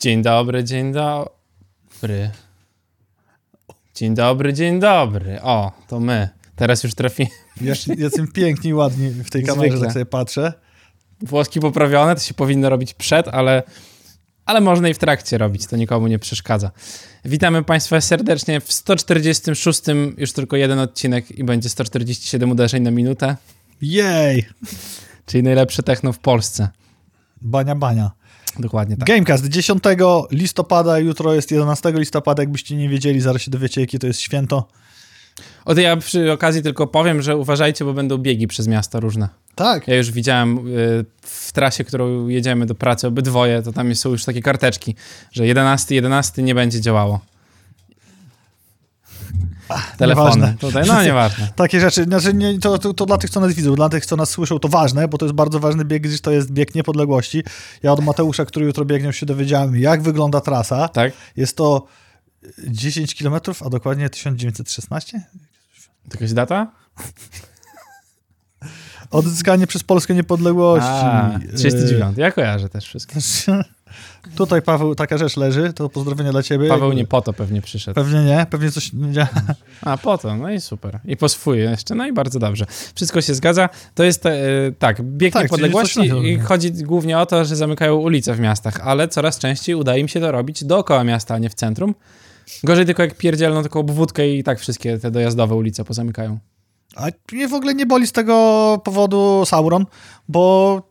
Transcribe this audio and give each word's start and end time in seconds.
Dzień 0.00 0.22
dobry, 0.22 0.64
dzień 0.64 0.92
dobry. 0.92 2.30
Dzień 3.94 4.14
dobry, 4.14 4.52
dzień 4.52 4.80
dobry. 4.80 5.42
O, 5.42 5.72
to 5.88 6.00
my. 6.00 6.28
Teraz 6.56 6.84
już 6.84 6.94
trafi. 6.94 7.26
Jestem 7.98 8.28
pięknie 8.32 8.70
i 8.70 8.74
ładnie 8.74 9.10
w 9.10 9.30
tej 9.30 9.42
kamerze, 9.42 9.68
Zwykle. 9.68 9.86
tak 9.86 9.92
sobie 9.92 10.06
patrzę. 10.06 10.52
Włoski 11.22 11.60
poprawione, 11.60 12.14
to 12.14 12.20
się 12.20 12.34
powinno 12.34 12.70
robić 12.70 12.94
przed, 12.94 13.28
ale, 13.28 13.62
ale 14.44 14.60
można 14.60 14.88
i 14.88 14.94
w 14.94 14.98
trakcie 14.98 15.38
robić, 15.38 15.66
to 15.66 15.76
nikomu 15.76 16.06
nie 16.06 16.18
przeszkadza. 16.18 16.70
Witamy 17.24 17.64
Państwa 17.64 18.00
serdecznie 18.00 18.60
w 18.60 18.72
146, 18.72 19.82
już 20.18 20.32
tylko 20.32 20.56
jeden 20.56 20.78
odcinek 20.78 21.30
i 21.30 21.44
będzie 21.44 21.68
147 21.68 22.50
uderzeń 22.50 22.82
na 22.82 22.90
minutę, 22.90 23.36
Jej! 23.82 24.46
czyli 25.26 25.42
najlepsze 25.42 25.82
techno 25.82 26.12
w 26.12 26.18
Polsce. 26.18 26.68
Bania, 27.42 27.74
bania. 27.74 28.19
Dokładnie 28.58 28.96
tak. 28.96 29.08
Gamecast 29.08 29.46
10 29.46 29.82
listopada, 30.30 30.98
jutro 30.98 31.34
jest 31.34 31.50
11 31.50 31.92
listopada, 31.92 32.42
jakbyście 32.42 32.76
nie 32.76 32.88
wiedzieli, 32.88 33.20
zaraz 33.20 33.42
się 33.42 33.50
dowiecie, 33.50 33.80
jakie 33.80 33.98
to 33.98 34.06
jest 34.06 34.20
święto. 34.20 34.68
O 35.64 35.74
to 35.74 35.80
ja 35.80 35.96
przy 35.96 36.32
okazji 36.32 36.62
tylko 36.62 36.86
powiem, 36.86 37.22
że 37.22 37.36
uważajcie, 37.36 37.84
bo 37.84 37.92
będą 37.92 38.18
biegi 38.18 38.46
przez 38.46 38.68
miasto 38.68 39.00
różne. 39.00 39.28
Tak. 39.54 39.88
Ja 39.88 39.96
już 39.96 40.10
widziałem 40.10 40.58
y, 40.58 41.04
w 41.22 41.52
trasie, 41.52 41.84
którą 41.84 42.28
jedziemy 42.28 42.66
do 42.66 42.74
pracy, 42.74 43.06
obydwoje, 43.06 43.62
to 43.62 43.72
tam 43.72 43.94
są 43.94 44.10
już 44.10 44.24
takie 44.24 44.42
karteczki, 44.42 44.94
że 45.32 45.46
11, 45.46 45.94
11 45.94 46.42
nie 46.42 46.54
będzie 46.54 46.80
działało. 46.80 47.20
Telefony. 49.96 50.54
Tutaj, 50.60 50.84
no 50.86 51.02
nieważne. 51.02 51.48
Takie 51.56 51.80
rzeczy, 51.80 52.04
znaczy 52.04 52.34
nie, 52.34 52.58
to, 52.58 52.78
to, 52.78 52.94
to 52.94 53.06
dla 53.06 53.18
tych, 53.18 53.30
co 53.30 53.40
nas 53.40 53.54
widzą, 53.54 53.74
dla 53.74 53.88
tych, 53.88 54.06
co 54.06 54.16
nas 54.16 54.30
słyszą, 54.30 54.58
to 54.58 54.68
ważne, 54.68 55.08
bo 55.08 55.18
to 55.18 55.24
jest 55.24 55.34
bardzo 55.34 55.60
ważny 55.60 55.84
bieg, 55.84 56.02
gdyż 56.02 56.20
to 56.20 56.30
jest 56.30 56.52
bieg 56.52 56.74
niepodległości. 56.74 57.42
Ja 57.82 57.92
od 57.92 58.04
Mateusza, 58.04 58.44
który 58.44 58.66
jutro 58.66 58.84
biegnie, 58.84 59.12
się 59.12 59.26
dowiedziałem, 59.26 59.76
jak 59.76 60.02
wygląda 60.02 60.40
trasa. 60.40 60.88
Tak? 60.88 61.12
Jest 61.36 61.56
to 61.56 61.86
10 62.68 63.14
km, 63.14 63.34
a 63.66 63.70
dokładnie 63.70 64.10
1916? 64.10 65.20
To 66.08 66.14
jakaś 66.14 66.32
data? 66.32 66.72
Odzyskanie 69.10 69.66
przez 69.66 69.84
Polskę 69.84 70.14
niepodległości. 70.14 70.88
A, 70.88 71.38
39. 71.56 72.18
Ja 72.18 72.32
kojarzę 72.32 72.68
też 72.68 72.84
wszystko. 72.84 73.14
Tutaj, 74.36 74.62
Paweł, 74.62 74.94
taka 74.94 75.18
rzecz 75.18 75.36
leży, 75.36 75.72
to 75.72 75.88
pozdrowienia 75.88 76.32
dla 76.32 76.42
ciebie. 76.42 76.68
Paweł 76.68 76.92
nie 76.92 77.06
po 77.06 77.22
to 77.22 77.32
pewnie 77.32 77.62
przyszedł. 77.62 77.94
Pewnie 77.94 78.24
nie, 78.24 78.46
pewnie 78.50 78.70
coś 78.70 78.92
nie 78.92 79.12
działa. 79.12 79.28
A, 79.82 79.96
po 79.96 80.18
to, 80.18 80.36
no 80.36 80.50
i 80.50 80.60
super. 80.60 81.00
I 81.04 81.16
po 81.16 81.28
swój 81.28 81.58
jeszcze, 81.58 81.94
no 81.94 82.06
i 82.06 82.12
bardzo 82.12 82.38
dobrze. 82.38 82.66
Wszystko 82.94 83.20
się 83.20 83.34
zgadza. 83.34 83.68
To 83.94 84.04
jest, 84.04 84.26
e, 84.26 84.32
tak, 84.78 85.02
bieg 85.02 85.32
Tak, 85.32 85.42
niepodległości 85.42 86.00
i 86.24 86.38
chodzi 86.38 86.72
głównie 86.72 87.18
o 87.18 87.26
to, 87.26 87.44
że 87.44 87.56
zamykają 87.56 87.96
ulice 87.96 88.34
w 88.34 88.40
miastach, 88.40 88.80
ale 88.80 89.08
coraz 89.08 89.38
częściej 89.38 89.74
udaje 89.74 90.00
im 90.00 90.08
się 90.08 90.20
to 90.20 90.32
robić 90.32 90.64
dookoła 90.64 91.04
miasta, 91.04 91.34
a 91.34 91.38
nie 91.38 91.50
w 91.50 91.54
centrum. 91.54 91.94
Gorzej 92.64 92.86
tylko 92.86 93.02
jak 93.02 93.14
pierdzielną 93.14 93.62
taką 93.62 93.80
obwódkę 93.80 94.28
i 94.28 94.44
tak 94.44 94.58
wszystkie 94.58 94.98
te 94.98 95.10
dojazdowe 95.10 95.54
ulice 95.54 95.84
pozamykają. 95.84 96.38
A 96.96 97.06
mnie 97.32 97.48
w 97.48 97.54
ogóle 97.54 97.74
nie 97.74 97.86
boli 97.86 98.06
z 98.06 98.12
tego 98.12 98.80
powodu 98.84 99.42
Sauron, 99.46 99.86
bo 100.28 100.82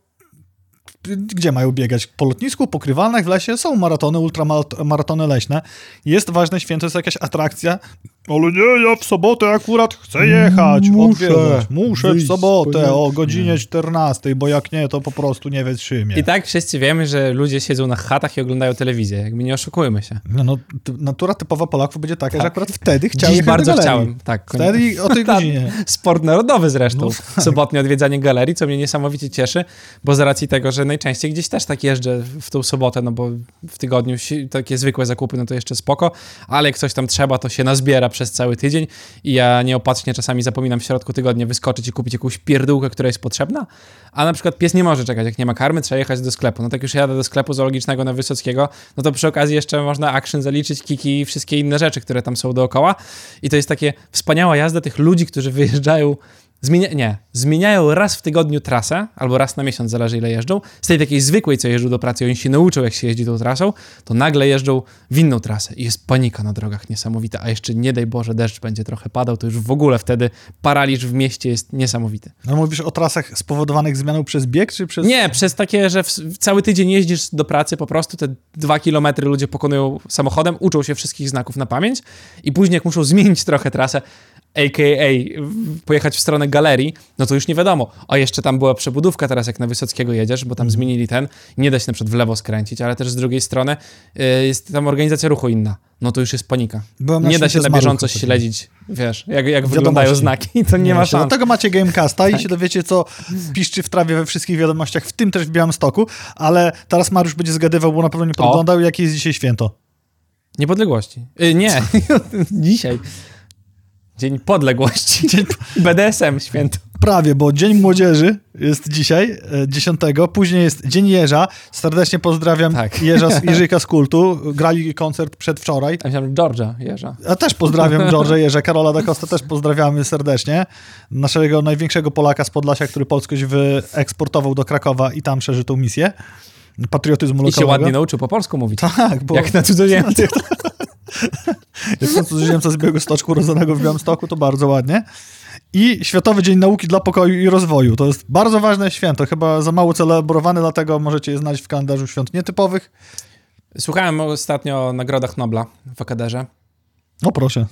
gdzie 1.08 1.52
mają 1.52 1.72
biegać? 1.72 2.08
Po 2.08 2.26
lotnisku, 2.26 2.68
po 2.68 2.80
krywalnach, 2.80 3.24
w 3.24 3.28
lesie? 3.28 3.58
Są 3.58 3.76
maratony, 3.76 4.20
ultramaratony 4.20 5.28
leśne. 5.28 5.62
Jest 6.06 6.30
ważne 6.30 6.60
święto, 6.60 6.86
jest 6.86 6.96
jakaś 6.96 7.18
atrakcja. 7.22 7.80
Ale 8.28 8.40
nie, 8.52 8.90
ja 8.90 8.96
w 8.96 9.04
sobotę 9.04 9.50
akurat 9.50 9.94
chcę 9.94 10.28
jechać, 10.28 10.90
Muszę 10.90 11.28
odwiedzać. 11.36 11.66
Muszę 11.70 12.14
w 12.14 12.28
sobotę 12.28 12.94
o 12.94 13.12
godzinie 13.12 13.58
14, 13.58 14.36
bo 14.36 14.48
jak 14.48 14.72
nie, 14.72 14.88
to 14.88 15.02
po 15.02 15.12
prostu 15.12 15.50
nie 15.50 15.64
wytrzymie. 15.64 16.20
I 16.20 16.24
tak 16.24 16.46
wszyscy 16.46 16.80
wiemy, 16.80 17.08
że 17.08 17.34
ludzie 17.34 17.62
siedzą 17.62 17.88
na 17.88 17.96
chatach 17.96 18.38
i 18.38 18.42
oglądają 18.42 18.76
telewizję. 18.76 19.18
Jakby 19.18 19.44
nie 19.44 19.54
oszukujmy 19.54 20.04
się. 20.04 20.20
No, 20.30 20.44
no, 20.44 20.58
natura 21.00 21.34
typowa 21.34 21.68
Polaków 21.68 22.02
będzie 22.02 22.16
taka, 22.18 22.38
że 22.38 22.44
Tak. 22.44 22.52
akurat 22.52 22.72
wtedy 22.72 23.10
chciał 23.10 23.32
Dziś 23.32 23.42
bardzo 23.42 23.74
chciałem. 23.74 24.16
Tak, 24.24 24.52
Wtedy 24.54 24.82
i 24.82 25.00
o 25.00 25.10
tej 25.10 25.26
godzinie. 25.36 25.72
Sport 25.86 26.24
narodowy 26.24 26.70
zresztą. 26.70 27.06
No 27.06 27.10
tak. 27.36 27.44
Sobotnie 27.44 27.80
odwiedzanie 27.80 28.20
galerii, 28.20 28.56
co 28.56 28.66
mnie 28.68 28.78
niesamowicie 28.78 29.30
cieszy, 29.30 29.66
bo 30.04 30.16
z 30.16 30.20
racji 30.20 30.48
tego, 30.48 30.72
że 30.72 30.86
najczęściej 30.90 31.32
gdzieś 31.32 31.48
też 31.48 31.66
tak 31.66 31.84
jeżdżę 31.84 32.24
w 32.42 32.50
tą 32.50 32.64
sobotę, 32.64 33.02
no 33.02 33.12
bo 33.12 33.30
w 33.70 33.78
tygodniu 33.78 34.16
takie 34.52 34.78
zwykłe 34.78 35.06
zakupy, 35.06 35.38
no 35.38 35.46
to 35.46 35.54
jeszcze 35.54 35.76
spoko, 35.76 36.12
ale 36.48 36.70
jak 36.70 36.78
coś 36.78 36.94
tam 36.94 37.08
trzeba, 37.08 37.38
to 37.38 37.50
się 37.50 37.64
nazbiera 37.64 38.10
przez 38.10 38.32
cały 38.32 38.56
tydzień 38.56 38.88
i 39.24 39.34
ja 39.34 39.62
nieopatrznie 39.62 40.14
czasami 40.14 40.42
zapominam 40.42 40.80
w 40.80 40.84
środku 40.84 41.14
tygodnia 41.14 41.46
wyskoczyć 41.46 41.88
i 41.88 41.92
kupić 41.92 42.14
jakąś 42.14 42.38
pierdółkę, 42.38 42.90
która 42.90 43.08
jest 43.08 43.20
potrzebna, 43.20 43.68
a 44.12 44.26
na 44.26 44.34
przykład 44.34 44.58
pies 44.58 44.74
nie 44.74 44.84
może 44.84 45.06
czekać, 45.06 45.26
jak 45.26 45.38
nie 45.38 45.46
ma 45.46 45.54
karmy, 45.54 45.82
trzeba 45.82 46.00
jechać 46.00 46.22
do 46.22 46.32
sklepu. 46.32 46.64
No 46.64 46.70
tak 46.70 46.84
już 46.84 46.94
jadę 46.94 47.16
do 47.16 47.24
sklepu 47.24 47.54
zoologicznego 47.54 48.04
na 48.04 48.14
Wysockiego, 48.14 48.70
no 48.98 49.04
to 49.04 49.12
przy 49.12 49.28
okazji 49.28 49.56
jeszcze 49.56 49.84
można 49.84 50.12
action 50.12 50.42
zaliczyć, 50.42 50.84
kiki 50.84 51.20
i 51.20 51.26
wszystkie 51.26 51.60
inne 51.60 51.80
rzeczy, 51.80 52.02
które 52.02 52.22
tam 52.22 52.38
są 52.38 52.54
dookoła 52.54 52.96
i 53.42 53.50
to 53.50 53.56
jest 53.56 53.70
takie 53.70 53.94
wspaniała 54.12 54.58
jazda 54.58 54.82
tych 54.82 55.00
ludzi, 55.00 55.26
którzy 55.26 55.52
wyjeżdżają 55.52 56.16
Zmienia, 56.62 56.94
nie, 56.94 57.18
zmieniają 57.34 57.94
raz 57.94 58.16
w 58.16 58.22
tygodniu 58.22 58.62
trasę, 58.62 59.08
albo 59.16 59.38
raz 59.38 59.58
na 59.58 59.64
miesiąc, 59.64 59.92
zależy 59.92 60.18
ile 60.18 60.32
jeżdżą. 60.32 60.62
Z 60.82 60.88
tej 60.88 61.00
takiej 61.00 61.22
zwykłej, 61.22 61.58
co 61.58 61.68
jeżdżą 61.68 61.90
do 61.90 62.00
pracy, 62.00 62.26
oni 62.26 62.36
się 62.36 62.50
nauczą, 62.50 62.84
jak 62.84 62.94
się 62.94 63.08
jeździ 63.08 63.26
tą 63.26 63.38
trasą, 63.38 63.74
to 64.04 64.14
nagle 64.14 64.48
jeżdżą 64.48 64.82
w 65.12 65.18
inną 65.18 65.40
trasę 65.40 65.74
i 65.74 65.84
jest 65.84 66.08
panika 66.08 66.44
na 66.44 66.54
drogach 66.54 66.90
niesamowita, 66.90 67.40
a 67.42 67.50
jeszcze 67.50 67.76
nie 67.76 67.94
daj 67.94 68.06
Boże, 68.06 68.34
deszcz 68.34 68.60
będzie 68.60 68.84
trochę 68.84 69.10
padał, 69.10 69.38
to 69.38 69.48
już 69.48 69.60
w 69.60 69.72
ogóle 69.72 70.00
wtedy 70.00 70.30
paraliż 70.62 71.06
w 71.06 71.14
mieście 71.14 71.50
jest 71.50 71.74
niesamowity. 71.74 72.32
No 72.46 72.56
mówisz 72.56 72.80
o 72.82 72.92
trasach 72.92 73.38
spowodowanych 73.38 73.98
zmianą 73.98 74.24
przez 74.24 74.46
bieg, 74.46 74.74
czy 74.74 74.88
przez... 74.88 75.08
Nie, 75.08 75.30
przez 75.30 75.56
takie, 75.56 75.90
że 75.90 76.04
w, 76.04 76.38
cały 76.38 76.62
tydzień 76.62 76.90
jeździsz 76.90 77.30
do 77.34 77.46
pracy 77.46 77.78
po 77.78 77.88
prostu, 77.88 78.18
te 78.18 78.28
dwa 78.54 78.80
kilometry 78.80 79.28
ludzie 79.28 79.48
pokonują 79.48 80.00
samochodem, 80.10 80.56
uczą 80.60 80.84
się 80.84 80.96
wszystkich 80.96 81.30
znaków 81.30 81.56
na 81.56 81.66
pamięć 81.66 82.02
i 82.44 82.52
później 82.52 82.74
jak 82.74 82.86
muszą 82.86 83.04
zmienić 83.04 83.44
trochę 83.44 83.72
trasę, 83.72 84.02
a.k.a. 84.56 85.42
pojechać 85.86 86.16
w 86.16 86.20
stronę 86.20 86.48
galerii, 86.48 86.94
no 87.18 87.26
to 87.26 87.36
już 87.36 87.48
nie 87.48 87.56
wiadomo. 87.56 87.92
A 88.08 88.18
jeszcze 88.18 88.42
tam 88.42 88.60
była 88.60 88.74
przebudówka 88.76 89.28
teraz, 89.28 89.48
jak 89.48 89.60
na 89.60 89.68
Wysockiego 89.68 90.14
jedziesz, 90.14 90.46
bo 90.46 90.56
tam 90.56 90.68
Mhm. 90.68 90.72
zmienili 90.72 91.08
ten, 91.08 91.28
nie 91.58 91.72
da 91.72 91.80
się 91.80 91.86
na 91.88 91.94
przykład 91.94 92.12
w 92.12 92.14
lewo 92.14 92.36
skręcić, 92.36 92.82
ale 92.82 92.96
też 92.96 93.10
z 93.10 93.16
drugiej 93.16 93.42
strony 93.42 93.78
y, 94.42 94.46
jest 94.48 94.72
tam 94.74 94.88
organizacja 94.88 95.30
ruchu 95.30 95.50
inna. 95.50 95.78
No 96.02 96.12
to 96.12 96.22
już 96.22 96.34
jest 96.34 96.48
panika. 96.48 96.82
Nie 97.22 97.40
da 97.40 97.50
się 97.50 97.60
na 97.60 97.70
bieżąco 97.70 98.08
śledzić, 98.08 98.70
wiesz, 98.90 99.24
jak, 99.28 99.48
jak 99.48 99.68
wyglądają 99.68 100.16
znaki, 100.16 100.66
to 100.66 100.78
nie, 100.78 100.94
ma 100.94 101.00
właśnie. 101.00 101.12
szans. 101.12 101.22
Dlatego 101.30 101.46
macie 101.46 101.70
Gamecasta 101.70 102.24
Tak. 102.30 102.40
i 102.40 102.44
się 102.44 102.50
dowiecie, 102.50 102.84
co 102.84 103.06
piszczy 103.54 103.84
w 103.84 103.90
trawie 103.90 104.16
we 104.16 104.26
wszystkich 104.26 104.58
wiadomościach, 104.58 105.06
w 105.06 105.12
tym 105.14 105.32
też 105.32 105.46
w 105.46 105.50
Białymstoku, 105.50 106.08
ale 106.36 106.72
teraz 106.88 107.12
Mariusz 107.12 107.36
będzie 107.36 107.54
zgadywał, 107.54 107.94
bo 107.94 108.02
na 108.02 108.10
pewno 108.10 108.26
nie 108.26 108.32
O. 108.38 108.44
podglądał, 108.44 108.80
jakie 108.80 109.04
jest 109.04 109.16
dzisiaj 109.16 109.34
święto. 109.34 109.76
Niepodległości. 110.60 111.26
Y, 111.42 111.54
nie, 111.54 111.82
dzisiaj. 112.52 113.00
Dzień 114.20 114.40
Podległości. 114.40 115.28
Dzień 115.28 115.46
BDSM 115.76 116.40
święto. 116.40 116.78
Prawie, 117.00 117.36
bo 117.36 117.54
Dzień 117.54 117.80
Młodzieży 117.80 118.40
jest 118.60 118.90
dzisiaj, 118.90 119.32
e, 119.32 119.68
10. 119.68 120.02
Później 120.34 120.64
jest 120.64 120.88
Dzień 120.88 121.08
Jeża. 121.08 121.48
Serdecznie 121.72 122.20
pozdrawiam 122.20 122.74
Tak. 122.74 123.02
Jeża 123.02 123.30
z 123.30 123.44
Jerzyka 123.50 123.80
z 123.80 123.88
Kultu. 123.88 124.40
Grali 124.56 124.94
koncert 124.94 125.36
przedwczoraj. 125.36 125.98
A 126.04 126.08
myślałem, 126.08 126.34
Georgia 126.36 126.76
Jeża. 126.80 127.16
Ja 127.30 127.36
też 127.36 127.54
pozdrawiam 127.54 128.02
George'a 128.02 128.36
Jerza, 128.36 128.62
Karola 128.62 128.94
da 128.94 129.04
Costa 129.04 129.28
też 129.28 129.42
pozdrawiamy 129.44 130.04
serdecznie. 130.04 130.66
Naszego 131.12 131.62
największego 131.62 132.12
Polaka 132.12 132.44
z 132.44 132.50
Podlasia, 132.50 132.88
który 132.88 133.06
polskość 133.06 133.44
wyeksportował 133.44 134.56
do 134.56 134.66
Krakowa 134.66 135.14
i 135.14 135.22
tam 135.22 135.40
przeżył 135.40 135.64
tą 135.64 135.78
misję. 135.78 136.14
Patriotyzmu 136.90 137.44
I 137.44 137.46
lokalnego. 137.46 137.62
się 137.62 137.66
ładnie 137.66 137.92
nauczył 137.92 138.20
po 138.20 138.28
polsku 138.28 138.58
mówić. 138.58 138.80
Tak, 138.80 139.24
bo 139.24 139.36
Jak 139.36 139.54
na 139.54 139.62
cudzoziemcy. 139.62 140.28
jestem 142.02 142.26
cudzoziemca 142.26 142.70
z 142.70 142.78
Białego 142.78 143.00
Stoczku, 143.00 143.32
urodzonego 143.32 143.76
w 143.76 143.82
Białymstoku, 143.82 144.28
to 144.28 144.36
bardzo 144.36 144.68
ładnie. 144.68 145.04
I 145.74 146.00
Światowy 146.06 146.44
Dzień 146.44 146.60
Nauki 146.60 146.88
dla 146.88 147.00
Pokoju 147.00 147.40
i 147.40 147.50
Rozwoju. 147.50 147.96
To 147.96 148.06
jest 148.06 148.26
bardzo 148.30 148.60
ważne 148.60 148.92
święto, 148.92 149.26
chyba 149.26 149.62
za 149.62 149.72
mało 149.72 149.94
celebrowane, 149.94 150.62
dlatego 150.62 151.00
możecie 151.00 151.32
je 151.32 151.38
znaleźć 151.38 151.64
w 151.64 151.68
kalendarzu 151.68 152.08
świąt 152.08 152.34
nietypowych. 152.34 152.92
Słuchałem 153.80 154.22
ostatnio 154.22 154.88
o 154.88 154.94
nagrodach 154.94 155.38
Nobla 155.38 155.66
w 155.96 156.02
Akaderze. 156.02 156.46
No 157.22 157.32
proszę. 157.32 157.66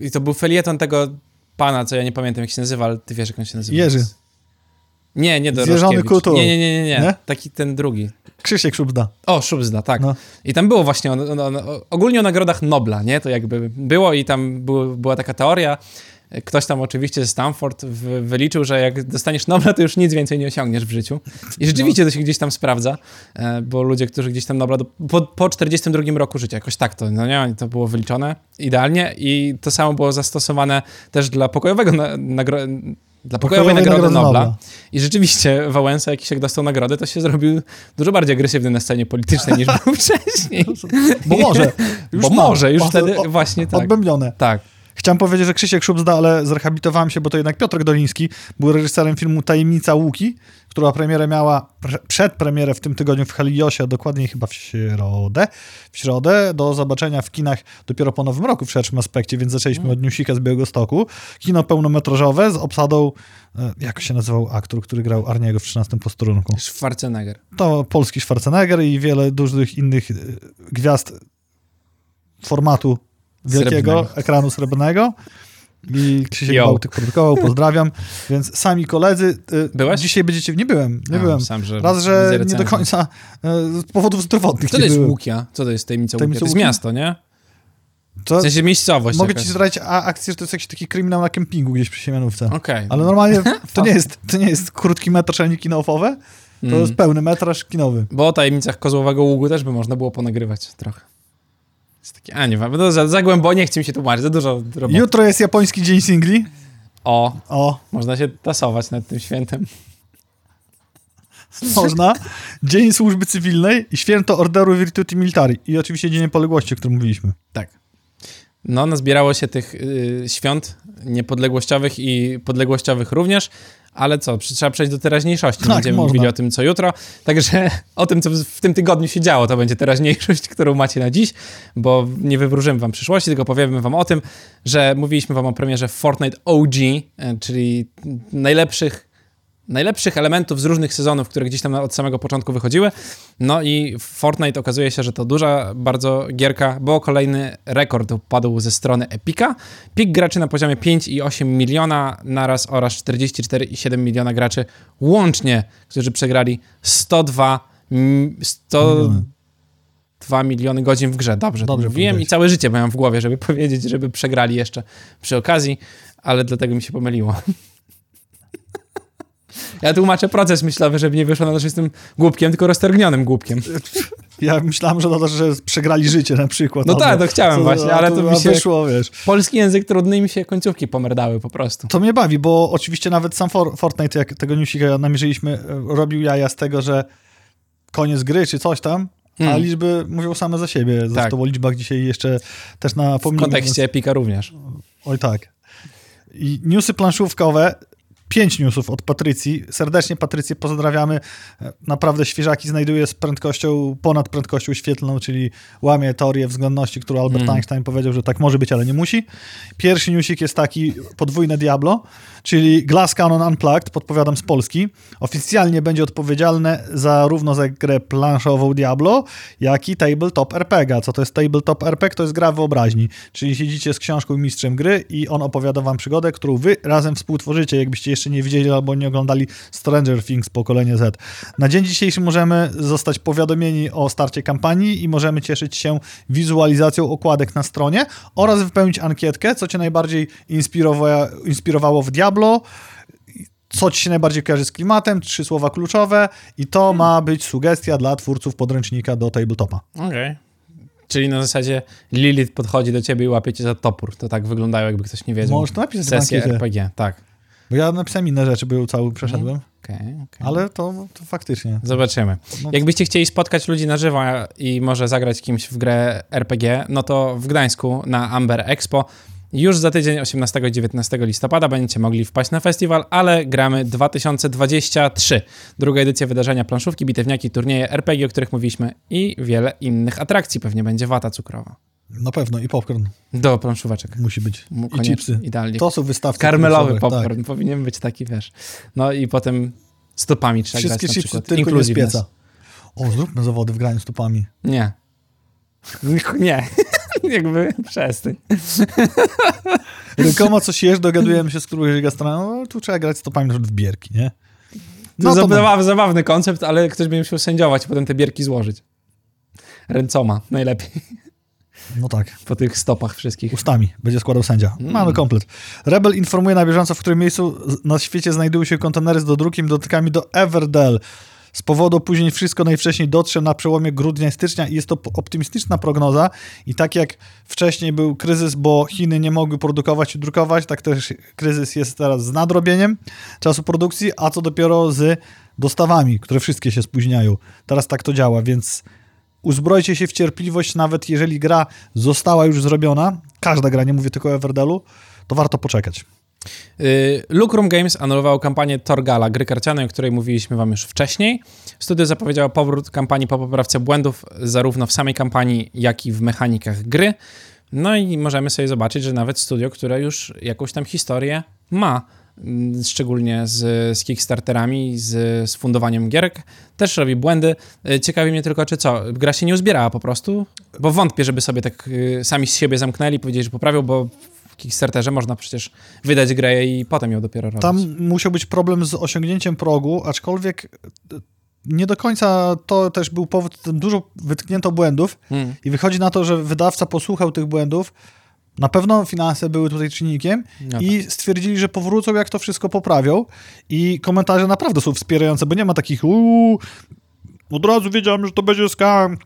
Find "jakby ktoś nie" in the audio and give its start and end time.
254.86-255.34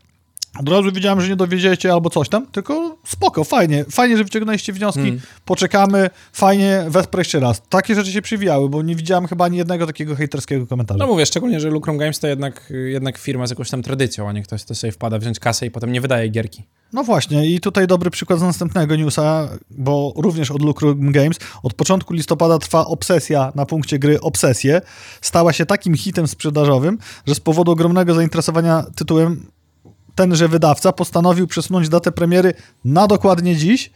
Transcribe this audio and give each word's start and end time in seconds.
od 0.59 0.69
razu 0.69 0.91
wiedziałem, 0.91 1.21
że 1.21 1.29
nie 1.29 1.35
dowiedziecie 1.35 1.93
albo 1.93 2.09
coś 2.09 2.29
tam, 2.29 2.47
tylko 2.47 2.97
spoko, 3.05 3.43
fajnie, 3.43 3.85
fajnie, 3.91 4.17
że 4.17 4.23
wyciągnęliście 4.23 4.73
wnioski, 4.73 4.99
mm. 4.99 5.21
poczekamy, 5.45 6.09
fajnie, 6.33 6.85
wesprę 6.87 7.21
jeszcze 7.21 7.39
raz. 7.39 7.61
Takie 7.69 7.95
rzeczy 7.95 8.11
się 8.11 8.21
przywijały, 8.21 8.69
bo 8.69 8.81
nie 8.81 8.95
widziałem 8.95 9.27
chyba 9.27 9.45
ani 9.45 9.57
jednego 9.57 9.87
takiego 9.87 10.15
hejterskiego 10.15 10.67
komentarza. 10.67 10.97
No 10.97 11.07
mówię, 11.07 11.25
szczególnie, 11.25 11.59
że 11.59 11.69
Lucrum 11.69 11.97
Games 11.97 12.19
to 12.19 12.27
jednak, 12.27 12.73
jednak 12.85 13.17
firma 13.17 13.47
z 13.47 13.49
jakąś 13.49 13.69
tam 13.69 13.81
tradycją, 13.81 14.29
a 14.29 14.31
nie 14.31 14.43
ktoś, 14.43 14.63
kto 14.63 14.75
sobie 14.75 14.91
wpada 14.91 15.19
wziąć 15.19 15.39
kasę 15.39 15.65
i 15.65 15.71
potem 15.71 15.91
nie 15.91 16.01
wydaje 16.01 16.29
gierki. 16.29 16.63
No 16.93 17.03
właśnie 17.03 17.47
i 17.47 17.59
tutaj 17.59 17.87
dobry 17.87 18.09
przykład 18.09 18.39
z 18.39 18.41
następnego 18.41 18.95
newsa, 18.95 19.49
bo 19.69 20.13
również 20.15 20.51
od 20.51 20.61
Lucrum 20.61 21.11
Games. 21.11 21.37
Od 21.63 21.73
początku 21.73 22.13
listopada 22.13 22.57
trwa 22.57 22.85
obsesja 22.85 23.51
na 23.55 23.65
punkcie 23.65 23.99
gry 23.99 24.21
Obsesję. 24.21 24.81
Stała 25.21 25.53
się 25.53 25.65
takim 25.65 25.95
hitem 25.95 26.27
sprzedażowym, 26.27 26.97
że 27.27 27.35
z 27.35 27.39
powodu 27.39 27.71
ogromnego 27.71 28.13
zainteresowania 28.13 28.85
tytułem 28.95 29.45
tenże 30.15 30.47
wydawca 30.47 30.91
postanowił 30.91 31.47
przesunąć 31.47 31.89
datę 31.89 32.11
premiery 32.11 32.53
na 32.85 33.07
dokładnie 33.07 33.55
dziś, 33.55 33.91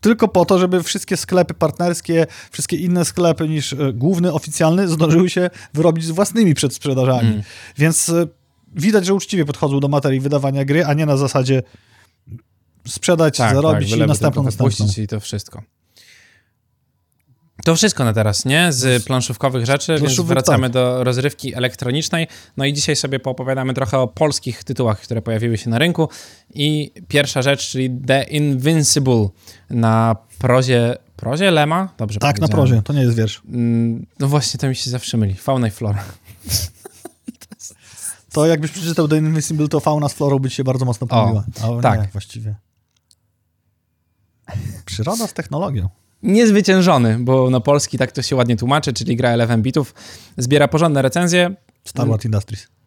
tylko 0.00 0.28
po 0.28 0.44
to, 0.44 0.58
żeby 0.58 0.82
wszystkie 0.82 1.16
sklepy 1.16 1.54
partnerskie, 1.54 2.26
wszystkie 2.50 2.76
inne 2.76 3.04
sklepy 3.04 3.48
niż 3.48 3.72
e, 3.72 3.92
główny, 3.92 4.32
oficjalny 4.32 4.88
zdążyły 4.88 5.30
się 5.30 5.50
wyrobić 5.74 6.04
z 6.04 6.10
własnymi 6.10 6.54
przedsprzedażami. 6.54 7.28
Mm. 7.28 7.42
Więc 7.78 8.08
e, 8.08 8.26
widać, 8.74 9.06
że 9.06 9.14
uczciwie 9.14 9.44
podchodzą 9.44 9.80
do 9.80 9.88
materii 9.88 10.20
wydawania 10.20 10.64
gry, 10.64 10.84
a 10.84 10.94
nie 10.94 11.06
na 11.06 11.16
zasadzie 11.16 11.62
sprzedać, 12.88 13.36
tak, 13.36 13.54
zarobić 13.54 13.90
tak, 13.90 13.98
i 13.98 14.06
następną, 14.06 14.42
następną. 14.42 14.86
i 14.98 15.06
to 15.06 15.20
wszystko. 15.20 15.62
To 17.64 17.76
wszystko 17.76 18.04
na 18.04 18.12
teraz, 18.12 18.44
nie? 18.44 18.72
Z 18.72 19.04
planszówkowych 19.04 19.66
rzeczy, 19.66 19.98
więc 20.00 20.20
wracamy 20.20 20.62
tak. 20.62 20.72
do 20.72 21.04
rozrywki 21.04 21.54
elektronicznej. 21.54 22.26
No 22.56 22.64
i 22.64 22.72
dzisiaj 22.72 22.96
sobie 22.96 23.20
poopowiadamy 23.20 23.74
trochę 23.74 23.98
o 23.98 24.08
polskich 24.08 24.64
tytułach, 24.64 25.00
które 25.00 25.22
pojawiły 25.22 25.58
się 25.58 25.70
na 25.70 25.78
rynku. 25.78 26.08
I 26.54 26.92
pierwsza 27.08 27.42
rzecz, 27.42 27.68
czyli 27.68 27.90
The 28.06 28.22
Invincible 28.22 29.28
na 29.70 30.16
prozie 30.38 30.96
prozie 31.16 31.50
Lema? 31.50 31.88
Dobrze 31.98 32.20
Tak, 32.20 32.40
na 32.40 32.48
prozie, 32.48 32.82
to 32.82 32.92
nie 32.92 33.00
jest 33.00 33.16
wiersz. 33.16 33.42
Mm, 33.48 34.06
no 34.18 34.28
właśnie, 34.28 34.58
to 34.58 34.68
mi 34.68 34.76
się 34.76 34.90
zawsze 34.90 35.16
myli. 35.16 35.34
Fauna 35.34 35.68
i 35.68 35.70
flora. 35.70 36.04
To 38.32 38.46
jakbyś 38.46 38.70
przeczytał 38.70 39.08
The 39.08 39.16
Invincible, 39.16 39.68
to 39.68 39.80
fauna 39.80 40.08
z 40.08 40.12
florą 40.12 40.38
by 40.38 40.50
ci 40.50 40.56
się 40.56 40.64
bardzo 40.64 40.84
mocno 40.84 41.06
pomyliła. 41.06 41.44
O, 41.62 41.80
tak. 41.80 42.00
Nie, 42.00 42.08
właściwie. 42.12 42.54
Przyroda 44.84 45.26
z 45.26 45.32
technologią 45.32 45.88
niezwyciężony, 46.22 47.18
bo 47.20 47.50
na 47.50 47.60
polski 47.60 47.98
tak 47.98 48.12
to 48.12 48.22
się 48.22 48.36
ładnie 48.36 48.56
tłumaczy, 48.56 48.92
czyli 48.92 49.16
gra 49.16 49.30
11 49.30 49.58
bitów, 49.58 49.94
zbiera 50.36 50.68
porządne 50.68 51.02
recenzje. 51.02 51.54
Star 51.84 52.08
Wars 52.08 52.24
Industries. 52.24 52.79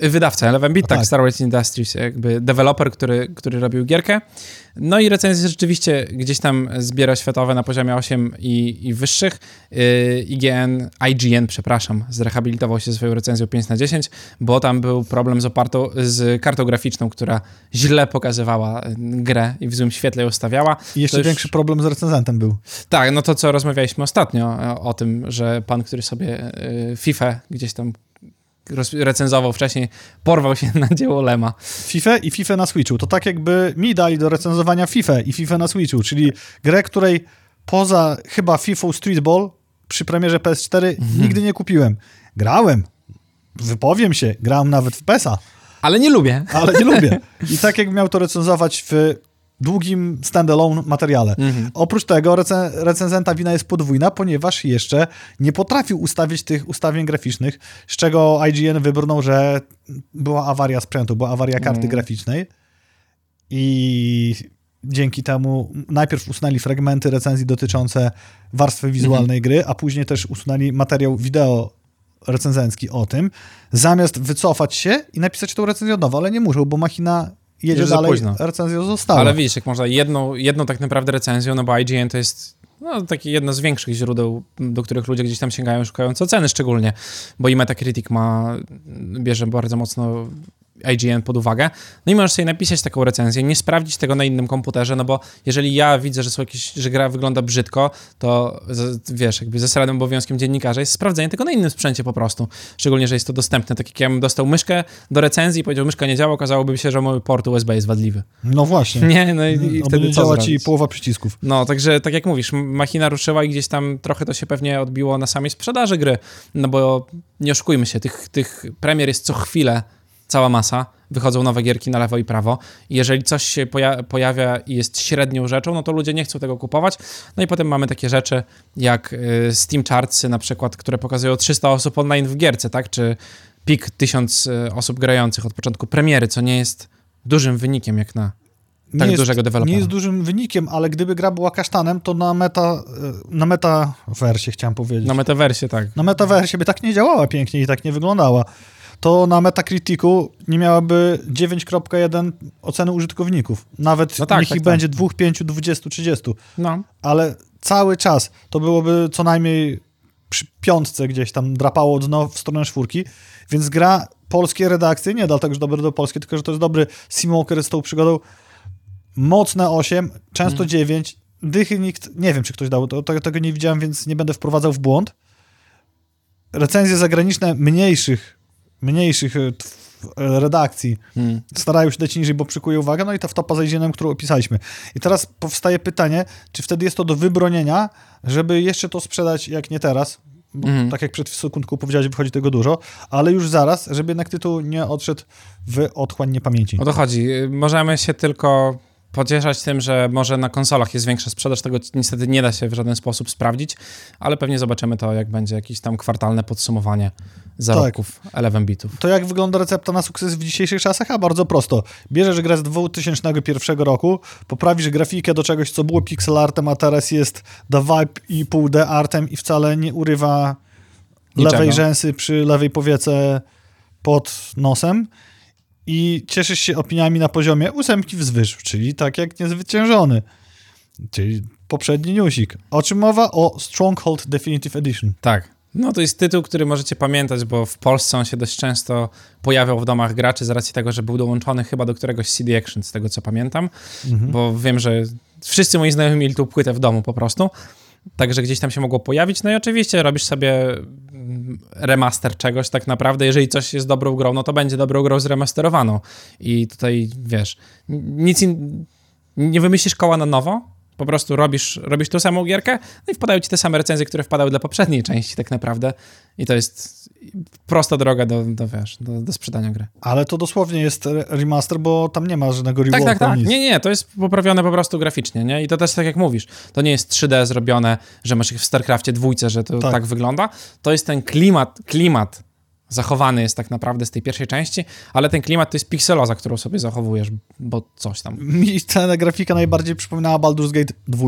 Wydawca 0.00 0.48
Eleven 0.48 0.72
Bit, 0.72 0.86
tak, 0.86 0.98
tak, 0.98 1.06
Star 1.06 1.20
Wars 1.20 1.40
Industries, 1.40 1.94
jakby 1.94 2.40
deweloper, 2.40 2.90
który, 2.90 3.28
który 3.34 3.60
robił 3.60 3.84
gierkę. 3.84 4.20
No 4.76 5.00
i 5.00 5.08
recenzje 5.08 5.48
rzeczywiście 5.48 6.06
gdzieś 6.12 6.38
tam 6.38 6.68
zbiera 6.78 7.16
światowe 7.16 7.54
na 7.54 7.62
poziomie 7.62 7.94
8 7.94 8.34
i, 8.38 8.88
i 8.88 8.94
wyższych. 8.94 9.38
Yy, 9.70 10.22
IGN, 10.22 10.88
IGN, 11.10 11.46
przepraszam, 11.46 12.04
zrehabilitował 12.08 12.80
się 12.80 12.92
swoją 12.92 13.14
recenzją 13.14 13.46
5 13.46 13.68
na 13.68 13.76
10, 13.76 14.10
bo 14.40 14.60
tam 14.60 14.80
był 14.80 15.04
problem 15.04 15.40
z 15.40 15.44
opartą, 15.44 15.88
z 15.96 16.42
kartą 16.42 16.64
graficzną, 16.64 17.10
która 17.10 17.40
źle 17.74 18.06
pokazywała 18.06 18.82
grę 18.98 19.54
i 19.60 19.68
w 19.68 19.74
złym 19.74 19.90
świetle 19.90 20.22
ją 20.22 20.30
stawiała. 20.30 20.76
I 20.96 21.00
jeszcze 21.00 21.22
większy 21.22 21.48
problem 21.48 21.82
z 21.82 21.84
recenzentem 21.84 22.38
był. 22.38 22.56
Tak, 22.88 23.12
no 23.12 23.22
to 23.22 23.34
co 23.34 23.52
rozmawialiśmy 23.52 24.04
ostatnio 24.04 24.46
o, 24.46 24.80
o 24.80 24.94
tym, 24.94 25.30
że 25.30 25.62
pan, 25.66 25.82
który 25.82 26.02
sobie 26.02 26.52
yy, 26.88 26.96
FIFA 26.96 27.40
gdzieś 27.50 27.72
tam 27.72 27.92
recenzował 28.92 29.52
wcześniej, 29.52 29.88
porwał 30.24 30.56
się 30.56 30.72
na 30.74 30.88
dzieło 30.94 31.22
Lema. 31.22 31.54
FIFA 31.62 32.16
i 32.16 32.30
FIFA 32.30 32.56
na 32.56 32.66
Switchu. 32.66 32.98
To 32.98 33.06
tak 33.06 33.26
jakby 33.26 33.74
mi 33.76 33.94
dali 33.94 34.18
do 34.18 34.28
recenzowania 34.28 34.86
FIFA 34.86 35.20
i 35.20 35.32
FIFA 35.32 35.58
na 35.58 35.68
Switchu, 35.68 36.02
czyli 36.02 36.32
grę, 36.64 36.82
której 36.82 37.24
poza 37.66 38.16
chyba 38.28 38.58
FIFA 38.58 38.92
Streetball 38.92 39.50
przy 39.88 40.04
premierze 40.04 40.38
PS4 40.38 40.88
mhm. 40.88 41.22
nigdy 41.22 41.42
nie 41.42 41.52
kupiłem. 41.52 41.96
Grałem, 42.36 42.84
wypowiem 43.56 44.14
się, 44.14 44.34
grałem 44.40 44.70
nawet 44.70 44.96
w 44.96 45.02
PESA. 45.02 45.38
Ale 45.82 46.00
nie 46.00 46.10
lubię. 46.10 46.44
Ale 46.52 46.72
nie 46.72 46.84
lubię. 46.84 47.20
I 47.54 47.58
tak 47.58 47.78
jak 47.78 47.92
miał 47.92 48.08
to 48.08 48.18
recenzować 48.18 48.84
w 48.90 49.14
długim 49.60 50.20
standalone 50.24 50.82
materiale. 50.86 51.34
Mhm. 51.38 51.70
Oprócz 51.74 52.04
tego 52.04 52.36
recen 52.36 52.70
recenzenta 52.74 53.34
wina 53.34 53.52
jest 53.52 53.64
podwójna, 53.64 54.10
ponieważ 54.10 54.64
jeszcze 54.64 55.06
nie 55.40 55.52
potrafił 55.52 56.00
ustawić 56.00 56.42
tych 56.42 56.68
ustawień 56.68 57.06
graficznych, 57.06 57.58
z 57.86 57.96
czego 57.96 58.40
IGN 58.46 58.80
wybrnął, 58.80 59.22
że 59.22 59.60
była 60.14 60.46
awaria 60.46 60.80
sprzętu, 60.80 61.16
była 61.16 61.30
awaria 61.30 61.60
karty 61.60 61.80
mhm. 61.80 61.90
graficznej 61.90 62.46
i 63.50 64.34
dzięki 64.84 65.22
temu 65.22 65.72
najpierw 65.88 66.28
usunęli 66.28 66.58
fragmenty 66.58 67.10
recenzji 67.10 67.46
dotyczące 67.46 68.10
warstwy 68.52 68.90
wizualnej 68.90 69.38
mhm. 69.38 69.42
gry, 69.42 69.64
a 69.66 69.74
później 69.74 70.06
też 70.06 70.26
usunęli 70.26 70.72
materiał 70.72 71.16
wideo 71.16 71.78
recenzencki 72.26 72.90
o 72.90 73.06
tym, 73.06 73.30
zamiast 73.72 74.20
wycofać 74.20 74.74
się 74.74 75.04
i 75.12 75.20
napisać 75.20 75.54
tą 75.54 75.66
recenzję 75.66 75.94
od 75.94 76.00
nowa, 76.00 76.18
ale 76.18 76.30
nie 76.30 76.40
muszą, 76.40 76.64
bo 76.64 76.76
machina 76.76 77.30
jedzie 77.62 77.80
Już 77.80 77.90
dalej, 77.90 78.12
recenzją 78.38 78.84
została. 78.84 79.20
Ale 79.20 79.34
widzisz, 79.34 79.56
jak 79.56 79.66
można 79.66 79.86
jedną, 79.86 80.34
jedną 80.34 80.66
tak 80.66 80.80
naprawdę 80.80 81.12
recenzją, 81.12 81.54
no 81.54 81.64
bo 81.64 81.78
IGN 81.78 82.08
to 82.08 82.18
jest 82.18 82.58
no, 82.80 83.02
takie 83.02 83.30
jedno 83.30 83.52
z 83.52 83.60
większych 83.60 83.94
źródeł, 83.94 84.42
do 84.58 84.82
których 84.82 85.08
ludzie 85.08 85.24
gdzieś 85.24 85.38
tam 85.38 85.50
sięgają, 85.50 85.84
szukając 85.84 86.22
oceny 86.22 86.48
szczególnie, 86.48 86.92
bo 87.38 87.48
i 87.48 87.56
Metacritic 87.56 88.10
ma, 88.10 88.56
bierze 89.18 89.46
bardzo 89.46 89.76
mocno 89.76 90.28
IGN 90.92 91.22
pod 91.22 91.36
uwagę. 91.36 91.70
No 92.06 92.12
i 92.12 92.14
możesz 92.14 92.32
sobie 92.32 92.46
napisać 92.46 92.82
taką 92.82 93.04
recenzję, 93.04 93.42
nie 93.42 93.56
sprawdzić 93.56 93.96
tego 93.96 94.14
na 94.14 94.24
innym 94.24 94.46
komputerze, 94.46 94.96
no 94.96 95.04
bo 95.04 95.20
jeżeli 95.46 95.74
ja 95.74 95.98
widzę, 95.98 96.22
że, 96.22 96.30
są 96.30 96.42
jakieś, 96.42 96.72
że 96.72 96.90
gra 96.90 97.08
wygląda 97.08 97.42
brzydko, 97.42 97.90
to 98.18 98.60
wiesz, 99.08 99.40
jakby 99.40 99.58
zasadnym 99.58 99.96
obowiązkiem 99.96 100.38
dziennikarza 100.38 100.80
jest 100.80 100.92
sprawdzenie 100.92 101.28
tego 101.28 101.44
na 101.44 101.52
innym 101.52 101.70
sprzęcie 101.70 102.04
po 102.04 102.12
prostu. 102.12 102.48
Szczególnie, 102.76 103.08
że 103.08 103.14
jest 103.14 103.26
to 103.26 103.32
dostępne. 103.32 103.76
Tak 103.76 103.88
jak 103.88 104.00
ja 104.00 104.08
bym 104.08 104.20
dostał 104.20 104.46
myszkę 104.46 104.84
do 105.10 105.20
recenzji 105.20 105.60
i 105.60 105.64
powiedział, 105.64 105.86
myszka 105.86 106.06
nie 106.06 106.16
działa, 106.16 106.34
okazałoby 106.34 106.78
się, 106.78 106.90
że 106.90 107.00
mój 107.00 107.20
port 107.20 107.48
USB 107.48 107.74
jest 107.74 107.86
wadliwy. 107.86 108.22
No 108.44 108.66
właśnie. 108.66 109.00
Nie, 109.00 109.34
no 109.34 109.48
i, 109.48 109.54
i 109.54 109.80
no, 109.80 109.86
wtedy 109.86 110.10
działa 110.10 110.38
ci 110.38 110.60
połowa 110.60 110.88
przycisków. 110.88 111.38
No, 111.42 111.64
także 111.64 112.00
tak 112.00 112.14
jak 112.14 112.26
mówisz, 112.26 112.52
machina 112.52 113.08
ruszyła 113.08 113.44
i 113.44 113.48
gdzieś 113.48 113.68
tam 113.68 113.98
trochę 114.02 114.24
to 114.24 114.34
się 114.34 114.46
pewnie 114.46 114.80
odbiło 114.80 115.18
na 115.18 115.26
samej 115.26 115.50
sprzedaży 115.50 115.98
gry, 115.98 116.18
no 116.54 116.68
bo 116.68 117.06
nie 117.40 117.52
oszukujmy 117.52 117.86
się, 117.86 118.00
tych, 118.00 118.28
tych 118.28 118.64
premier 118.80 119.08
jest 119.08 119.24
co 119.24 119.32
chwilę 119.34 119.82
cała 120.28 120.48
masa, 120.48 120.86
wychodzą 121.10 121.42
nowe 121.42 121.62
gierki 121.62 121.90
na 121.90 121.98
lewo 121.98 122.18
i 122.18 122.24
prawo. 122.24 122.58
I 122.90 122.94
jeżeli 122.94 123.22
coś 123.22 123.42
się 123.42 123.66
poja 123.66 124.02
pojawia 124.02 124.56
i 124.56 124.74
jest 124.74 125.00
średnią 125.00 125.48
rzeczą, 125.48 125.74
no 125.74 125.82
to 125.82 125.92
ludzie 125.92 126.14
nie 126.14 126.24
chcą 126.24 126.38
tego 126.38 126.56
kupować. 126.56 126.98
No 127.36 127.42
i 127.42 127.46
potem 127.46 127.68
mamy 127.68 127.86
takie 127.86 128.08
rzeczy 128.08 128.42
jak 128.76 129.12
y, 129.12 129.54
Steam 129.54 129.84
Chartsy 129.84 130.28
na 130.28 130.38
przykład, 130.38 130.76
które 130.76 130.98
pokazują 130.98 131.36
300 131.36 131.70
osób 131.70 131.98
online 131.98 132.26
w 132.26 132.36
gierce, 132.36 132.70
tak? 132.70 132.90
Czy 132.90 133.16
pik 133.64 133.90
tysiąc 133.90 134.46
e, 134.46 134.74
osób 134.74 134.98
grających 134.98 135.46
od 135.46 135.54
początku 135.54 135.86
premiery, 135.86 136.28
co 136.28 136.40
nie 136.40 136.58
jest 136.58 136.88
dużym 137.26 137.56
wynikiem 137.56 137.98
jak 137.98 138.14
na 138.14 138.32
nie 138.94 138.98
tak 138.98 139.08
jest, 139.10 139.22
dużego 139.22 139.42
dewelopera. 139.42 139.70
Nie 139.70 139.76
jest 139.76 139.88
dużym 139.88 140.24
wynikiem, 140.24 140.68
ale 140.68 140.90
gdyby 140.90 141.14
gra 141.14 141.30
była 141.30 141.50
kasztanem, 141.50 142.00
to 142.00 142.14
na 142.14 142.34
meta, 142.34 142.82
e, 143.32 143.36
na 143.36 143.46
metaversie 143.46 144.52
chciałem 144.52 144.74
powiedzieć. 144.74 145.08
Na 145.08 145.14
metaversie, 145.14 145.68
tak. 145.68 145.96
Na 145.96 146.02
metaversie 146.02 146.58
by 146.58 146.64
tak 146.64 146.82
nie 146.82 146.94
działała 146.94 147.26
pięknie 147.26 147.60
i 147.60 147.66
tak 147.66 147.84
nie 147.84 147.92
wyglądała. 147.92 148.44
To 149.00 149.26
na 149.26 149.40
Metacriticu 149.40 150.32
nie 150.48 150.58
miałaby 150.58 151.18
9.1 151.30 152.32
oceny 152.62 152.92
użytkowników. 152.92 153.66
Nawet 153.78 154.18
No 154.18 154.26
tak, 154.26 154.40
niech 154.40 154.48
tak, 154.48 154.56
ich 154.56 154.62
tak. 154.62 154.72
będzie 154.72 154.88
2, 154.88 155.06
5, 155.16 155.42
20, 155.44 155.90
30. 155.90 156.30
No, 156.58 156.82
Ale 157.02 157.34
cały 157.60 157.96
czas 157.96 158.30
to 158.50 158.60
byłoby 158.60 159.08
co 159.12 159.24
najmniej 159.24 159.80
przy 160.28 160.46
piątce 160.60 161.08
gdzieś 161.08 161.32
tam 161.32 161.54
drapało 161.54 161.98
dno 161.98 162.28
w 162.28 162.38
stronę 162.38 162.64
czwórki, 162.64 163.04
więc 163.50 163.68
gra 163.68 164.06
polskie 164.28 164.68
redakcje, 164.68 165.14
nie 165.14 165.26
dlatego, 165.26 165.54
że 165.54 165.60
dobre 165.60 165.82
do 165.82 165.92
polskie, 165.92 166.20
tylko 166.20 166.36
że 166.36 166.42
to 166.42 166.52
jest 166.52 166.60
dobry 166.60 166.86
Simwalker 167.08 167.64
z 167.64 167.68
tą 167.68 167.82
przygodą, 167.82 168.18
mocne 169.16 169.70
8, 169.70 170.10
często 170.32 170.52
Mhm. 170.62 170.68
9, 170.68 171.16
dychy 171.42 171.78
nikt, 171.78 172.16
nie 172.16 172.34
wiem 172.34 172.42
czy 172.42 172.52
ktoś 172.52 172.68
dał, 172.68 172.86
to, 172.86 173.02
to, 173.02 173.20
tego 173.20 173.38
nie 173.38 173.52
widziałem, 173.52 173.80
więc 173.80 174.06
nie 174.06 174.16
będę 174.16 174.34
wprowadzał 174.34 174.72
w 174.72 174.78
błąd. 174.78 175.14
Recenzje 176.52 176.96
zagraniczne 176.96 177.54
mniejszych, 177.54 178.37
mniejszych 178.82 179.36
e, 179.36 179.40
e, 179.40 180.40
redakcji 180.40 180.96
mm. 181.16 181.40
starają 181.56 181.90
się 181.90 181.98
dać 181.98 182.16
niżej, 182.16 182.34
bo 182.34 182.44
przykuje 182.44 182.80
uwagę, 182.80 183.04
no 183.04 183.12
i 183.12 183.18
ta 183.18 183.28
wtopa 183.28 183.54
za 183.54 183.64
Izienem, 183.64 183.92
którą 183.92 184.10
opisaliśmy. 184.10 184.58
I 184.94 185.00
teraz 185.00 185.26
powstaje 185.26 185.78
pytanie, 185.78 186.24
czy 186.52 186.62
wtedy 186.62 186.84
jest 186.84 186.96
to 186.96 187.04
do 187.04 187.16
wybronienia, 187.16 187.88
żeby 188.24 188.62
jeszcze 188.62 188.88
to 188.88 189.00
sprzedać, 189.00 189.48
jak 189.48 189.70
nie 189.70 189.80
teraz, 189.80 190.18
bo 190.54 190.68
Mhm. 190.68 190.90
tak 190.90 191.02
jak 191.02 191.12
przed 191.12 191.28
sekundką 191.28 191.76
powiedziałeś, 191.76 192.08
wychodzi 192.08 192.30
tego 192.30 192.50
dużo, 192.50 192.78
ale 193.10 193.32
już 193.32 193.48
zaraz, 193.48 193.88
żeby 193.90 194.10
jednak 194.10 194.28
tytuł 194.28 194.60
nie 194.60 194.86
odszedł 194.86 195.22
w 195.66 195.88
otchłań 195.94 196.30
niepamięci. 196.30 196.78
o 196.80 196.84
to 196.84 196.92
chodzi. 196.92 197.28
Możemy 197.50 197.98
się 197.98 198.14
tylko 198.14 198.78
pocieszać 199.12 199.62
tym, 199.62 199.80
że 199.80 200.08
może 200.12 200.36
na 200.36 200.48
konsolach 200.48 200.94
jest 200.94 201.06
większa 201.06 201.30
sprzedaż, 201.30 201.62
tego 201.62 201.78
niestety 201.94 202.28
nie 202.28 202.42
da 202.42 202.52
się 202.52 202.68
w 202.68 202.74
żaden 202.74 202.96
sposób 202.96 203.30
sprawdzić, 203.30 203.76
ale 204.20 204.36
pewnie 204.36 204.58
zobaczymy 204.58 204.96
to, 204.96 205.12
jak 205.12 205.30
będzie 205.30 205.54
jakieś 205.54 205.80
tam 205.80 205.96
kwartalne 205.96 206.44
podsumowanie 206.44 207.10
zarobków 207.58 208.20
11 208.24 208.60
bitów. 208.60 208.98
To 208.98 209.08
jak 209.08 209.26
wygląda 209.26 209.58
recepta 209.58 209.92
na 209.92 210.02
sukces 210.02 210.34
w 210.34 210.38
dzisiejszych 210.38 210.82
czasach? 210.82 211.10
A 211.10 211.18
bardzo 211.18 211.46
prosto. 211.46 211.82
Bierzesz 212.12 212.40
grę 212.40 212.56
z 212.56 212.62
2001 212.62 213.78
roku, 213.78 214.20
poprawisz 214.46 214.90
grafikę 214.90 215.34
do 215.34 215.42
czegoś, 215.42 215.70
co 215.70 215.84
było 215.84 216.02
pixel 216.02 216.38
artem, 216.38 216.68
a 216.68 216.76
teraz 216.76 217.10
jest 217.10 217.42
da 217.70 217.80
vibe 217.80 218.20
i 218.28 218.46
pół 218.46 218.68
D 218.68 218.86
artem 218.86 219.30
i 219.30 219.36
wcale 219.36 219.76
nie 219.76 219.94
urywa 219.94 220.56
Niczego. 221.36 221.52
lewej 221.52 221.72
rzęsy 221.72 222.12
przy 222.12 222.44
lewej 222.44 222.70
powiece 222.70 223.40
pod 224.02 224.52
nosem 224.56 225.06
i 225.90 226.24
cieszysz 226.28 226.60
się 226.60 226.76
opiniami 226.76 227.18
na 227.20 227.28
poziomie 227.28 227.72
ósemki 227.72 228.16
wzwyż, 228.16 228.56
czyli 228.56 228.94
tak 228.94 229.18
jak 229.18 229.40
niezwyciężony. 229.40 230.22
Czyli 231.10 231.42
poprzedni 231.68 232.12
newsik. 232.12 232.58
O 232.70 232.82
czym 232.82 232.98
mowa? 232.98 233.30
O 233.30 233.56
Stronghold 233.60 234.26
Definitive 234.28 234.76
Edition. 234.76 235.12
Tak. 235.20 235.48
No 235.74 235.92
to 235.92 236.00
jest 236.00 236.18
tytuł, 236.18 236.42
który 236.42 236.66
możecie 236.66 236.96
pamiętać, 236.96 237.44
bo 237.44 237.66
w 237.66 237.78
Polsce 237.78 238.18
on 238.18 238.24
się 238.24 238.36
dość 238.36 238.56
często 238.56 239.08
pojawiał 239.42 239.80
w 239.80 239.84
domach 239.84 240.14
graczy 240.14 240.44
z 240.44 240.50
racji 240.50 240.74
tego, 240.74 240.92
że 240.92 241.02
był 241.02 241.18
dołączony 241.18 241.64
chyba 241.64 241.84
do 241.84 241.94
któregoś 241.94 242.30
CD 242.30 242.56
Action, 242.56 242.82
z 242.82 242.92
tego 242.92 243.08
co 243.08 243.22
pamiętam, 243.22 243.70
Mhm. 244.10 244.30
bo 244.32 244.58
wiem, 244.58 244.78
że 244.78 245.02
wszyscy 245.44 245.78
moi 245.78 245.90
znajomi 245.90 246.16
mieli 246.16 246.34
tą 246.34 246.46
płytę 246.46 246.72
w 246.72 246.78
domu 246.78 247.02
po 247.02 247.12
prostu, 247.12 247.50
także 248.16 248.42
gdzieś 248.42 248.60
tam 248.60 248.70
się 248.70 248.80
mogło 248.80 249.00
pojawić. 249.00 249.42
No 249.42 249.50
i 249.50 249.54
oczywiście 249.54 250.02
robisz 250.02 250.24
sobie 250.24 250.68
mm, 250.68 251.58
remaster 251.76 252.36
czegoś 252.36 252.70
tak 252.70 252.86
naprawdę. 252.86 253.26
Jeżeli 253.26 253.48
coś 253.48 253.74
jest 253.74 253.86
dobrą 253.86 254.14
grą, 254.14 254.32
no 254.32 254.42
to 254.42 254.52
będzie 254.52 254.76
dobrą 254.76 255.02
grą 255.02 255.20
zremasterowaną. 255.20 256.00
I 256.40 256.66
tutaj, 256.66 257.10
wiesz, 257.18 257.56
nic 257.88 258.42
in... 258.42 258.84
nie 259.36 259.60
wymyślisz 259.60 259.94
koła 259.94 260.16
na 260.16 260.26
nowo, 260.26 260.77
po 260.98 261.06
prostu 261.06 261.36
robisz, 261.36 261.80
robisz 261.82 262.08
tą 262.08 262.20
samą 262.20 262.44
gierkę, 262.44 262.78
no 263.06 263.10
i 263.12 263.14
wpadają 263.14 263.40
ci 263.40 263.48
te 263.48 263.56
same 263.56 263.78
recenzje, 263.78 264.06
które 264.06 264.24
wpadały 264.24 264.50
dla 264.50 264.58
poprzedniej 264.58 265.02
części 265.02 265.36
tak 265.36 265.50
naprawdę. 265.50 265.92
I 266.38 266.46
to 266.46 266.54
jest 266.54 267.08
prosta 267.66 267.96
droga 267.96 268.26
do, 268.26 268.44
do 268.46 268.68
wiesz, 268.68 268.96
do, 269.00 269.20
do 269.22 269.32
sprzedania 269.32 269.70
gry. 269.70 269.86
Ale 270.00 270.24
to 270.24 270.38
dosłownie 270.38 270.80
jest 270.80 271.06
re- 271.06 271.24
remaster, 271.28 271.78
bo 271.80 272.08
tam 272.08 272.26
nie 272.26 272.36
ma 272.36 272.52
żadnego 272.52 272.84
Tak, 272.84 272.92
reworku. 272.92 273.06
tak, 273.18 273.18
tak. 273.18 273.38
nic. 273.38 273.48
Nie, 273.48 273.58
nie, 273.60 273.80
to 273.80 273.90
jest 273.90 274.08
poprawione 274.20 274.62
po 274.62 274.70
prostu 274.72 274.98
graficznie, 274.98 275.44
nie? 275.44 275.62
I 275.62 275.68
to 275.68 275.76
też 275.76 275.92
tak 275.92 276.06
jak 276.06 276.16
mówisz, 276.16 276.46
to 276.72 276.82
nie 276.82 276.90
jest 276.90 277.10
3D 277.12 277.46
zrobione, 277.46 277.98
że 278.24 278.36
masz 278.36 278.52
ich 278.52 278.58
w 278.60 278.64
StarCraftie 278.64 279.12
dwójce, 279.12 279.50
że 279.50 279.64
to 279.64 279.78
Tak. 279.78 279.92
tak. 279.92 280.06
wygląda. 280.06 280.48
To 280.82 280.92
jest 280.92 281.06
ten 281.06 281.22
klimat, 281.22 281.78
klimat 281.86 282.42
zachowany 282.88 283.42
jest 283.42 283.56
tak 283.56 283.70
naprawdę 283.70 284.06
z 284.06 284.10
tej 284.10 284.22
pierwszej 284.22 284.46
części, 284.46 284.84
ale 285.12 285.28
ten 285.28 285.42
klimat 285.42 285.70
to 285.70 285.76
jest 285.76 285.88
pikseloza, 285.88 286.34
którą 286.34 286.56
sobie 286.56 286.78
zachowujesz, 286.78 287.28
bo 287.60 287.88
coś 287.96 288.22
tam. 288.22 288.36
Mi 288.40 288.80
ta 288.80 289.16
grafika 289.16 289.54
najbardziej 289.54 289.96
przypominała 289.96 290.38
Baldur's 290.38 290.72
Gate 290.72 290.94
2. 291.08 291.26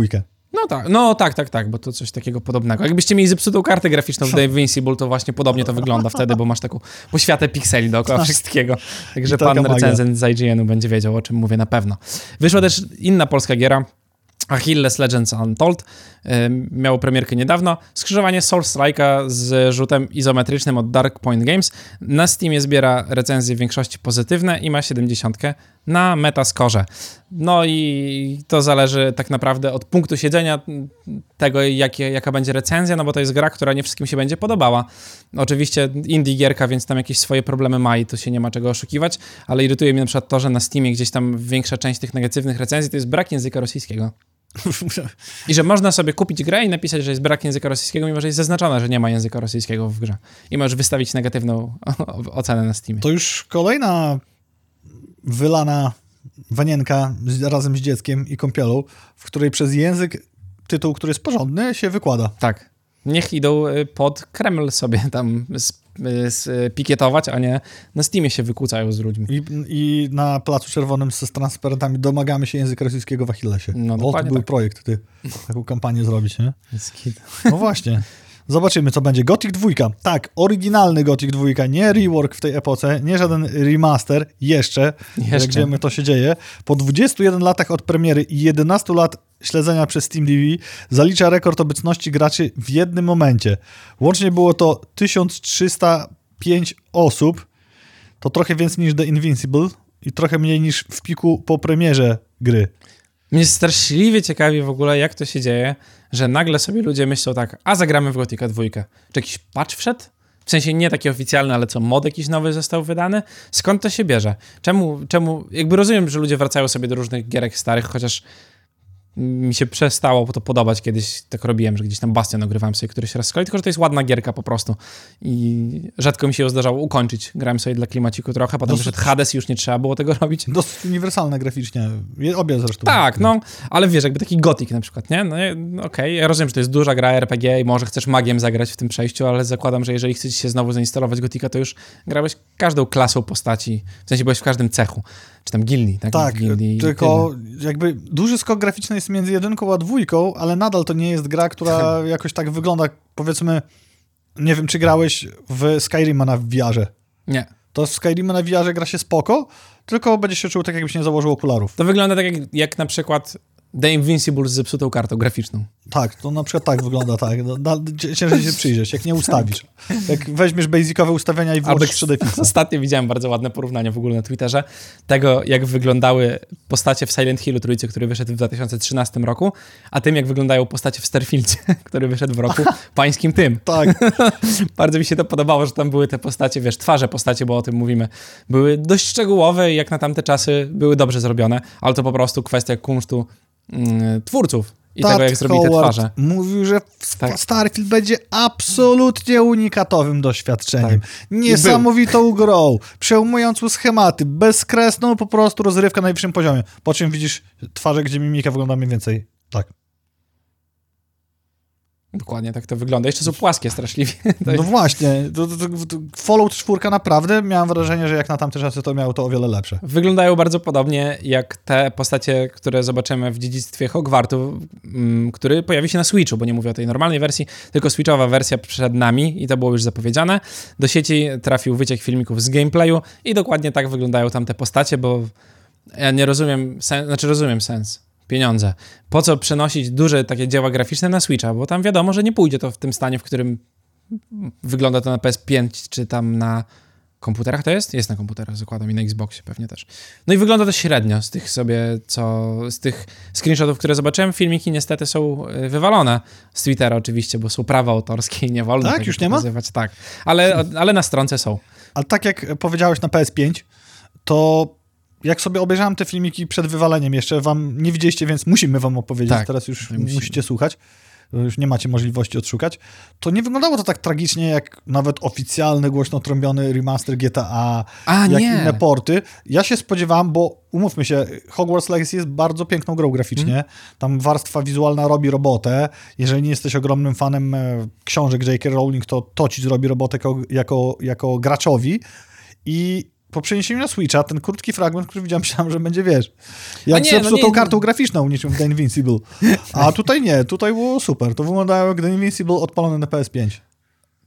No 0.52 0.66
tak, 0.68 0.88
no 0.88 1.14
tak, 1.14 1.34
tak, 1.34 1.50
tak, 1.50 1.70
bo 1.70 1.78
to 1.78 1.92
coś 1.92 2.10
takiego 2.10 2.40
podobnego. 2.40 2.84
Jakbyście 2.84 3.14
mieli 3.14 3.28
zepsutą 3.28 3.62
kartę 3.62 3.90
graficzną 3.90 4.26
w 4.26 4.34
The 4.34 4.44
Invincible, 4.44 4.96
to 4.96 5.06
właśnie 5.06 5.34
podobnie 5.34 5.64
to 5.64 5.72
wygląda 5.72 6.08
wtedy, 6.08 6.36
bo 6.36 6.44
masz 6.44 6.60
taką 6.60 6.80
poświatę 7.10 7.48
pikseli 7.48 7.90
dookoła 7.90 8.24
wszystkiego. 8.24 8.76
Także 9.14 9.38
Tak. 9.38 9.48
I 9.48 9.54
taka 9.54 9.62
pan 9.62 9.74
recenzent 9.74 10.18
z 10.18 10.40
IGN-u 10.40 10.64
będzie 10.64 10.88
wiedział, 10.88 11.16
o 11.16 11.22
czym 11.22 11.36
mówię 11.36 11.56
na 11.56 11.66
pewno. 11.66 11.96
Wyszła 12.40 12.60
też 12.60 12.82
inna 12.98 13.26
polska 13.26 13.56
giera, 13.56 13.84
Achilles 14.50 14.98
Legends 14.98 15.32
Untold. 15.32 15.84
Miało 16.70 16.98
premierkę 16.98 17.36
niedawno. 17.36 17.76
Skrzyżowanie 17.94 18.42
Soul 18.42 18.62
Strike'a 18.62 19.24
z 19.30 19.74
rzutem 19.74 20.12
izometrycznym 20.12 20.78
od 20.78 20.90
Dark 20.90 21.18
Point 21.18 21.44
Games. 21.44 21.72
Na 22.00 22.26
Steamie 22.26 22.60
zbiera 22.60 23.04
recenzje 23.08 23.56
w 23.56 23.58
większości 23.58 23.98
pozytywne 23.98 24.58
i 24.58 24.70
ma 24.70 24.82
70 24.82 25.36
na 25.86 26.16
Metascore. 26.16 26.84
No 27.32 27.64
i 27.64 28.44
to 28.48 28.62
zależy 28.62 29.12
tak 29.16 29.30
naprawdę 29.30 29.72
od 29.72 29.84
punktu 29.84 30.16
siedzenia 30.16 30.60
tego, 31.36 31.62
jakie, 31.62 32.10
jaka 32.10 32.32
będzie 32.32 32.52
recenzja, 32.52 32.96
no 32.96 33.04
bo 33.04 33.12
to 33.12 33.20
jest 33.20 33.32
gra, 33.32 33.50
która 33.50 33.72
nie 33.72 33.82
wszystkim 33.82 34.06
się 34.06 34.16
będzie 34.16 34.36
podobała. 34.36 34.84
Oczywiście 35.36 35.88
indie 36.06 36.34
gierka, 36.34 36.68
więc 36.68 36.86
tam 36.86 36.96
jakieś 36.96 37.18
swoje 37.18 37.42
problemy 37.42 37.78
ma 37.78 37.96
i 37.96 38.06
to 38.06 38.16
się 38.16 38.30
nie 38.30 38.40
ma 38.40 38.50
czego 38.50 38.70
oszukiwać, 38.70 39.18
ale 39.46 39.64
irytuje 39.64 39.92
mnie 39.92 40.02
na 40.02 40.06
przykład 40.06 40.28
to, 40.28 40.40
że 40.40 40.50
na 40.50 40.60
Steamie 40.60 40.92
gdzieś 40.92 41.10
tam 41.10 41.38
większa 41.38 41.78
część 41.78 42.00
tych 42.00 42.14
negatywnych 42.14 42.58
recenzji 42.58 42.90
to 42.90 42.96
jest 42.96 43.08
brak 43.08 43.32
języka 43.32 43.60
rosyjskiego. 43.60 44.12
I 45.48 45.54
że 45.54 45.62
można 45.62 45.92
sobie 45.92 46.12
kupić 46.12 46.44
grę 46.44 46.64
i 46.64 46.68
napisać, 46.68 47.04
że 47.04 47.10
jest 47.10 47.22
brak 47.22 47.44
języka 47.44 47.68
rosyjskiego, 47.68 48.06
mimo 48.06 48.20
że 48.20 48.28
jest 48.28 48.36
zaznaczone, 48.36 48.80
że 48.80 48.88
nie 48.88 49.00
ma 49.00 49.10
języka 49.10 49.40
rosyjskiego 49.40 49.88
w 49.88 49.98
grze. 49.98 50.16
I 50.50 50.58
możesz 50.58 50.74
wystawić 50.76 51.14
negatywną 51.14 51.78
ocenę 52.30 52.62
na 52.62 52.74
Steamie. 52.74 53.00
To 53.00 53.10
już 53.10 53.44
kolejna 53.48 54.18
wylana 55.24 55.92
wanienka 56.50 57.14
z, 57.26 57.42
razem 57.42 57.76
z 57.76 57.80
dzieckiem 57.80 58.28
i 58.28 58.36
kąpielą, 58.36 58.82
w 59.16 59.24
której 59.24 59.50
przez 59.50 59.74
język 59.74 60.26
tytuł, 60.66 60.94
który 60.94 61.10
jest 61.10 61.22
porządny, 61.22 61.74
się 61.74 61.90
wykłada. 61.90 62.30
Tak. 62.38 62.70
Niech 63.06 63.32
idą 63.32 63.68
y, 63.68 63.86
pod 63.86 64.26
Kreml 64.26 64.70
sobie 64.70 65.02
tam 65.12 65.46
spikietować, 66.30 67.28
a 67.28 67.38
nie 67.38 67.60
na 67.94 68.02
Steamie 68.02 68.30
się 68.30 68.42
wykłócają 68.42 68.92
z 68.92 69.00
ludźmi. 69.00 69.26
I, 69.30 69.42
I 69.68 70.08
na 70.12 70.40
Placu 70.40 70.70
Czerwonym 70.70 71.10
z, 71.10 71.32
transparentami 71.32 71.98
domagamy 71.98 72.46
się 72.46 72.58
języka 72.58 72.84
rosyjskiego 72.84 73.26
w 73.26 73.30
Achillesie. 73.30 73.72
No, 73.76 73.94
o, 73.94 74.12
to 74.12 74.24
był 74.24 74.36
tak. 74.36 74.46
projekt, 74.46 74.82
ty. 74.82 74.98
Taką 75.46 75.64
kampanię 75.64 76.04
zrobić, 76.04 76.38
nie? 76.38 76.52
No 77.44 77.56
właśnie. 77.56 78.02
Zobaczymy, 78.50 78.90
co 78.90 79.00
będzie. 79.00 79.24
Gothic 79.24 79.52
2. 79.52 79.68
Tak, 80.02 80.28
oryginalny 80.36 81.04
Gothic 81.04 81.30
2, 81.30 81.66
nie 81.66 81.92
rework 81.92 82.34
w 82.34 82.40
tej 82.40 82.54
epoce, 82.54 83.00
nie 83.04 83.18
żaden 83.18 83.44
remaster, 83.44 84.26
jeszcze, 84.40 84.92
Jeszcze. 85.18 85.36
jak 85.36 85.52
wiemy, 85.52 85.78
to 85.78 85.90
się 85.90 86.02
dzieje. 86.02 86.36
Po 86.64 86.76
21 86.76 87.40
latach 87.40 87.70
od 87.70 87.82
premiery 87.82 88.22
i 88.22 88.40
11 88.40 88.94
lat 88.94 89.16
śledzenia 89.42 89.86
przez 89.86 90.04
Steam 90.04 90.26
TV 90.26 90.38
zalicza 90.90 91.30
rekord 91.30 91.60
obecności 91.60 92.10
graczy 92.10 92.50
w 92.56 92.70
jednym 92.70 93.04
momencie. 93.04 93.56
Łącznie 94.00 94.30
było 94.30 94.54
to 94.54 94.80
1305 94.94 96.74
osób, 96.92 97.46
to 98.20 98.30
trochę 98.30 98.56
więcej 98.56 98.84
niż 98.84 98.94
The 98.94 99.04
Invincible 99.04 99.68
i 100.02 100.12
trochę 100.12 100.38
mniej 100.38 100.60
niż 100.60 100.84
w 100.90 101.02
piku 101.02 101.38
po 101.38 101.58
premierze 101.58 102.18
gry. 102.40 102.68
Mnie 103.32 103.46
straszliwie 103.46 104.22
ciekawi 104.22 104.62
w 104.62 104.68
ogóle, 104.68 104.98
jak 104.98 105.14
to 105.14 105.24
się 105.24 105.40
dzieje, 105.40 105.74
że 106.12 106.28
nagle 106.28 106.58
sobie 106.58 106.82
ludzie 106.82 107.06
myślą 107.06 107.34
tak, 107.34 107.56
a 107.64 107.74
zagramy 107.74 108.12
w 108.12 108.16
Gothica 108.16 108.48
2. 108.48 108.62
Czy 108.72 108.84
jakiś 109.16 109.38
patch 109.38 109.74
wszedł? 109.74 110.00
W 110.44 110.50
sensie 110.50 110.74
nie 110.74 110.90
taki 110.90 111.08
oficjalny, 111.08 111.54
ale 111.54 111.66
co, 111.66 111.80
mod 111.80 112.04
jakiś 112.04 112.28
nowy 112.28 112.52
został 112.52 112.84
wydany? 112.84 113.22
Skąd 113.50 113.82
to 113.82 113.90
się 113.90 114.04
bierze? 114.04 114.34
Czemu, 114.62 115.00
czemu, 115.08 115.44
jakby 115.50 115.76
rozumiem, 115.76 116.08
że 116.08 116.18
ludzie 116.18 116.36
wracają 116.36 116.68
sobie 116.68 116.88
do 116.88 116.94
różnych 116.94 117.28
gierek 117.28 117.58
starych, 117.58 117.84
chociaż 117.84 118.22
mi 119.16 119.54
się 119.54 119.66
przestało 119.66 120.26
to 120.26 120.40
podobać. 120.40 120.82
Kiedyś 120.82 121.22
tak 121.22 121.44
robiłem, 121.44 121.76
że 121.76 121.84
gdzieś 121.84 121.98
tam 121.98 122.12
Bastion 122.12 122.42
ogrywałem 122.42 122.74
sobie 122.74 122.88
któryś 122.88 123.14
raz 123.14 123.26
z 123.26 123.32
kolei, 123.32 123.46
tylko 123.46 123.58
że 123.58 123.62
to 123.62 123.68
jest 123.68 123.78
ładna 123.78 124.02
gierka 124.02 124.32
po 124.32 124.42
prostu. 124.42 124.76
I 125.22 125.82
rzadko 125.98 126.28
mi 126.28 126.34
się 126.34 126.42
ją 126.42 126.48
zdarzało 126.48 126.80
ukończyć. 126.80 127.30
Grałem 127.34 127.60
sobie 127.60 127.76
dla 127.76 127.86
klimaciku 127.86 128.32
trochę, 128.32 128.58
potem 128.58 128.76
Dosyć- 128.76 128.84
wyszedł 128.86 129.04
Hades 129.04 129.34
i 129.34 129.36
już 129.36 129.48
nie 129.48 129.54
trzeba 129.54 129.78
było 129.78 129.94
tego 129.94 130.14
robić. 130.14 130.44
Dosyć 130.48 130.84
uniwersalne 130.84 131.38
graficznie. 131.38 131.90
Obie 132.36 132.60
zresztą. 132.60 132.84
Tak, 132.84 133.20
no, 133.20 133.40
ale 133.70 133.88
wiesz, 133.88 134.04
jakby 134.04 134.20
taki 134.20 134.36
gotik 134.36 134.70
na 134.70 134.80
przykład, 134.80 135.10
nie? 135.10 135.24
No 135.24 135.36
no 135.56 135.82
okej, 135.82 136.16
ja 136.16 136.28
rozumiem, 136.28 136.48
że 136.48 136.54
to 136.54 136.60
jest 136.60 136.70
duża 136.70 136.94
gra 136.94 137.12
RPG 137.12 137.60
i 137.60 137.64
może 137.64 137.86
chcesz 137.86 138.06
magiem 138.06 138.40
zagrać 138.40 138.70
w 138.70 138.76
tym 138.76 138.88
przejściu, 138.88 139.26
ale 139.26 139.44
zakładam, 139.44 139.84
że 139.84 139.92
jeżeli 139.92 140.14
chcecie 140.14 140.34
się 140.34 140.48
znowu 140.48 140.72
zainstalować 140.72 141.20
gotika, 141.20 141.48
to 141.48 141.58
już 141.58 141.74
grałeś 142.06 142.36
każdą 142.56 142.86
klasą 142.86 143.22
postaci, 143.22 143.84
w 144.06 144.08
sensie 144.08 144.24
byłeś 144.24 144.38
w 144.38 144.42
każdym 144.42 144.70
cechu, 144.70 145.02
czy 145.44 145.52
tam 145.52 145.64
gildii, 145.64 145.98
tak? 145.98 146.12
Tak, 146.12 146.34
gildii 146.34 146.78
tylko 146.78 147.30
jakby 147.60 147.92
duży 147.92 148.38
skok 148.38 148.58
graficzny 148.58 148.96
jest 148.96 149.08
między 149.08 149.32
jedynką 149.32 149.74
a 149.74 149.78
dwójką, 149.78 150.34
ale 150.34 150.56
nadal 150.56 150.84
to 150.84 150.92
nie 150.92 151.10
jest 151.10 151.28
gra, 151.28 151.48
która 151.48 151.98
jakoś 152.06 152.32
tak 152.32 152.50
wygląda, 152.50 152.84
powiedzmy, 153.14 153.62
nie 154.36 154.54
wiem, 154.54 154.66
czy 154.66 154.78
grałeś 154.78 155.28
w 155.50 155.76
Skyrima 155.80 156.24
na 156.24 156.36
VR-ze. 156.36 156.72
tyle. 156.72 156.86
Nie. 157.26 157.46
To 157.72 157.86
w 157.86 157.90
Skyrima 157.90 158.32
na 158.32 158.42
VR-ze 158.42 158.74
gra 158.74 158.86
się 158.86 158.98
spoko, 158.98 159.46
tylko 159.86 160.18
będziesz 160.18 160.38
się 160.38 160.48
czuł 160.48 160.62
tak, 160.62 160.74
jakbyś 160.74 160.94
nie 160.94 161.02
założył 161.02 161.30
okularów. 161.30 161.76
To 161.76 161.84
wygląda 161.84 162.16
tak 162.16 162.24
jak, 162.24 162.34
jak 162.52 162.78
na 162.78 162.86
przykład 162.86 163.36
The 163.80 163.92
Invincible 163.92 164.48
z 164.48 164.52
zepsutą 164.52 164.90
kartą 164.90 165.16
graficzną. 165.16 165.64
Tak, 165.90 166.14
to 166.14 166.30
na 166.30 166.44
przykład 166.44 166.64
tak 166.64 166.82
wygląda, 166.82 167.16
tak. 167.16 167.38
No, 167.44 167.56
Ciężej 168.14 168.42
się 168.42 168.52
przyjrzeć, 168.52 168.92
jak 168.92 169.04
nie 169.04 169.14
ustawisz. 169.14 169.64
Jak 170.08 170.30
weźmiesz 170.30 170.66
basicowe 170.66 171.12
ustawienia 171.12 171.54
i 171.54 171.60
włączysz 171.60 171.90
3D 171.90 172.24
fixa. 172.24 172.40
Ostatnio 172.42 172.80
widziałem 172.80 173.08
bardzo 173.08 173.28
ładne 173.28 173.50
porównanie 173.50 173.90
w 173.90 173.98
ogóle 173.98 174.16
na 174.16 174.22
Twitterze 174.22 174.64
tego, 175.06 175.42
jak 175.44 175.66
wyglądały 175.66 176.38
postacie 176.68 177.06
w 177.06 177.12
Silent 177.12 177.40
Hillu 177.40 177.60
trójcy, 177.60 177.88
który 177.88 178.06
wyszedł 178.06 178.32
w 178.32 178.36
2013 178.36 179.20
roku, 179.20 179.52
a 179.90 180.00
tym, 180.00 180.16
jak 180.16 180.26
wyglądają 180.26 180.66
postacie 180.66 181.00
w 181.00 181.06
Starfieldzie, 181.06 181.56
który 181.84 182.08
wyszedł 182.08 182.34
w 182.34 182.38
roku 182.38 182.62
pańskim 182.94 183.32
tym. 183.32 183.58
Tak, 183.64 183.88
Bardzo 184.76 184.98
mi 184.98 185.04
się 185.04 185.16
to 185.16 185.24
podobało, 185.24 185.66
że 185.66 185.72
tam 185.72 185.90
były 185.90 186.08
te 186.08 186.18
postacie, 186.18 186.60
wiesz, 186.60 186.78
twarze 186.78 187.08
postacie, 187.08 187.46
bo 187.46 187.56
o 187.56 187.62
tym 187.62 187.74
mówimy, 187.74 188.08
były 188.48 188.78
dość 188.78 189.06
szczegółowe 189.06 189.72
i 189.72 189.76
jak 189.76 189.90
na 189.90 189.98
tamte 189.98 190.22
czasy 190.22 190.68
były 190.70 190.96
dobrze 190.96 191.20
zrobione, 191.20 191.60
ale 191.80 191.94
to 191.94 192.02
po 192.02 192.12
prostu 192.12 192.42
kwestia 192.42 192.76
kunsztu 192.76 193.26
twórców 194.24 194.72
i 194.96 195.02
tego, 195.02 195.22
jak 195.22 195.36
zrobili 195.36 195.62
te 195.62 195.68
twarze. 195.68 196.10
mówił, 196.16 196.64
że 196.64 196.80
Tak. 197.18 197.40
Starfield 197.40 197.88
będzie 197.88 198.16
absolutnie 198.30 199.42
unikatowym 199.42 200.20
doświadczeniem. 200.20 201.00
Tak. 201.00 201.10
Niesamowitą 201.30 202.32
grą, 202.32 202.78
przejmującą 202.98 203.68
schematy, 203.68 204.24
bezkresną 204.26 205.16
po 205.16 205.26
prostu 205.26 205.62
rozrywkę 205.62 206.00
na 206.00 206.02
najwyższym 206.06 206.32
poziomie. 206.32 206.62
Po 206.82 206.94
czym 206.94 207.10
widzisz 207.10 207.42
twarze, 207.74 208.04
gdzie 208.04 208.20
mimika 208.20 208.50
wygląda 208.50 208.76
mniej 208.76 208.88
więcej 208.90 209.26
tak. 209.50 209.79
Dokładnie 212.14 212.52
tak 212.52 212.66
to 212.66 212.76
wygląda. 212.76 213.08
Jeszcze 213.08 213.24
są 213.24 213.32
płaskie 213.32 213.70
straszliwie. 213.70 214.12
No 214.56 214.62
właśnie, 214.62 215.30
to, 215.34 215.46
to, 215.46 215.56
to, 215.56 215.66
to 215.88 215.96
Fallout 216.16 216.52
4 216.52 216.90
naprawdę 216.90 217.42
miałem 217.42 217.68
wrażenie, 217.68 218.08
że 218.08 218.14
jak 218.14 218.28
na 218.28 218.36
tamte 218.36 218.60
czasy 218.60 218.82
to 218.82 218.94
miało 218.94 219.12
to 219.12 219.24
o 219.24 219.28
wiele 219.28 219.48
lepsze. 219.48 219.78
Wyglądają 219.82 220.36
bardzo 220.36 220.60
podobnie 220.60 221.18
jak 221.22 221.56
te 221.56 221.90
postacie, 221.90 222.48
które 222.48 222.82
zobaczymy 222.82 223.30
w 223.30 223.38
dziedzictwie 223.38 223.88
Hogwartu, 223.88 224.60
mm, 224.84 225.32
który 225.32 225.62
pojawi 225.62 225.88
się 225.88 225.98
na 225.98 226.04
Switchu, 226.04 226.36
bo 226.36 226.44
nie 226.44 226.54
mówię 226.54 226.70
o 226.70 226.74
tej 226.74 226.86
normalnej 226.86 227.18
wersji, 227.18 227.46
tylko 227.72 227.90
Switchowa 227.90 228.26
wersja 228.26 228.58
przed 228.58 228.94
nami 228.94 229.42
i 229.42 229.46
to 229.46 229.56
było 229.56 229.72
już 229.72 229.82
zapowiedziane. 229.82 230.40
Do 230.78 230.88
sieci 230.88 231.28
trafił 231.42 231.76
wyciek 231.76 232.02
filmików 232.02 232.42
z 232.42 232.48
gameplayu 232.48 233.02
i 233.24 233.34
dokładnie 233.34 233.72
tak 233.72 233.88
wyglądają 233.88 234.30
tam 234.30 234.46
te 234.46 234.54
postacie, 234.54 234.98
bo 234.98 235.22
ja 235.96 236.10
nie 236.10 236.26
rozumiem, 236.26 236.82
sen, 236.82 237.06
znaczy 237.06 237.26
rozumiem 237.26 237.60
sens. 237.60 238.09
Pieniądze. 238.30 238.74
Po 239.08 239.22
co 239.22 239.36
przenosić 239.36 239.90
duże 239.90 240.24
takie 240.24 240.48
dzieła 240.48 240.70
graficzne 240.70 241.08
na 241.08 241.20
Switcha? 241.20 241.54
Bo 241.54 241.66
tam 241.66 241.82
wiadomo, 241.82 242.12
że 242.12 242.22
nie 242.22 242.32
pójdzie 242.32 242.58
to 242.58 242.70
w 242.70 242.78
tym 242.78 242.92
stanie, 242.92 243.18
w 243.18 243.22
którym 243.22 243.58
wygląda 244.62 245.00
to 245.00 245.10
na 245.10 245.16
PS5 245.16 245.88
czy 245.88 246.06
tam 246.06 246.38
na 246.38 246.64
komputerach 247.20 247.62
to 247.62 247.70
jest? 247.70 247.94
Jest 247.94 248.10
na 248.10 248.16
komputerach, 248.16 248.56
zakładam 248.56 248.90
i 248.90 248.94
na 248.94 249.02
Xboxie 249.02 249.42
pewnie 249.42 249.68
też. 249.68 249.86
No 250.26 250.34
i 250.34 250.36
wygląda 250.36 250.64
to 250.64 250.72
średnio 250.72 251.22
z 251.22 251.30
tych 251.30 251.50
sobie, 251.50 251.98
co, 252.06 252.54
z 252.70 252.80
tych 252.80 253.06
screenshotów, 253.32 253.78
które 253.78 253.94
zobaczyłem. 253.94 254.32
Filmiki 254.32 254.70
niestety 254.70 255.06
są 255.06 255.48
y, 255.48 255.68
wywalone 255.68 256.20
z 256.54 256.62
Twittera 256.62 256.96
oczywiście, 256.96 257.38
bo 257.38 257.50
są 257.50 257.64
prawa 257.64 257.92
autorskie 257.92 258.46
i 258.46 258.52
nie 258.52 258.64
wolno 258.64 258.90
Tak? 258.90 259.06
Już 259.06 259.20
nie 259.20 259.28
ma? 259.28 259.36
pokazywać. 259.36 259.70
Tak, 259.70 259.90
ale, 260.24 260.64
ale 260.76 260.92
na 260.92 261.02
stronce 261.02 261.38
są. 261.38 261.58
Ale 261.94 262.04
tak 262.04 262.24
jak 262.24 262.46
powiedziałeś 262.58 263.00
na 263.00 263.08
PS5, 263.08 263.62
to 264.24 264.79
jak 265.24 265.40
sobie 265.40 265.60
obejrzałem 265.60 265.96
te 265.96 266.04
filmiki 266.04 266.46
przed 266.46 266.66
wywaleniem, 266.66 267.14
jeszcze 267.14 267.40
wam 267.40 267.82
nie 267.82 267.92
widzieliście, 267.92 268.26
więc 268.26 268.46
musimy 268.46 268.80
wam 268.80 268.98
opowiedzieć, 268.98 269.36
Tak, 269.36 269.46
teraz 269.46 269.68
już 269.68 269.90
musimy. 269.90 270.14
musicie 270.14 270.42
słuchać, 270.42 270.78
już 271.32 271.58
nie 271.58 271.66
macie 271.66 271.88
możliwości 271.88 272.38
odszukać, 272.38 272.78
to 273.20 273.30
nie 273.30 273.42
wyglądało 273.42 273.76
to 273.76 273.82
tak 273.82 273.98
tragicznie, 273.98 274.48
jak 274.48 274.82
nawet 274.86 275.16
oficjalny, 275.20 275.90
głośno 275.90 276.20
trąbiony 276.20 276.72
remaster 276.72 277.16
GTA, 277.16 277.84
A 278.06 278.26
jak 278.26 278.40
nie! 278.42 278.46
inne 278.46 278.74
porty. 278.74 279.22
Ja 279.46 279.62
się 279.64 279.76
spodziewałem, 279.76 280.32
bo 280.32 280.62
umówmy 280.72 281.04
się, 281.04 281.26
Hogwarts 281.50 281.88
Legacy 281.88 282.16
jest 282.16 282.28
bardzo 282.28 282.64
piękną 282.66 282.94
grą 282.94 283.10
graficznie, 283.10 283.44
Mhm. 283.56 283.64
tam 283.98 284.20
warstwa 284.20 284.62
wizualna 284.62 285.08
robi 285.08 285.30
robotę, 285.30 285.88
jeżeli 286.18 286.42
nie 286.42 286.50
jesteś 286.50 286.76
ogromnym 286.76 287.14
fanem 287.14 287.54
e, 287.54 287.86
książek 288.04 288.46
J.K. 288.46 288.70
Rowling, 288.70 289.06
to 289.06 289.22
to 289.34 289.48
ci 289.48 289.62
zrobi 289.62 289.88
robotę 289.88 290.16
jako, 290.16 290.38
jako, 290.50 290.96
jako 291.00 291.38
graczowi 291.38 292.00
i 292.66 293.10
po 293.30 293.42
przeniesieniu 293.42 293.80
na 293.80 293.88
Switcha, 293.88 294.22
ten 294.22 294.40
krótki 294.40 294.72
fragment, 294.72 295.06
który 295.08 295.22
widziałem, 295.22 295.40
myślałem, 295.48 295.72
że 295.72 295.80
będzie, 295.80 296.02
wiesz, 296.02 296.32
jak 296.86 297.04
nie, 297.04 297.12
no 297.12 297.18
zepsutą 297.18 297.46
nie- 297.46 297.52
kartą 297.52 297.78
graficzną 297.80 298.28
niczym 298.28 298.50
w 298.50 298.58
The 298.58 298.64
Invincible. 298.64 299.18
A 299.72 299.92
tutaj 299.92 300.22
nie, 300.22 300.44
tutaj 300.44 300.72
było 300.72 301.00
super. 301.00 301.34
To 301.34 301.44
wyglądało 301.44 301.88
jak 301.88 302.00
The 302.00 302.08
Invincible 302.10 302.54
odpalony 302.56 302.98
na 302.98 303.06
PS5. 303.06 303.48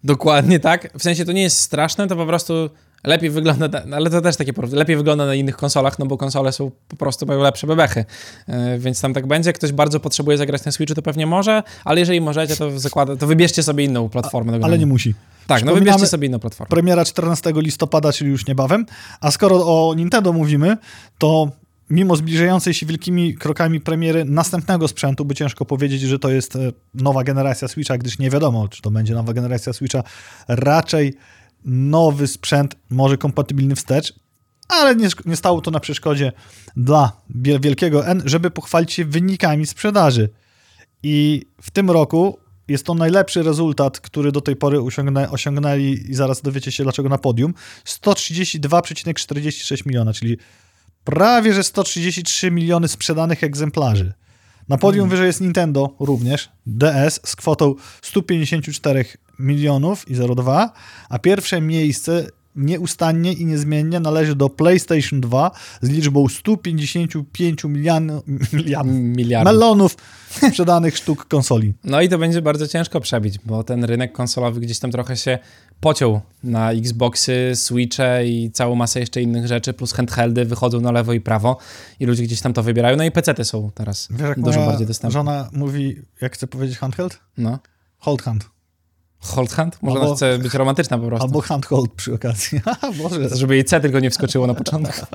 Dokładnie 0.04 0.60
tak. 0.60 0.90
W 1.00 1.04
sensie 1.04 1.26
to 1.26 1.32
nie 1.32 1.42
jest 1.42 1.60
straszne, 1.60 2.08
to 2.08 2.16
po 2.16 2.26
prostu 2.26 2.70
lepiej 3.04 3.30
wygląda, 3.30 3.70
ale 3.92 4.10
to 4.10 4.22
też 4.22 4.36
takie 4.36 4.54
porównywanie, 4.54 4.80
lepiej 4.80 4.96
wygląda 4.98 5.26
na 5.26 5.36
innych 5.36 5.58
konsolach, 5.58 6.00
no 6.00 6.06
bo 6.06 6.18
konsole 6.18 6.52
są 6.52 6.72
po 6.88 6.96
prostu 6.96 7.26
mają 7.26 7.42
lepsze 7.42 7.68
bebechy, 7.68 8.06
Yy, 8.48 8.80
więc 8.80 9.02
tam 9.02 9.14
tak 9.14 9.28
będzie. 9.28 9.50
Jak 9.50 9.56
ktoś 9.58 9.72
bardzo 9.72 10.00
potrzebuje 10.00 10.38
zagrać 10.38 10.66
na 10.66 10.72
Switchu, 10.72 10.96
to 10.96 11.02
pewnie 11.02 11.26
może, 11.28 11.64
ale 11.86 12.00
jeżeli 12.00 12.22
możecie, 12.22 12.56
to 12.56 12.80
zakłada, 12.80 13.16
to 13.16 13.28
wybierzcie 13.28 13.64
sobie 13.64 13.84
inną 13.84 14.10
platformę. 14.10 14.60
do 14.60 14.66
Ale 14.66 14.80
nie 14.80 14.86
musi. 14.86 15.14
Tak, 15.48 15.66
no 15.66 15.74
wybierzcie 15.74 16.08
sobie 16.08 16.28
inną 16.28 16.40
platformę. 16.40 16.70
Premiera 16.70 17.06
14 17.06 17.54
listopada, 17.56 18.14
czyli 18.14 18.30
już 18.30 18.48
niebawem. 18.48 18.86
A 19.22 19.32
skoro 19.32 19.56
o 19.56 19.94
Nintendo 19.96 20.34
mówimy, 20.34 20.78
to 21.18 21.52
mimo 21.90 22.16
zbliżającej 22.16 22.74
się 22.74 22.86
wielkimi 22.86 23.36
krokami 23.36 23.80
premiery 23.82 24.26
następnego 24.26 24.88
sprzętu, 24.88 25.26
by 25.26 25.36
ciężko 25.36 25.66
powiedzieć, 25.66 26.02
że 26.02 26.20
to 26.20 26.30
jest 26.30 26.56
e, 26.56 26.60
nowa 26.94 27.24
generacja 27.24 27.68
Switcha, 27.68 27.98
gdyż 27.98 28.20
nie 28.20 28.30
wiadomo, 28.30 28.68
czy 28.68 28.82
to 28.82 28.92
będzie 28.92 29.14
nowa 29.14 29.34
generacja 29.34 29.74
Switcha. 29.74 30.04
Raczej 30.48 31.14
nowy 31.66 32.28
sprzęt, 32.28 32.76
może 32.90 33.18
kompatybilny 33.18 33.76
wstecz, 33.76 34.14
ale 34.68 34.96
nie, 34.96 35.08
nie 35.26 35.36
stało 35.36 35.62
to 35.62 35.72
na 35.72 35.80
przeszkodzie 35.80 36.32
dla 36.78 37.12
wiel- 37.36 37.62
wielkiego 37.62 38.08
N, 38.08 38.22
żeby 38.26 38.52
pochwalić 38.52 38.94
się 38.94 39.06
wynikami 39.06 39.66
sprzedaży. 39.66 40.30
I 41.04 41.46
w 41.62 41.72
tym 41.72 41.92
roku 41.92 42.40
jest 42.68 42.86
to 42.86 42.94
najlepszy 42.94 43.44
rezultat, 43.44 44.00
który 44.00 44.32
do 44.32 44.42
tej 44.42 44.56
pory 44.56 44.82
osiągnę, 44.82 45.32
osiągnęli 45.32 46.00
i 46.10 46.14
zaraz 46.14 46.42
dowiecie 46.42 46.72
się 46.72 46.84
dlaczego 46.84 47.10
na 47.10 47.18
podium. 47.18 47.54
132,46 47.86 49.86
miliona, 49.86 50.14
czyli 50.14 50.38
prawie 51.04 51.54
że 51.54 51.64
133 51.64 52.52
miliony 52.52 52.88
sprzedanych 52.88 53.44
egzemplarzy. 53.44 54.14
Na 54.70 54.78
podium 54.78 55.10
wyżej 55.10 55.28
jest 55.28 55.42
Nintendo 55.42 55.96
również, 56.00 56.50
DS 56.66 57.20
z 57.26 57.36
kwotą 57.36 57.76
154 58.02 59.06
milionów 59.40 60.10
i 60.10 60.16
0,2, 60.16 60.70
a 61.10 61.20
pierwsze 61.20 61.62
miejsce 61.62 62.28
nieustannie 62.56 63.34
i 63.34 63.46
niezmiennie 63.46 64.00
należy 64.00 64.36
do 64.36 64.50
PlayStation 64.50 65.22
2 65.22 65.52
z 65.82 65.90
liczbą 65.90 66.28
155 66.28 67.64
milion, 67.64 68.12
milion, 68.54 68.88
Miliardy. 69.04 69.52
melonów 69.52 69.98
sprzedanych 70.50 70.98
sztuk 70.98 71.28
konsoli. 71.28 71.74
No 71.84 72.02
i 72.02 72.10
to 72.10 72.18
będzie 72.18 72.42
bardzo 72.42 72.68
ciężko 72.68 73.00
przebić, 73.02 73.40
bo 73.46 73.64
ten 73.64 73.84
rynek 73.84 74.12
konsolowy 74.14 74.60
gdzieś 74.60 74.80
tam 74.80 74.92
trochę 74.92 75.18
się 75.18 75.40
pociął 75.80 76.22
na 76.44 76.72
Xboxy, 76.72 77.52
Switche 77.56 78.28
i 78.28 78.52
całą 78.52 78.76
masę 78.76 79.00
jeszcze 79.00 79.22
innych 79.22 79.48
rzeczy, 79.48 79.74
plus 79.74 79.94
handheldy 79.94 80.46
wychodzą 80.46 80.82
na 80.82 80.92
lewo 80.92 81.14
i 81.14 81.22
prawo 81.22 81.58
i 82.00 82.06
ludzie 82.06 82.24
gdzieś 82.24 82.42
tam 82.42 82.54
to 82.54 82.64
wybierają. 82.64 82.98
No 82.98 83.04
i 83.04 83.12
pecety 83.12 83.46
są 83.46 83.72
teraz 83.76 84.08
Wiesz, 84.12 84.36
dużo 84.38 84.66
bardziej 84.66 84.88
dostępne. 84.88 85.14
żona 85.14 85.50
mówi, 85.54 85.96
jak 86.22 86.34
chce 86.34 86.48
powiedzieć 86.48 86.78
handheld? 86.78 87.20
No. 87.38 87.60
Hold 87.98 88.22
hand. 88.22 88.50
Hold 89.24 89.54
hand? 89.54 89.78
Może 89.82 89.96
Albo- 89.96 90.08
ona 90.08 90.16
chce 90.16 90.38
być 90.38 90.54
romantyczna 90.54 90.98
po 90.98 91.08
prostu. 91.08 91.26
Albo 91.26 91.42
handhold 91.42 91.92
przy 91.92 92.14
okazji. 92.14 92.62
Boże. 93.04 93.38
Żeby 93.38 93.56
jej 93.56 93.66
C 93.66 93.80
tylko 93.80 94.00
nie 94.00 94.10
wskoczyło 94.10 94.48
na 94.48 94.54
początku. 94.54 95.06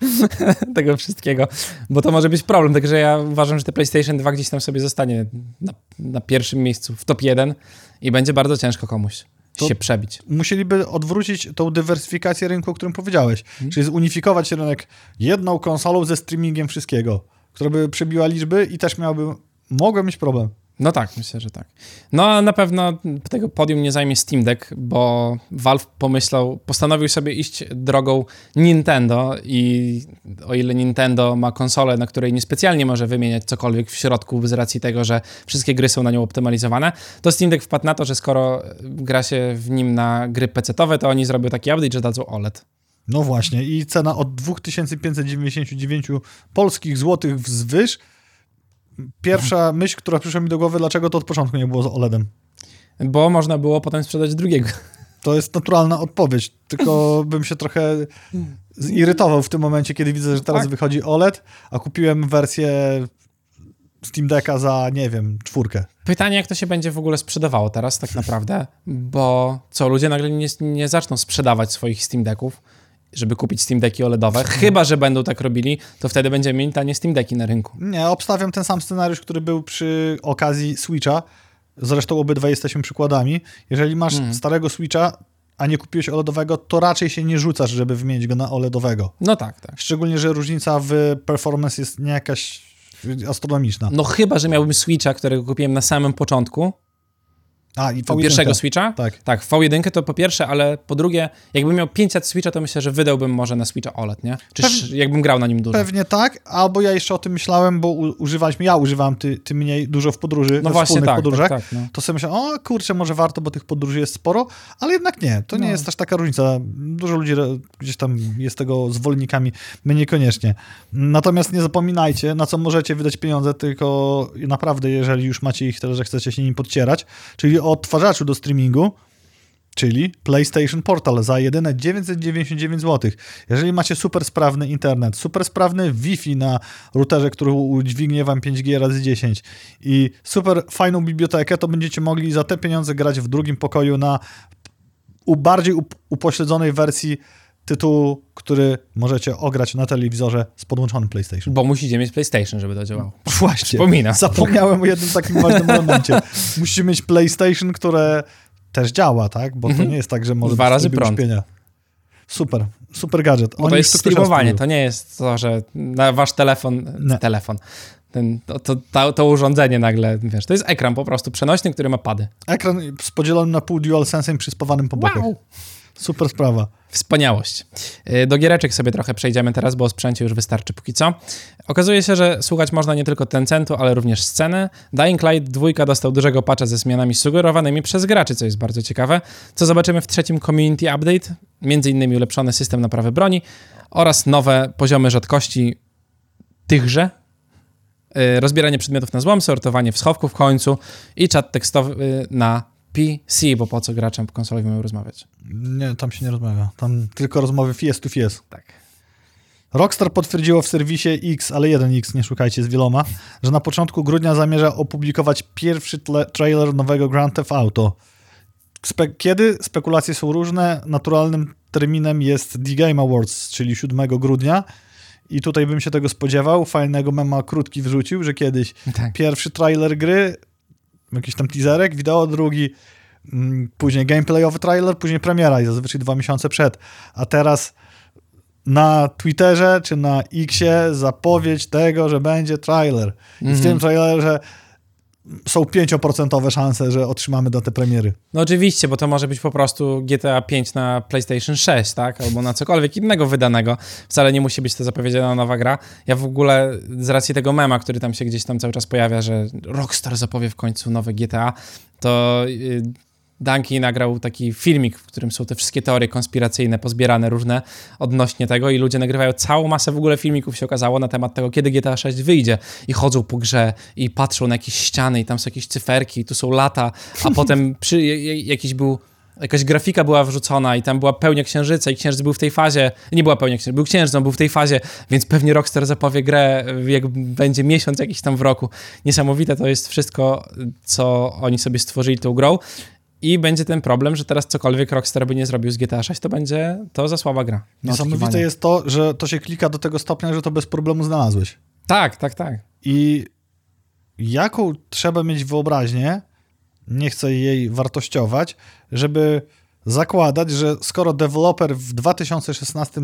tego 0.74 0.96
wszystkiego, 0.96 1.48
bo 1.90 2.02
to 2.02 2.10
może 2.10 2.28
być 2.28 2.42
problem, 2.42 2.74
także 2.74 2.98
ja 2.98 3.18
uważam, 3.18 3.58
że 3.58 3.64
te 3.64 3.72
PlayStation 3.72 4.16
2 4.16 4.32
gdzieś 4.32 4.48
tam 4.48 4.60
sobie 4.60 4.80
zostanie 4.80 5.26
na, 5.60 5.72
na 5.98 6.20
pierwszym 6.20 6.62
miejscu, 6.62 6.96
w 6.96 7.04
top 7.04 7.22
1 7.22 7.54
i 8.00 8.10
będzie 8.10 8.32
bardzo 8.32 8.56
ciężko 8.56 8.86
komuś 8.86 9.24
się 9.68 9.74
przebić. 9.74 10.22
Musieliby 10.28 10.88
odwrócić 10.88 11.48
tą 11.56 11.70
dywersyfikację 11.70 12.48
rynku, 12.48 12.70
o 12.70 12.74
którym 12.74 12.92
powiedziałeś. 12.92 13.40
Mhm. 13.40 13.70
Czyli 13.70 13.86
zunifikować 13.86 14.52
rynek 14.52 14.88
jedną 15.18 15.58
konsolą 15.58 16.04
ze 16.04 16.16
streamingiem 16.16 16.68
wszystkiego. 16.68 17.24
która 17.52 17.70
by 17.70 17.88
przebiła 17.88 18.26
liczby 18.26 18.64
i 18.64 18.78
też 18.78 18.98
miałbym, 18.98 19.34
mogłem 19.70 20.06
mieć 20.06 20.16
problem. 20.16 20.48
No 20.80 20.92
tak, 20.92 21.16
myślę, 21.16 21.40
że 21.40 21.50
tak. 21.50 21.68
No 22.12 22.26
a 22.26 22.42
na 22.42 22.52
pewno 22.52 22.98
tego 23.30 23.48
podium 23.48 23.82
nie 23.82 23.92
zajmie 23.92 24.16
Steam 24.16 24.44
Deck, 24.44 24.74
bo 24.76 25.36
Valve 25.50 25.86
pomyślał, 25.86 26.58
postanowił 26.66 27.08
sobie 27.08 27.32
iść 27.32 27.64
drogą 27.70 28.24
Nintendo 28.56 29.34
i 29.44 30.02
o 30.46 30.54
ile 30.54 30.74
Nintendo 30.74 31.36
ma 31.36 31.52
konsolę, 31.52 31.96
na 31.96 32.06
której 32.06 32.32
niespecjalnie 32.32 32.86
może 32.86 33.06
wymieniać 33.06 33.44
cokolwiek 33.44 33.90
w 33.90 33.96
środku 33.96 34.46
z 34.46 34.52
racji 34.52 34.80
tego, 34.80 35.04
że 35.04 35.20
wszystkie 35.46 35.74
gry 35.74 35.88
są 35.88 36.02
na 36.02 36.10
nią 36.10 36.22
optymalizowane, 36.22 36.92
to 37.22 37.32
Steam 37.32 37.50
Deck 37.50 37.64
wpadł 37.64 37.84
na 37.86 37.94
to, 37.94 38.04
że 38.04 38.14
skoro 38.14 38.62
gra 38.82 39.22
się 39.22 39.54
w 39.56 39.70
nim 39.70 39.94
na 39.94 40.28
gry 40.28 40.48
PC-owe, 40.48 40.98
to 40.98 41.08
oni 41.08 41.24
zrobią 41.24 41.50
taki 41.50 41.72
update, 41.72 41.92
że 41.92 42.00
dadzą 42.00 42.26
OLED. 42.26 42.64
No 43.08 43.22
właśnie 43.22 43.62
i 43.62 43.86
cena 43.86 44.16
od 44.16 44.34
2599 44.34 46.06
polskich 46.54 46.98
złotych 46.98 47.40
wzwyż 47.40 47.98
pierwsza 49.22 49.72
myśl, 49.72 49.96
która 49.96 50.18
przyszła 50.18 50.40
mi 50.40 50.48
do 50.48 50.58
głowy, 50.58 50.78
dlaczego 50.78 51.10
to 51.10 51.18
od 51.18 51.24
początku 51.24 51.56
nie 51.56 51.66
było 51.66 51.82
z 51.82 51.86
OLEDem. 51.86 52.26
Bo 53.00 53.30
można 53.30 53.58
było 53.58 53.80
potem 53.80 54.04
sprzedać 54.04 54.34
drugiego. 54.34 54.68
To 55.22 55.34
jest 55.34 55.54
naturalna 55.54 56.00
odpowiedź, 56.00 56.52
tylko 56.68 56.90
bym 57.26 57.44
się 57.44 57.56
trochę 57.56 57.96
zirytował 58.76 59.42
w 59.42 59.48
tym 59.48 59.60
momencie, 59.60 59.94
kiedy 59.94 60.12
widzę, 60.12 60.36
że 60.36 60.42
teraz 60.42 60.62
tak. 60.62 60.70
wychodzi 60.70 61.02
OLED, 61.02 61.42
a 61.70 61.78
kupiłem 61.78 62.28
wersję 62.28 62.70
Steam 64.02 64.28
Decka 64.28 64.58
za, 64.58 64.90
nie 64.92 65.10
wiem, 65.10 65.38
czwórkę. 65.44 65.84
Pytanie, 66.04 66.36
jak 66.36 66.46
to 66.46 66.54
się 66.54 66.66
będzie 66.66 66.90
w 66.90 66.98
ogóle 66.98 67.18
sprzedawało 67.18 67.70
teraz 67.70 67.98
tak 67.98 68.14
naprawdę, 68.14 68.66
bo 68.86 69.58
co, 69.70 69.88
ludzie 69.88 70.08
nagle 70.08 70.30
nie, 70.30 70.46
nie 70.60 70.88
zaczną 70.88 71.16
sprzedawać 71.16 71.72
swoich 71.72 72.04
Steam 72.04 72.24
Decków, 72.24 72.62
żeby 73.16 73.36
kupić 73.36 73.62
Steam 73.62 73.80
Decki 73.80 74.04
OLEDowe. 74.04 74.44
Chyba, 74.60 74.84
że 74.84 74.96
będą 74.96 75.24
tak 75.24 75.40
robili, 75.40 75.78
to 75.98 76.08
wtedy 76.08 76.30
będziemy 76.30 76.58
mieli 76.58 76.72
tanie 76.72 76.94
Steam 76.94 77.14
Decki 77.14 77.36
na 77.36 77.46
rynku. 77.46 77.72
Nie, 77.80 78.08
obstawiam 78.08 78.52
ten 78.52 78.64
sam 78.64 78.82
scenariusz, 78.82 79.20
który 79.20 79.40
był 79.40 79.62
przy 79.62 80.18
okazji 80.22 80.76
Switcha. 80.76 81.22
Zresztą 81.76 82.18
obydwa 82.18 82.48
jesteśmy 82.48 82.82
przykładami. 82.82 83.40
Jeżeli 83.70 83.96
masz 83.96 84.14
hmm. 84.14 84.34
starego 84.34 84.68
Switcha, 84.68 85.18
a 85.56 85.66
nie 85.66 85.78
kupiłeś 85.78 86.08
OLEDowego, 86.08 86.56
to 86.56 86.80
raczej 86.80 87.10
się 87.10 87.24
nie 87.24 87.38
rzucasz, 87.38 87.70
żeby 87.70 87.96
wymienić 87.96 88.26
go 88.26 88.34
na 88.34 88.50
OLEDowego. 88.50 89.12
No 89.20 89.36
tak, 89.36 89.60
tak. 89.60 89.74
Szczególnie, 89.80 90.18
że 90.18 90.32
różnica 90.32 90.80
w 90.82 91.16
performance 91.26 91.82
jest 91.82 91.98
nie 91.98 92.12
jakaś 92.12 92.62
astronomiczna. 93.28 93.88
No 93.92 94.04
chyba, 94.04 94.38
że 94.38 94.48
miałbym 94.48 94.74
Switcha, 94.74 95.14
którego 95.14 95.44
kupiłem 95.44 95.72
na 95.72 95.80
samym 95.80 96.12
początku 96.12 96.72
a, 97.76 97.92
i 97.92 98.02
V1. 98.02 98.20
Pierwszego 98.20 98.54
Switcha? 98.54 98.92
Tak. 98.92 99.22
Tak, 99.22 99.40
W1 99.40 99.90
to 99.90 100.02
po 100.02 100.14
pierwsze, 100.14 100.46
ale 100.46 100.78
po 100.78 100.94
drugie, 100.94 101.30
jakbym 101.54 101.76
miał 101.76 101.88
500 101.88 102.26
Switcha, 102.26 102.50
to 102.50 102.60
myślę, 102.60 102.82
że 102.82 102.92
wydałbym 102.92 103.30
może 103.30 103.56
na 103.56 103.64
Switcha 103.64 103.92
OLED, 103.92 104.24
nie? 104.24 104.36
Czy 104.54 104.96
jakbym 104.96 105.22
grał 105.22 105.38
na 105.38 105.46
nim 105.46 105.62
dużo. 105.62 105.78
Pewnie 105.78 106.04
tak, 106.04 106.38
albo 106.44 106.80
ja 106.80 106.92
jeszcze 106.92 107.14
o 107.14 107.18
tym 107.18 107.32
myślałem, 107.32 107.80
bo 107.80 107.88
używaliśmy, 107.92 108.64
ja 108.64 108.76
używam 108.76 109.16
ty, 109.16 109.38
ty 109.38 109.54
mniej 109.54 109.88
dużo 109.88 110.12
w 110.12 110.18
podróży, 110.18 110.60
no 110.64 110.70
właśnie 110.70 111.02
tak, 111.02 111.16
podróżach, 111.16 111.48
tak, 111.48 111.62
tak, 111.62 111.72
no. 111.72 111.80
to 111.92 112.00
sobie 112.00 112.14
myślałem, 112.14 112.38
o 112.38 112.58
kurczę, 112.58 112.94
może 112.94 113.14
warto, 113.14 113.40
bo 113.40 113.50
tych 113.50 113.64
podróży 113.64 114.00
jest 114.00 114.14
sporo, 114.14 114.46
ale 114.80 114.92
jednak 114.92 115.22
nie, 115.22 115.42
to 115.46 115.56
nie 115.56 115.66
no. 115.66 115.70
jest 115.70 115.88
aż 115.88 115.96
taka 115.96 116.16
różnica. 116.16 116.58
Dużo 116.76 117.16
ludzi 117.16 117.34
gdzieś 117.78 117.96
tam 117.96 118.18
jest 118.38 118.58
tego 118.58 118.90
zwolennikami, 118.90 119.52
my 119.84 119.94
niekoniecznie. 119.94 120.54
Natomiast 120.92 121.52
nie 121.52 121.62
zapominajcie, 121.62 122.34
na 122.34 122.46
co 122.46 122.58
możecie 122.58 122.94
wydać 122.94 123.16
pieniądze, 123.16 123.54
tylko 123.54 124.30
naprawdę, 124.36 124.90
jeżeli 124.90 125.24
już 125.24 125.42
macie 125.42 125.68
ich 125.68 125.80
tyle, 125.80 125.94
że 125.94 126.04
chcecie 126.04 126.32
się 126.32 126.42
nim 126.42 126.54
podcierać, 126.54 127.06
czyli 127.36 127.63
o 127.64 127.70
odtwarzaczu 127.70 128.24
do 128.24 128.34
streamingu, 128.34 128.92
czyli 129.74 130.12
PlayStation 130.22 130.82
Portal 130.82 131.22
za 131.22 131.38
jedyne 131.38 131.74
999 131.74 132.80
zł. 132.82 133.10
Jeżeli 133.50 133.72
macie 133.72 133.96
super 133.96 134.24
sprawny 134.24 134.68
internet, 134.68 135.16
super 135.16 135.44
sprawny 135.44 135.92
Wi-Fi 135.92 136.36
na 136.36 136.60
routerze, 136.94 137.30
który 137.30 137.52
udźwignie 137.52 138.24
wam 138.24 138.40
5G 138.40 138.78
razy 138.78 139.02
10 139.02 139.42
i 139.80 140.10
super 140.24 140.62
fajną 140.70 141.04
bibliotekę, 141.04 141.58
to 141.58 141.68
będziecie 141.68 142.00
mogli 142.00 142.32
za 142.32 142.44
te 142.44 142.58
pieniądze 142.58 142.94
grać 142.94 143.20
w 143.20 143.28
drugim 143.28 143.56
pokoju 143.56 143.98
na 143.98 144.18
bardziej 145.26 145.74
upośledzonej 146.08 146.72
wersji 146.72 147.18
tytułu, 147.64 148.22
który 148.34 148.78
możecie 148.94 149.36
ograć 149.36 149.74
na 149.74 149.86
telewizorze 149.86 150.46
z 150.56 150.64
podłączonym 150.64 151.08
PlayStation. 151.08 151.54
Bo 151.54 151.64
musicie 151.64 151.98
mieć 151.98 152.12
PlayStation, 152.12 152.60
żeby 152.60 152.74
to 152.74 152.84
działało. 152.84 153.12
Właśnie. 153.38 153.66
Przypominam. 153.66 154.14
Zapomniałem 154.14 154.82
o 154.82 154.86
jednym 154.86 155.10
takim 155.10 155.42
ważnym 155.42 155.70
elemencie. 155.70 156.20
Musicie 156.56 156.84
mieć 156.84 157.02
PlayStation, 157.02 157.72
które 157.72 158.22
też 158.72 158.92
działa, 158.92 159.28
tak? 159.28 159.56
Bo 159.56 159.68
to 159.68 159.72
mhm. 159.72 159.90
nie 159.90 159.96
jest 159.96 160.10
tak, 160.10 160.24
że 160.24 160.34
może 160.34 160.54
Dwa 160.54 160.68
razy 160.68 160.90
prąd. 160.90 161.12
Uśpienia. 161.18 161.42
Super, 162.26 162.66
super 162.92 163.22
gadżet. 163.22 163.54
Bo 163.58 163.70
to 163.70 163.76
jest 163.76 163.98
streamowanie, 163.98 164.54
to 164.54 164.66
nie 164.66 164.82
jest 164.82 165.18
to, 165.18 165.38
że 165.38 165.62
na 165.74 166.12
wasz 166.12 166.32
telefon, 166.32 166.96
nie. 167.00 167.18
telefon, 167.18 167.58
ten, 168.10 168.40
to, 168.46 168.76
to, 168.92 169.12
to, 169.12 169.26
urządzenie 169.26 169.78
nagle, 169.78 170.18
wiesz, 170.18 170.46
to 170.46 170.54
jest 170.54 170.64
ekran 170.66 170.94
po 170.94 171.04
prostu 171.04 171.30
przenośny, 171.30 171.72
który 171.72 171.88
ma 171.88 171.98
pady. 171.98 172.28
Ekran 172.46 172.80
z 173.02 173.10
podzielonym 173.10 173.50
na 173.50 173.60
pół 173.60 173.80
DualSense 173.80 174.38
przyspawanym 174.38 174.88
po 174.88 174.96
bokach. 174.96 175.22
Wow. 175.22 175.36
Super 175.98 176.28
sprawa. 176.28 176.66
Wspaniałość. 176.88 177.66
Y, 178.10 178.26
do 178.26 178.38
giereczek 178.38 178.74
sobie 178.74 178.92
trochę 178.92 179.14
przejdziemy 179.14 179.52
teraz, 179.52 179.74
bo 179.74 179.84
o 179.84 179.88
sprzęcie 179.88 180.24
już 180.24 180.34
wystarczy 180.34 180.72
póki 180.72 180.92
co. 180.92 181.14
Okazuje 181.68 182.02
się, 182.02 182.16
że 182.16 182.42
słuchać 182.42 182.72
można 182.72 182.94
nie 182.94 183.04
tylko 183.04 183.26
Tencentu, 183.26 183.74
ale 183.74 183.94
również 183.94 184.22
sceny. 184.22 184.68
Dying 184.92 185.22
Light 185.22 185.50
2 185.50 185.86
dostał 185.86 186.12
dużego 186.12 186.42
patcha 186.42 186.66
ze 186.66 186.78
zmianami 186.78 187.14
sugerowanymi 187.14 187.82
przez 187.82 188.06
graczy, 188.06 188.34
co 188.34 188.44
jest 188.44 188.58
bardzo 188.58 188.82
ciekawe. 188.82 189.20
Co 189.54 189.66
zobaczymy 189.66 190.00
w 190.00 190.06
trzecim 190.06 190.40
Community 190.40 190.94
Update? 190.94 191.34
Między 191.62 191.90
innymi 191.90 192.16
ulepszony 192.16 192.52
system 192.52 192.80
naprawy 192.80 193.12
broni 193.12 193.42
oraz 193.90 194.26
nowe 194.26 194.72
poziomy 194.76 195.10
rzadkości 195.10 195.80
tychże, 196.66 197.10
y, 198.16 198.40
rozbieranie 198.40 198.78
przedmiotów 198.78 199.12
na 199.12 199.20
złom, 199.20 199.40
sortowanie 199.40 199.92
w 199.92 199.98
schowku 199.98 200.28
w 200.28 200.34
końcu 200.34 200.78
i 201.16 201.28
czat 201.28 201.52
tekstowy 201.52 202.26
na 202.30 202.73
PC, 202.94 203.56
bo 203.56 203.66
po 203.66 203.80
co 203.80 203.94
graczem 203.94 204.26
konsolowi 204.26 204.68
mają 204.68 204.82
rozmawiać? 204.82 205.28
Nie, 205.54 205.94
tam 205.94 206.12
się 206.12 206.24
nie 206.24 206.30
rozmawia. 206.30 206.70
Tam 206.76 207.08
tylko 207.14 207.40
rozmowy 207.40 207.74
face 207.74 208.00
to 208.00 208.08
face. 208.08 208.38
Tak. 208.48 208.64
Rockstar 209.72 210.12
potwierdziło 210.12 210.62
w 210.62 210.68
serwisie 210.68 211.08
X, 211.22 211.52
ale 211.52 211.68
jeden 211.68 211.98
X, 211.98 212.14
nie 212.14 212.22
szukajcie 212.22 212.62
z 212.62 212.68
wieloma, 212.68 213.04
że 213.42 213.50
na 213.50 213.60
początku 213.60 214.04
grudnia 214.04 214.34
zamierza 214.34 214.74
opublikować 214.74 215.44
pierwszy 215.54 215.98
trailer 216.32 216.74
nowego 216.74 217.08
Grand 217.08 217.34
Theft 217.34 217.52
Auto. 217.52 217.96
Spe 218.86 219.08
kiedy? 219.08 219.58
Spekulacje 219.62 220.14
są 220.14 220.32
różne. 220.32 220.80
Naturalnym 220.86 221.54
terminem 221.70 222.22
jest 222.22 222.52
The 222.52 222.74
Game 222.74 223.02
Awards, 223.02 223.50
czyli 223.50 223.76
7 223.76 224.08
grudnia. 224.08 224.64
I 225.30 225.40
tutaj 225.40 225.66
bym 225.66 225.80
się 225.80 225.90
tego 225.90 226.08
spodziewał. 226.08 226.64
Fajnego 226.64 227.12
mema 227.12 227.42
krótki 227.42 227.82
wrzucił, 227.82 228.22
że 228.22 228.34
kiedyś 228.34 228.74
tak. 228.94 229.12
pierwszy 229.12 229.50
trailer 229.50 229.96
gry 229.96 230.36
jakiś 231.16 231.34
tam 231.34 231.48
teaserek, 231.48 231.94
wideo, 231.94 232.26
drugi 232.26 232.74
mm, 233.32 233.68
później 233.76 234.06
gameplayowy 234.06 234.58
trailer, 234.58 234.98
później 234.98 235.20
premiera 235.20 235.60
i 235.60 235.66
zazwyczaj 235.66 236.00
dwa 236.00 236.14
miesiące 236.14 236.48
przed. 236.48 236.78
A 237.14 237.26
teraz 237.26 237.74
na 238.66 239.08
Twitterze 239.08 239.80
czy 239.84 239.96
na 239.96 240.22
Xie 240.22 240.94
zapowiedź 240.94 241.66
tego, 241.66 242.08
że 242.08 242.20
będzie 242.20 242.58
trailer. 242.58 243.12
I 243.40 243.54
w 243.54 243.62
tym 243.62 243.72
mhm. 243.72 243.78
trailerze 243.78 244.40
są 245.48 245.62
5% 245.62 246.50
szanse, 246.50 246.92
że 246.92 247.08
otrzymamy 247.08 247.50
datę 247.50 247.70
premiery. 247.70 248.12
No 248.32 248.40
oczywiście, 248.40 248.88
bo 248.88 248.96
to 248.96 249.06
może 249.06 249.28
być 249.28 249.40
po 249.40 249.50
prostu 249.50 250.02
GTA 250.02 250.42
5 250.42 250.74
na 250.74 251.00
PlayStation 251.00 251.56
6, 251.56 251.92
tak? 251.92 252.20
Albo 252.20 252.42
na 252.42 252.54
cokolwiek 252.54 252.96
innego 252.96 253.26
wydanego. 253.26 253.76
Wcale 254.08 254.32
nie 254.32 254.40
musi 254.40 254.62
być 254.62 254.74
to 254.74 254.84
zapowiedziana 254.84 255.34
nowa 255.34 255.56
gra. 255.56 255.78
Ja 256.06 256.16
w 256.16 256.24
ogóle 256.24 256.78
z 256.98 257.08
racji 257.10 257.34
tego 257.34 257.52
mema, 257.52 257.78
który 257.78 258.00
tam 258.00 258.14
się 258.14 258.24
gdzieś 258.24 258.44
tam 258.44 258.58
cały 258.58 258.72
czas 258.72 258.86
pojawia, 258.86 259.22
że 259.22 259.46
Rockstar 259.62 260.16
zapowie 260.16 260.50
w 260.50 260.56
końcu 260.56 260.90
nowe 260.90 261.14
GTA, 261.14 261.52
to 262.00 262.44
Danki 263.40 263.80
nagrał 263.80 264.20
taki 264.20 264.52
filmik, 264.52 264.98
w 264.98 265.06
którym 265.06 265.32
są 265.32 265.44
te 265.44 265.54
wszystkie 265.54 265.82
teorie 265.82 266.08
konspiracyjne, 266.08 266.78
pozbierane 266.78 267.30
różne 267.30 267.62
odnośnie 267.98 268.46
tego 268.46 268.70
i 268.70 268.78
ludzie 268.78 268.98
nagrywają 268.98 269.32
całą 269.32 269.68
masę 269.68 269.92
w 269.92 269.96
ogóle 269.96 270.16
filmików. 270.16 270.56
Się 270.56 270.66
okazało 270.66 270.98
na 270.98 271.08
temat 271.08 271.34
tego, 271.34 271.50
kiedy 271.50 271.70
GTA 271.70 271.96
6 271.96 272.22
wyjdzie. 272.22 272.58
I 272.88 272.92
chodzą 272.92 273.22
po 273.22 273.36
grze 273.36 273.72
i 273.96 274.10
patrzą 274.10 274.46
na 274.46 274.54
jakieś 274.54 274.74
ściany 274.74 275.20
i 275.20 275.24
tam 275.24 275.38
są 275.38 275.48
jakieś 275.48 275.66
cyferki 275.66 276.20
i 276.20 276.24
tu 276.24 276.34
są 276.34 276.50
lata, 276.50 276.92
a 277.24 277.30
potem 277.40 277.74
przy, 277.80 278.02
jakiś 278.02 278.74
był 278.74 278.98
jakaś 279.40 279.64
grafika 279.64 280.04
była 280.04 280.24
wrzucona 280.24 280.76
i 280.76 280.82
tam 280.82 281.00
była 281.00 281.12
pełnia 281.12 281.44
księżyca 281.44 281.90
i 281.90 281.96
księżyc 281.96 282.22
był 282.22 282.32
w 282.32 282.38
tej 282.38 282.50
fazie, 282.50 282.90
nie 283.12 283.22
była 283.22 283.36
pełnia 283.36 283.56
księżyca, 283.56 283.74
był 283.74 283.84
księżyc, 283.84 284.14
on 284.14 284.22
był 284.22 284.32
w 284.32 284.36
tej 284.36 284.48
fazie, 284.48 284.80
więc 285.10 285.26
pewnie 285.26 285.52
Rockstar 285.52 285.86
zapowie 285.86 286.22
grę, 286.22 286.64
jak 286.86 287.08
będzie 287.08 287.64
miesiąc 287.64 287.98
jakiś 287.98 288.20
tam 288.20 288.36
w 288.36 288.40
roku. 288.40 288.70
Niesamowite 289.04 289.56
to 289.56 289.66
jest 289.66 289.88
wszystko, 289.88 290.48
co 290.84 291.32
oni 291.40 291.58
sobie 291.58 291.78
stworzyli 291.78 292.18
tą 292.18 292.32
grą 292.32 292.58
i 293.24 293.38
będzie 293.38 293.64
ten 293.64 293.80
problem, 293.80 294.16
że 294.16 294.24
teraz 294.24 294.46
cokolwiek 294.46 294.92
Rockstar 294.92 295.26
by 295.26 295.34
nie 295.34 295.46
zrobił 295.46 295.70
z 295.70 295.76
GTA 295.76 296.02
6, 296.02 296.20
to 296.20 296.28
będzie 296.28 296.78
to 296.92 297.08
za 297.08 297.16
słaba 297.16 297.44
gra. 297.44 297.64
Niesamowite 297.82 298.40
jest 298.40 298.60
to, 298.60 298.82
że 298.86 299.14
to 299.14 299.26
się 299.26 299.38
klika 299.38 299.68
do 299.68 299.78
tego 299.78 299.98
stopnia, 299.98 300.34
że 300.34 300.42
to 300.42 300.50
bez 300.50 300.66
problemu 300.66 301.04
znalazłeś. 301.04 301.58
Tak, 301.86 302.16
tak, 302.16 302.34
tak. 302.34 302.54
I 302.82 303.26
jaką 304.18 304.72
trzeba 304.90 305.22
mieć 305.22 305.44
wyobraźnię, 305.44 306.22
nie 306.88 307.10
chcę 307.10 307.32
jej 307.34 307.70
wartościować, 307.70 308.56
żeby 308.92 309.42
zakładać, 309.86 310.50
że 310.50 310.76
skoro 310.82 311.12
deweloper 311.12 311.76
w 311.76 311.92
2016 311.92 313.00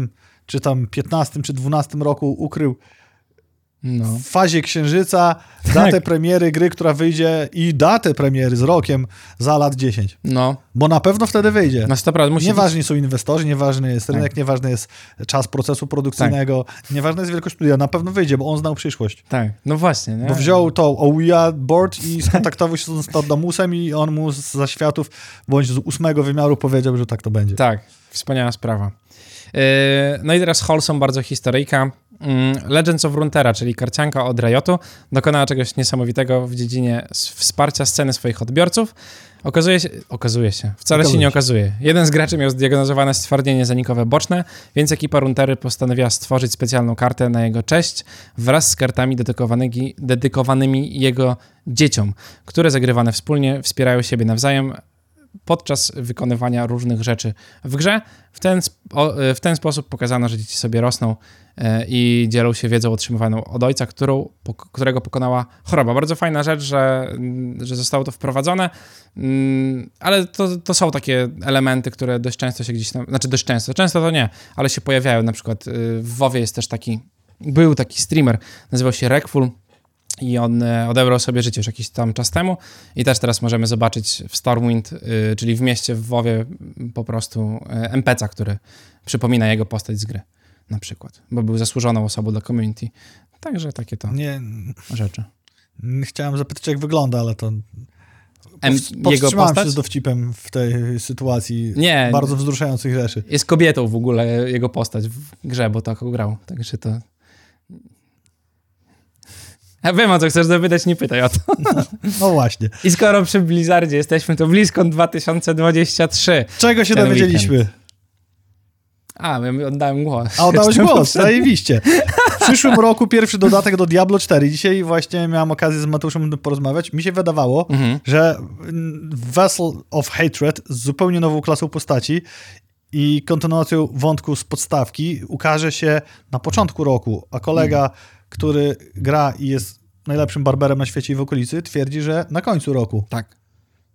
czy 0.46 0.60
tam 0.60 0.86
15 0.86 1.42
czy 1.42 1.52
12 1.52 1.98
roku 1.98 2.32
ukrył 2.38 2.76
No. 3.82 4.04
w 4.04 4.22
fazie 4.22 4.62
księżyca 4.62 5.34
datę 5.74 5.90
Tak. 5.92 6.04
premiery 6.04 6.52
gry, 6.52 6.70
która 6.70 6.92
wyjdzie 6.94 7.48
i 7.52 7.74
datę 7.74 8.14
premiery 8.14 8.56
z 8.56 8.62
rokiem 8.62 9.06
za 9.38 9.58
lat 9.58 9.74
10. 9.74 10.18
No, 10.24 10.56
Bo 10.74 10.88
na 10.88 11.00
pewno 11.00 11.26
wtedy 11.26 11.50
wyjdzie. 11.50 11.86
no 11.88 11.94
100% 11.94 12.30
musi 12.30 12.46
Nieważni 12.46 12.82
są 12.82 12.94
inwestorzy, 12.94 13.44
nieważny 13.44 13.92
jest 13.94 14.08
rynek, 14.08 14.22
Tak. 14.32 14.36
nieważny 14.36 14.70
jest 14.70 14.88
czas 15.26 15.48
procesu 15.48 15.86
produkcyjnego, 15.86 16.64
nieważna 16.90 17.22
jest 17.22 17.32
wielkość 17.32 17.56
studia. 17.56 17.76
Na 17.76 17.88
pewno 17.88 18.10
wyjdzie, 18.10 18.38
bo 18.38 18.52
on 18.52 18.58
znał 18.58 18.74
przyszłość. 18.74 19.24
Tak, 19.28 19.48
no 19.66 19.76
właśnie, 19.76 20.14
nie? 20.14 20.26
Bo 20.26 20.34
wziął 20.34 20.70
to 20.70 20.96
OUA 20.98 21.52
board 21.52 22.04
i 22.04 22.22
skontaktował 22.22 22.76
się 22.76 22.84
z 22.84 22.88
Nostradamusem 22.88 23.74
i 23.74 23.92
on 23.92 24.12
mu 24.12 24.32
z 24.32 24.50
zaświatów 24.52 25.10
bądź 25.48 25.66
z 25.68 25.78
ósmego 25.78 26.22
wymiaru 26.22 26.56
powiedział, 26.56 26.96
że 26.96 27.06
tak 27.06 27.22
to 27.22 27.30
będzie. 27.30 27.54
Tak, 27.54 27.80
wspaniała 28.10 28.52
sprawa. 28.52 28.90
Yy, 29.54 29.60
No 30.22 30.34
i 30.34 30.40
teraz 30.40 30.60
Wholesome, 30.62 31.00
bardzo 31.00 31.22
historyjka. 31.22 31.90
Mm, 32.20 32.58
Legends 32.68 33.04
of 33.04 33.14
Runeterra, 33.14 33.54
czyli 33.54 33.74
karcianka 33.74 34.24
od 34.24 34.40
Riotu, 34.40 34.78
dokonała 35.12 35.46
czegoś 35.46 35.76
niesamowitego 35.76 36.46
w 36.46 36.54
dziedzinie 36.54 37.06
wsparcia 37.12 37.86
sceny 37.86 38.12
swoich 38.12 38.42
odbiorców. 38.42 38.94
Okazuje 39.44 39.80
się, 39.80 39.88
okazuje 40.08 40.52
się, 40.52 40.72
wcale 40.76 41.02
się 41.02 41.06
Okazuje 41.06 41.18
nie 41.18 41.24
się. 41.24 41.28
okazuje. 41.28 41.72
Jeden 41.80 42.06
z 42.06 42.10
graczy 42.10 42.38
miał 42.38 42.50
zdiagnozowane 42.50 43.14
stwardnienie 43.14 43.66
zanikowe 43.66 44.06
boczne, 44.06 44.44
więc 44.76 44.92
ekipa 44.92 45.20
Runtery 45.20 45.56
postanowiła 45.56 46.10
stworzyć 46.10 46.52
specjalną 46.52 46.96
kartę 46.96 47.28
na 47.28 47.44
jego 47.44 47.62
cześć 47.62 48.04
wraz 48.38 48.70
z 48.70 48.76
kartami 48.76 49.16
dedykowanymi, 49.16 49.94
dedykowanymi 49.98 51.00
jego 51.00 51.36
dzieciom, 51.66 52.14
które 52.44 52.70
zagrywane 52.70 53.12
wspólnie 53.12 53.62
wspierają 53.62 54.02
siebie 54.02 54.24
nawzajem 54.24 54.74
podczas 55.44 55.92
wykonywania 55.96 56.66
różnych 56.66 57.02
rzeczy 57.02 57.34
w 57.64 57.76
grze. 57.76 58.00
W 58.32 58.40
ten, 58.40 58.60
w 59.34 59.40
ten 59.40 59.56
sposób 59.56 59.88
pokazano, 59.88 60.28
że 60.28 60.38
dzieci 60.38 60.56
sobie 60.56 60.80
rosną 60.80 61.16
i 61.88 62.26
dzielą 62.28 62.52
się 62.52 62.68
wiedzą 62.68 62.92
otrzymywaną 62.92 63.44
od 63.44 63.62
ojca, 63.62 63.86
którą, 63.86 64.28
którego 64.72 65.00
pokonała 65.00 65.46
choroba. 65.64 65.94
Bardzo 65.94 66.14
fajna 66.16 66.42
rzecz, 66.42 66.60
że, 66.60 67.06
mm, 67.10 67.66
że 67.66 67.76
zostało 67.76 68.04
to 68.04 68.12
wprowadzone, 68.12 68.70
mm, 69.16 69.90
ale 70.00 70.26
to, 70.26 70.56
to 70.56 70.74
są 70.74 70.90
takie 70.90 71.28
elementy, 71.42 71.90
które 71.90 72.20
dość 72.20 72.36
często 72.36 72.64
się 72.64 72.72
gdzieś 72.72 72.90
tam, 72.90 73.06
znaczy 73.08 73.28
dość 73.28 73.44
często, 73.44 73.74
często 73.74 74.00
to 74.00 74.10
nie, 74.10 74.28
ale 74.56 74.68
się 74.68 74.80
pojawiają. 74.80 75.22
Na 75.22 75.32
przykład 75.32 75.66
y, 75.66 75.72
w 76.02 76.16
WoWie 76.16 76.40
jest 76.40 76.54
też 76.54 76.68
taki, 76.68 77.00
był 77.40 77.74
taki 77.74 78.02
streamer, 78.02 78.38
nazywał 78.72 78.92
się 78.92 79.08
Rekful, 79.08 79.50
i 80.20 80.38
on 80.38 80.62
e, 80.62 80.88
odebrał 80.88 81.18
sobie 81.18 81.42
życie 81.42 81.60
już 81.60 81.66
jakiś 81.66 81.90
tam 81.90 82.12
czas 82.12 82.30
temu 82.30 82.56
i 82.96 83.04
też 83.04 83.18
teraz 83.18 83.42
możemy 83.42 83.66
zobaczyć 83.66 84.22
w 84.28 84.36
Stormwind, 84.36 84.92
y, 84.92 85.36
czyli 85.36 85.56
w 85.56 85.60
mieście 85.60 85.94
w 85.94 86.06
WoWie 86.06 86.44
po 86.94 87.04
prostu 87.04 87.60
e, 87.70 87.92
NPC-a, 87.92 88.28
który 88.28 88.58
przypomina 89.06 89.48
jego 89.48 89.66
postać 89.66 89.98
z 89.98 90.04
gry 90.04 90.20
na 90.70 90.78
przykład, 90.78 91.22
bo 91.30 91.42
był 91.42 91.58
zasłużoną 91.58 92.04
osobą 92.04 92.30
dla 92.32 92.40
community. 92.40 92.88
Także 93.40 93.72
takie 93.72 93.96
to 93.96 94.12
Nie, 94.12 94.40
rzeczy. 94.94 95.24
chciałem 96.04 96.38
zapytać, 96.38 96.66
jak 96.66 96.78
wygląda, 96.78 97.20
ale 97.20 97.34
to 97.34 97.52
powst- 98.60 99.10
jego 99.10 99.30
postać? 99.32 99.64
się 99.64 99.70
z 99.70 99.74
dowcipem 99.74 100.32
w 100.34 100.50
tej 100.50 101.00
sytuacji 101.00 101.72
Nie, 101.76 102.08
bardzo 102.12 102.36
wzruszających 102.36 102.94
rzeczy. 102.94 103.22
jest 103.28 103.44
kobietą 103.44 103.88
w 103.88 103.94
ogóle 103.94 104.50
jego 104.50 104.68
postać 104.68 105.08
w 105.08 105.30
grze, 105.44 105.70
bo 105.70 105.82
taką 105.82 106.10
grał, 106.10 106.36
także 106.46 106.78
to... 106.78 106.98
Ja 109.84 109.92
wiem, 109.92 110.10
o 110.10 110.18
co 110.18 110.28
chcesz 110.28 110.46
zapytać, 110.46 110.86
nie 110.86 110.96
pytaj 110.96 111.22
o 111.22 111.28
to. 111.28 111.38
No 112.20 112.30
właśnie. 112.30 112.68
I 112.84 112.90
skoro 112.90 113.24
przy 113.24 113.40
Blizzardzie 113.40 113.96
jesteśmy, 113.96 114.36
to 114.36 114.46
BlizzCon 114.46 114.90
2023. 114.90 116.44
Czego 116.58 116.84
się 116.84 116.94
dowiedzieliśmy? 116.94 117.68
A, 119.14 119.40
ja 119.60 119.66
oddałem 119.68 120.04
głos. 120.04 120.40
A 120.40 120.46
oddałeś 120.46 120.78
głos, 120.86 121.12
zajebiście. 121.12 121.80
W 122.40 122.42
przyszłym 122.42 122.74
roku 122.74 123.06
pierwszy 123.06 123.38
dodatek 123.38 123.76
do 123.76 123.86
Diablo 123.86 124.18
4. 124.18 124.50
Dzisiaj 124.50 124.82
właśnie 124.84 125.28
miałem 125.28 125.50
okazję 125.50 125.80
z 125.80 125.86
Mateuszem 125.86 126.30
porozmawiać. 126.30 126.92
Mi 126.92 127.02
się 127.02 127.12
wydawało, 127.12 127.66
Mhm. 127.70 127.98
że 128.04 128.36
Vessel 129.12 129.72
of 129.90 130.08
Hatred 130.08 130.60
z 130.68 130.82
zupełnie 130.82 131.20
nową 131.20 131.40
klasą 131.40 131.68
postaci 131.68 132.22
i 132.92 133.22
kontynuacją 133.22 133.88
wątku 133.92 134.36
z 134.36 134.44
podstawki 134.44 135.20
ukaże 135.28 135.72
się 135.72 136.00
na 136.32 136.38
początku 136.38 136.84
roku, 136.84 137.26
a 137.30 137.40
kolega, 137.40 137.78
Mhm. 137.82 138.00
który 138.28 138.76
gra 138.96 139.32
i 139.38 139.46
jest 139.46 139.80
najlepszym 140.06 140.44
barberem 140.44 140.78
na 140.78 140.86
świecie 140.86 141.12
i 141.12 141.16
w 141.16 141.20
okolicy, 141.20 141.62
twierdzi, 141.62 142.00
że 142.02 142.26
na 142.30 142.40
końcu 142.40 142.72
roku. 142.72 143.04
Tak. 143.08 143.36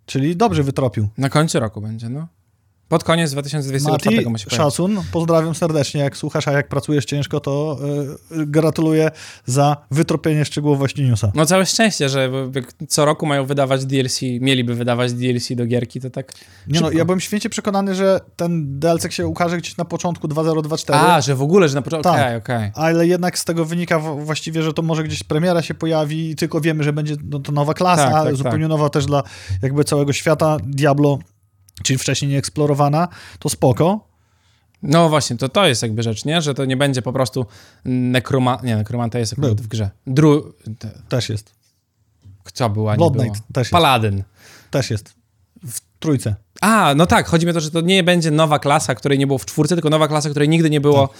Czyli 0.05 0.35
dobrze 0.35 0.63
wytropił. 0.63 1.07
Na 1.17 1.29
końcu 1.29 1.59
roku 1.59 1.81
będzie, 1.81 2.09
no. 2.09 2.27
Pod 2.89 3.03
koniec 3.03 3.31
2024 3.31 4.29
Mati, 4.29 4.45
szacun, 4.49 5.01
pozdrawiam 5.11 5.55
serdecznie. 5.55 6.01
Jak 6.01 6.17
słuchasz, 6.17 6.47
a 6.47 6.51
jak 6.51 6.67
pracujesz 6.67 7.05
ciężko, 7.05 7.39
to 7.39 7.77
y, 8.31 8.45
gratuluję 8.45 9.11
za 9.45 9.77
wytropienie 9.91 10.45
szczegółowości 10.45 11.03
newsa. 11.03 11.31
No 11.35 11.45
całe 11.45 11.65
szczęście, 11.65 12.09
że 12.09 12.29
co 12.87 13.05
roku 13.05 13.25
mają 13.25 13.45
wydawać 13.45 13.85
DLC, 13.85 14.21
mieliby 14.21 14.75
wydawać 14.75 15.13
DLC 15.13 15.47
do 15.55 15.65
gierki, 15.65 16.01
to 16.01 16.09
tak... 16.09 16.33
Nie 16.67 16.81
no, 16.81 16.91
ja 16.91 17.05
byłem 17.05 17.19
święcie 17.19 17.49
przekonany, 17.49 17.95
że 17.95 18.19
ten 18.35 18.79
DLC 18.79 19.13
się 19.13 19.27
ukaże 19.27 19.57
gdzieś 19.57 19.77
na 19.77 19.85
początku 19.85 20.27
2024. 20.27 20.99
A, 20.99 21.21
że 21.21 21.35
w 21.35 21.41
ogóle, 21.41 21.69
że 21.69 21.75
na 21.75 21.81
początku... 21.81 22.11
Tak. 22.11 22.21
Okej, 22.21 22.37
okej. 22.37 22.71
Ale 22.75 23.07
jednak 23.07 23.39
z 23.39 23.45
tego 23.45 23.65
wynika 23.65 23.99
właściwie, 23.99 24.63
że 24.63 24.73
to 24.73 24.81
może 24.81 25.03
gdzieś 25.03 25.23
premiera 25.23 25.61
się 25.61 25.73
pojawi 25.73 26.29
i 26.29 26.35
tylko 26.35 26.61
wiemy, 26.61 26.83
że 26.83 26.93
będzie 26.93 27.15
no, 27.23 27.39
to 27.39 27.51
nowa 27.51 27.73
klasa, 27.73 28.11
Tak, 28.11 28.23
tak, 28.23 28.35
zupełnie 28.35 28.63
tak. 28.65 28.69
nowa 28.69 28.89
też 28.89 29.05
dla 29.05 29.23
jakby 29.61 29.83
całego 29.83 30.13
świata 30.13 30.57
Diablo, 30.63 31.19
czyli 31.83 31.99
wcześniej 31.99 32.31
nieeksplorowana, 32.31 33.07
to 33.39 33.49
spoko. 33.49 34.07
No 34.83 35.09
właśnie, 35.09 35.37
to 35.37 35.49
to 35.49 35.67
jest 35.67 35.81
jakby 35.81 36.03
rzecz, 36.03 36.25
nie? 36.25 36.41
Że 36.41 36.53
to 36.53 36.65
nie 36.65 36.77
będzie 36.77 37.01
po 37.01 37.13
prostu 37.13 37.45
nekroma... 37.85 38.59
Nie, 38.63 38.75
nekromanta 38.75 39.19
jest 39.19 39.33
akurat 39.33 39.61
w 39.61 39.67
grze. 39.67 39.89
Dru... 40.07 40.53
te- 40.79 40.89
Też 41.09 41.29
jest. 41.29 41.55
Co 42.53 42.69
była, 42.69 42.95
Blood? 42.95 43.13
Knight 43.13 43.41
też 43.53 43.61
jest. 43.65 43.71
Paladyn. 43.71 44.23
Też 44.71 44.89
jest. 44.91 45.13
W 45.67 45.79
trójce. 45.99 46.35
A, 46.61 46.93
no 46.95 47.05
tak, 47.05 47.27
chodzi 47.27 47.45
mi 47.45 47.49
o 47.49 47.53
to, 47.53 47.59
że 47.59 47.71
to 47.71 47.81
nie 47.81 48.03
będzie 48.03 48.31
nowa 48.31 48.59
klasa, 48.59 48.95
której 48.95 49.19
nie 49.19 49.27
było 49.27 49.39
w 49.39 49.45
czwórce, 49.45 49.75
tylko 49.75 49.89
nowa 49.89 50.07
klasa, 50.07 50.29
której 50.29 50.49
nigdy 50.49 50.69
nie 50.69 50.81
było 50.81 51.07
Tak. 51.07 51.17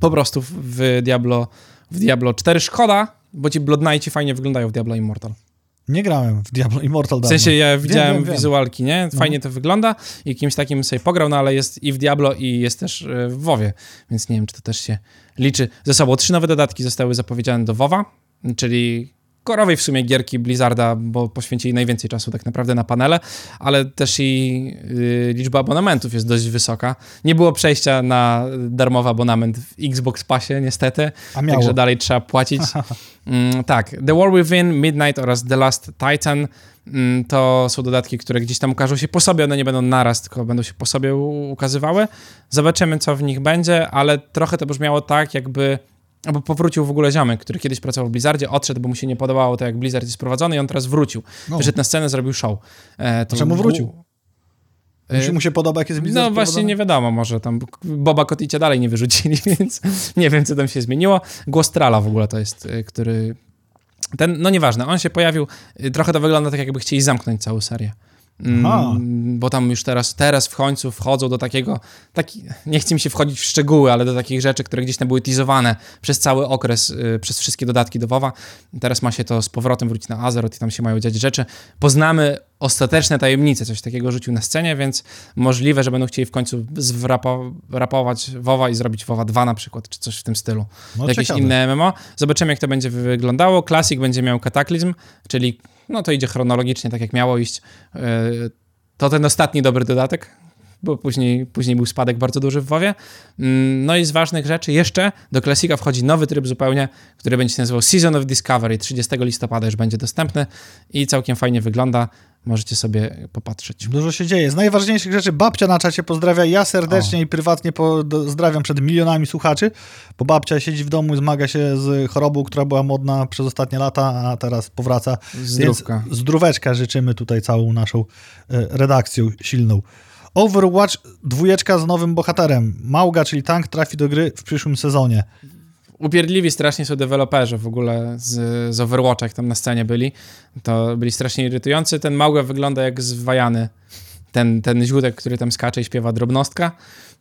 po 0.00 0.10
prostu 0.10 0.40
w- 0.42 0.52
w 0.52 1.00
Diablo, 1.02 1.48
w 1.90 1.98
Diablo 1.98 2.34
4. 2.34 2.60
Szkoda, 2.60 3.12
bo 3.32 3.50
ci 3.50 3.60
Blood 3.60 3.80
Knighti 3.80 4.10
fajnie 4.10 4.34
wyglądają 4.34 4.68
w 4.68 4.72
Diablo 4.72 4.94
Immortal. 4.94 5.32
Nie 5.88 6.02
grałem 6.02 6.42
w 6.42 6.52
Diablo 6.52 6.80
Immortal 6.80 7.20
W 7.20 7.26
sensie 7.26 7.52
ja 7.52 7.78
widziałem 7.78 8.14
wiem, 8.14 8.24
wiem. 8.24 8.34
wizualki, 8.34 8.82
nie? 8.82 9.08
Fajnie 9.18 9.40
to 9.40 9.50
wygląda 9.50 9.94
i 10.24 10.36
kimś 10.36 10.54
takim 10.54 10.84
sobie 10.84 11.00
pograł, 11.00 11.28
no 11.28 11.36
ale 11.36 11.54
jest 11.54 11.82
i 11.82 11.92
w 11.92 11.98
Diablo 11.98 12.32
i 12.32 12.60
jest 12.60 12.80
też 12.80 13.02
e, 13.02 13.28
w 13.28 13.42
WoWie, 13.42 13.72
więc 14.10 14.28
nie 14.28 14.36
wiem, 14.36 14.46
czy 14.46 14.54
to 14.54 14.60
też 14.60 14.80
się 14.80 14.98
liczy 15.38 15.68
ze 15.84 15.94
sobą. 15.94 16.16
Trzy 16.16 16.32
nowe 16.32 16.46
dodatki 16.46 16.82
zostały 16.82 17.14
zapowiedziane 17.14 17.64
do 17.64 17.74
WoWa, 17.74 18.04
czyli 18.56 19.14
korowej 19.44 19.76
w 19.76 19.82
sumie 19.82 20.02
gierki 20.02 20.38
Blizzarda, 20.38 20.96
bo 20.96 21.28
poświęcili 21.28 21.74
najwięcej 21.74 22.10
czasu 22.10 22.30
tak 22.30 22.46
naprawdę 22.46 22.74
na 22.74 22.84
panele, 22.84 23.20
ale 23.58 23.84
też 23.84 24.16
i 24.20 24.76
y, 24.90 25.32
liczba 25.36 25.58
abonamentów 25.58 26.14
jest 26.14 26.28
dość 26.28 26.48
wysoka. 26.48 26.96
Nie 27.24 27.34
było 27.34 27.52
przejścia 27.52 28.02
na 28.02 28.44
darmowy 28.58 29.08
abonament 29.08 29.58
w 29.58 29.74
Xbox 29.84 30.24
Passie 30.24 30.54
niestety, 30.62 31.12
A 31.34 31.42
miało. 31.42 31.58
także 31.60 31.74
dalej 31.74 31.96
trzeba 31.98 32.20
płacić. 32.20 32.62
Mm, 33.26 33.64
tak, 33.64 33.90
The 34.06 34.14
War 34.18 34.32
Within, 34.32 34.80
Midnight 34.80 35.18
oraz 35.18 35.44
The 35.44 35.56
Last 35.56 35.90
Titan 35.98 36.48
mm, 36.86 37.24
to 37.24 37.66
są 37.68 37.82
dodatki, 37.82 38.18
które 38.18 38.40
gdzieś 38.40 38.58
tam 38.58 38.70
ukażą 38.70 38.96
się 38.96 39.08
po 39.08 39.20
sobie, 39.20 39.44
one 39.44 39.56
nie 39.56 39.64
będą 39.64 39.82
naraz, 39.82 40.22
tylko 40.22 40.44
będą 40.44 40.62
się 40.62 40.74
po 40.74 40.86
sobie 40.86 41.14
ukazywały. 41.50 42.08
Zobaczymy, 42.50 42.98
co 42.98 43.16
w 43.16 43.22
nich 43.22 43.40
będzie, 43.40 43.90
ale 43.90 44.18
trochę 44.18 44.58
to 44.58 44.66
brzmiało 44.66 45.00
tak, 45.00 45.34
jakby 45.34 45.78
albo 46.26 46.40
powrócił 46.40 46.84
w 46.84 46.90
ogóle 46.90 47.12
ziomek, 47.12 47.40
który 47.40 47.58
kiedyś 47.58 47.80
pracował 47.80 48.08
w 48.08 48.10
Blizzardzie, 48.10 48.50
odszedł, 48.50 48.80
bo 48.80 48.88
mu 48.88 48.94
się 48.94 49.06
nie 49.06 49.16
podobało 49.16 49.56
to, 49.56 49.64
jak 49.64 49.78
Blizzard 49.78 50.04
jest 50.04 50.16
prowadzony 50.16 50.56
i 50.56 50.58
on 50.58 50.66
teraz 50.66 50.86
wrócił. 50.86 51.22
No. 51.48 51.58
Wyszedł 51.58 51.78
na 51.78 51.84
scenę, 51.84 52.08
zrobił 52.08 52.32
show. 52.32 52.58
E, 52.98 53.26
to 53.26 53.36
czemu 53.36 53.56
wrócił? 53.56 53.92
E, 55.10 55.16
Jeśli 55.16 55.32
mu 55.32 55.40
się 55.40 55.50
podoba, 55.50 55.80
jak 55.80 55.88
jest 55.88 56.00
Blizzard 56.00 56.26
no 56.26 56.34
właśnie 56.34 56.64
nie 56.64 56.76
wiadomo, 56.76 57.10
może 57.10 57.40
tam 57.40 57.58
Boba 57.84 58.24
Koticia 58.24 58.58
dalej 58.58 58.80
nie 58.80 58.88
wyrzucili, 58.88 59.38
więc 59.58 59.80
nie 60.16 60.30
wiem, 60.30 60.44
co 60.44 60.56
tam 60.56 60.68
się 60.68 60.82
zmieniło. 60.82 61.20
Głos 61.46 61.70
Trala 61.70 62.00
w 62.00 62.06
ogóle 62.06 62.28
to 62.28 62.38
jest, 62.38 62.66
y, 62.66 62.84
który... 62.84 63.36
Ten, 64.18 64.42
no 64.42 64.50
nieważne, 64.50 64.86
on 64.86 64.98
się 64.98 65.10
pojawił, 65.10 65.46
y, 65.84 65.90
trochę 65.90 66.12
to 66.12 66.20
wygląda 66.20 66.50
tak, 66.50 66.60
jakby 66.60 66.80
chcieli 66.80 67.02
zamknąć 67.02 67.42
całą 67.42 67.60
serię. 67.60 67.92
Mm, 68.44 68.66
Aha. 68.66 68.96
bo 69.38 69.50
tam 69.50 69.70
już 69.70 69.82
teraz, 69.82 70.14
teraz 70.14 70.46
w 70.46 70.56
końcu 70.56 70.90
wchodzą 70.90 71.28
do 71.28 71.38
takiego, 71.38 71.80
taki, 72.12 72.42
nie 72.66 72.80
chcę 72.80 72.94
mi 72.94 73.00
się 73.00 73.10
wchodzić 73.10 73.40
w 73.40 73.44
szczegóły, 73.44 73.92
ale 73.92 74.04
do 74.04 74.14
takich 74.14 74.40
rzeczy, 74.40 74.64
które 74.64 74.82
gdzieś 74.82 74.96
tam 74.96 75.08
były 75.08 75.20
teasowane 75.20 75.76
przez 76.00 76.18
cały 76.18 76.48
okres, 76.48 76.90
y, 76.90 77.18
przez 77.22 77.38
wszystkie 77.38 77.66
dodatki 77.66 77.98
do 77.98 78.06
WoWa. 78.06 78.32
Teraz 78.80 79.02
ma 79.02 79.12
się 79.12 79.24
to 79.24 79.42
z 79.42 79.48
powrotem 79.48 79.88
wrócić 79.88 80.08
na 80.08 80.18
Azeroth 80.18 80.56
i 80.56 80.58
tam 80.58 80.70
się 80.70 80.82
mają 80.82 81.00
dziać 81.00 81.14
rzeczy. 81.14 81.44
Poznamy 81.78 82.38
ostateczne 82.60 83.18
tajemnice, 83.18 83.66
coś 83.66 83.80
takiego 83.80 84.12
rzucił 84.12 84.32
na 84.32 84.40
scenie, 84.40 84.76
więc 84.76 85.04
możliwe, 85.36 85.82
że 85.84 85.90
będą 85.90 86.06
chcieli 86.06 86.26
w 86.26 86.30
końcu 86.30 86.66
zwrapować 86.76 88.30
WoWa 88.40 88.68
i 88.68 88.74
zrobić 88.74 89.04
WoWa 89.04 89.24
2 89.24 89.44
na 89.44 89.54
przykład, 89.54 89.88
czy 89.88 89.98
coś 89.98 90.18
w 90.18 90.22
tym 90.22 90.36
stylu. 90.36 90.66
No, 90.96 91.08
Jakieś 91.08 91.26
ciekawe. 91.26 91.40
inne 91.40 91.66
MMO. 91.76 91.92
Zobaczymy, 92.16 92.52
jak 92.52 92.58
to 92.58 92.68
będzie 92.68 92.90
wyglądało. 92.90 93.62
Classic 93.62 94.00
będzie 94.00 94.22
miał 94.22 94.40
Kataklizm, 94.40 94.94
czyli 95.28 95.58
no 95.88 96.02
to 96.02 96.12
idzie 96.12 96.26
chronologicznie, 96.26 96.90
tak 96.90 97.00
jak 97.00 97.12
miało 97.12 97.38
iść. 97.38 97.62
Yy, 97.94 98.00
To 98.96 99.10
ten 99.10 99.24
ostatni 99.24 99.62
dobry 99.62 99.84
dodatek, 99.84 100.30
bo 100.82 100.96
później, 100.96 101.46
później 101.46 101.76
był 101.76 101.86
spadek 101.86 102.18
bardzo 102.18 102.40
duży 102.40 102.60
w 102.60 102.66
WoWie. 102.66 102.94
Mm, 103.38 103.86
no 103.86 103.96
i 103.96 104.04
z 104.04 104.10
ważnych 104.10 104.46
rzeczy 104.46 104.72
jeszcze 104.72 105.12
do 105.32 105.40
Classica 105.40 105.76
wchodzi 105.76 106.04
nowy 106.04 106.26
tryb 106.26 106.46
zupełnie, 106.46 106.88
który 107.16 107.36
będzie 107.36 107.54
się 107.54 107.62
nazywał 107.62 107.82
Season 107.82 108.16
of 108.16 108.26
Discovery. 108.26 108.78
30 108.78 109.16
listopada 109.18 109.66
już 109.66 109.76
będzie 109.76 109.96
dostępny 109.96 110.46
i 110.90 111.06
całkiem 111.06 111.36
fajnie 111.36 111.60
wygląda. 111.60 112.08
Możecie 112.46 112.76
sobie 112.76 113.28
popatrzeć. 113.32 113.88
Dużo 113.88 114.12
się 114.12 114.26
dzieje. 114.26 114.50
Z 114.50 114.54
najważniejszych 114.54 115.12
rzeczy 115.12 115.32
babcia 115.32 115.66
na 115.66 115.78
czacie 115.78 116.02
pozdrawia. 116.02 116.44
Ja 116.44 116.64
serdecznie 116.64 117.18
o. 117.18 117.22
i 117.22 117.26
prywatnie 117.26 117.72
pozdrawiam 117.72 118.62
przed 118.62 118.80
milionami 118.80 119.26
słuchaczy, 119.26 119.70
bo 120.18 120.24
babcia 120.24 120.60
siedzi 120.60 120.84
w 120.84 120.88
domu 120.88 121.14
i 121.14 121.16
zmaga 121.16 121.48
się 121.48 121.76
z 121.76 122.10
chorobą, 122.10 122.44
która 122.44 122.64
była 122.64 122.82
modna 122.82 123.26
przez 123.26 123.46
ostatnie 123.46 123.78
lata, 123.78 124.22
a 124.30 124.36
teraz 124.36 124.70
powraca. 124.70 125.18
Zdrówka. 125.44 126.02
Więc 126.06 126.18
zdróweczka 126.18 126.74
życzymy 126.74 127.14
tutaj 127.14 127.42
całą 127.42 127.72
naszą 127.72 128.00
e, 128.00 128.04
redakcją 128.70 129.30
silną. 129.42 129.82
Overwatch 130.34 130.96
dwójeczka 131.24 131.78
z 131.78 131.86
nowym 131.86 132.14
bohaterem. 132.14 132.76
Mauga, 132.82 133.24
czyli 133.24 133.42
tank, 133.42 133.68
trafi 133.68 133.96
do 133.96 134.08
gry 134.08 134.32
w 134.36 134.42
przyszłym 134.42 134.76
sezonie 134.76 135.24
upierdliwi 136.00 136.50
strasznie 136.50 136.84
są 136.84 136.96
deweloperzy 136.96 137.58
w 137.58 137.66
ogóle 137.66 138.14
z, 138.18 138.74
z 138.74 138.80
Overwatcha, 138.80 139.26
jak 139.26 139.32
tam 139.32 139.48
na 139.48 139.54
scenie 139.54 139.84
byli. 139.84 140.12
To 140.62 140.96
byli 140.96 141.10
strasznie 141.10 141.46
irytujący. 141.46 142.00
Ten 142.00 142.14
Mauga 142.14 142.42
wygląda 142.42 142.82
jak 142.82 143.00
zwajany. 143.00 143.68
Ten, 144.32 144.62
ten 144.62 144.84
źródek, 144.84 145.14
który 145.14 145.38
tam 145.38 145.52
skacze 145.52 145.80
i 145.80 145.84
śpiewa 145.84 146.12
drobnostka, 146.12 146.72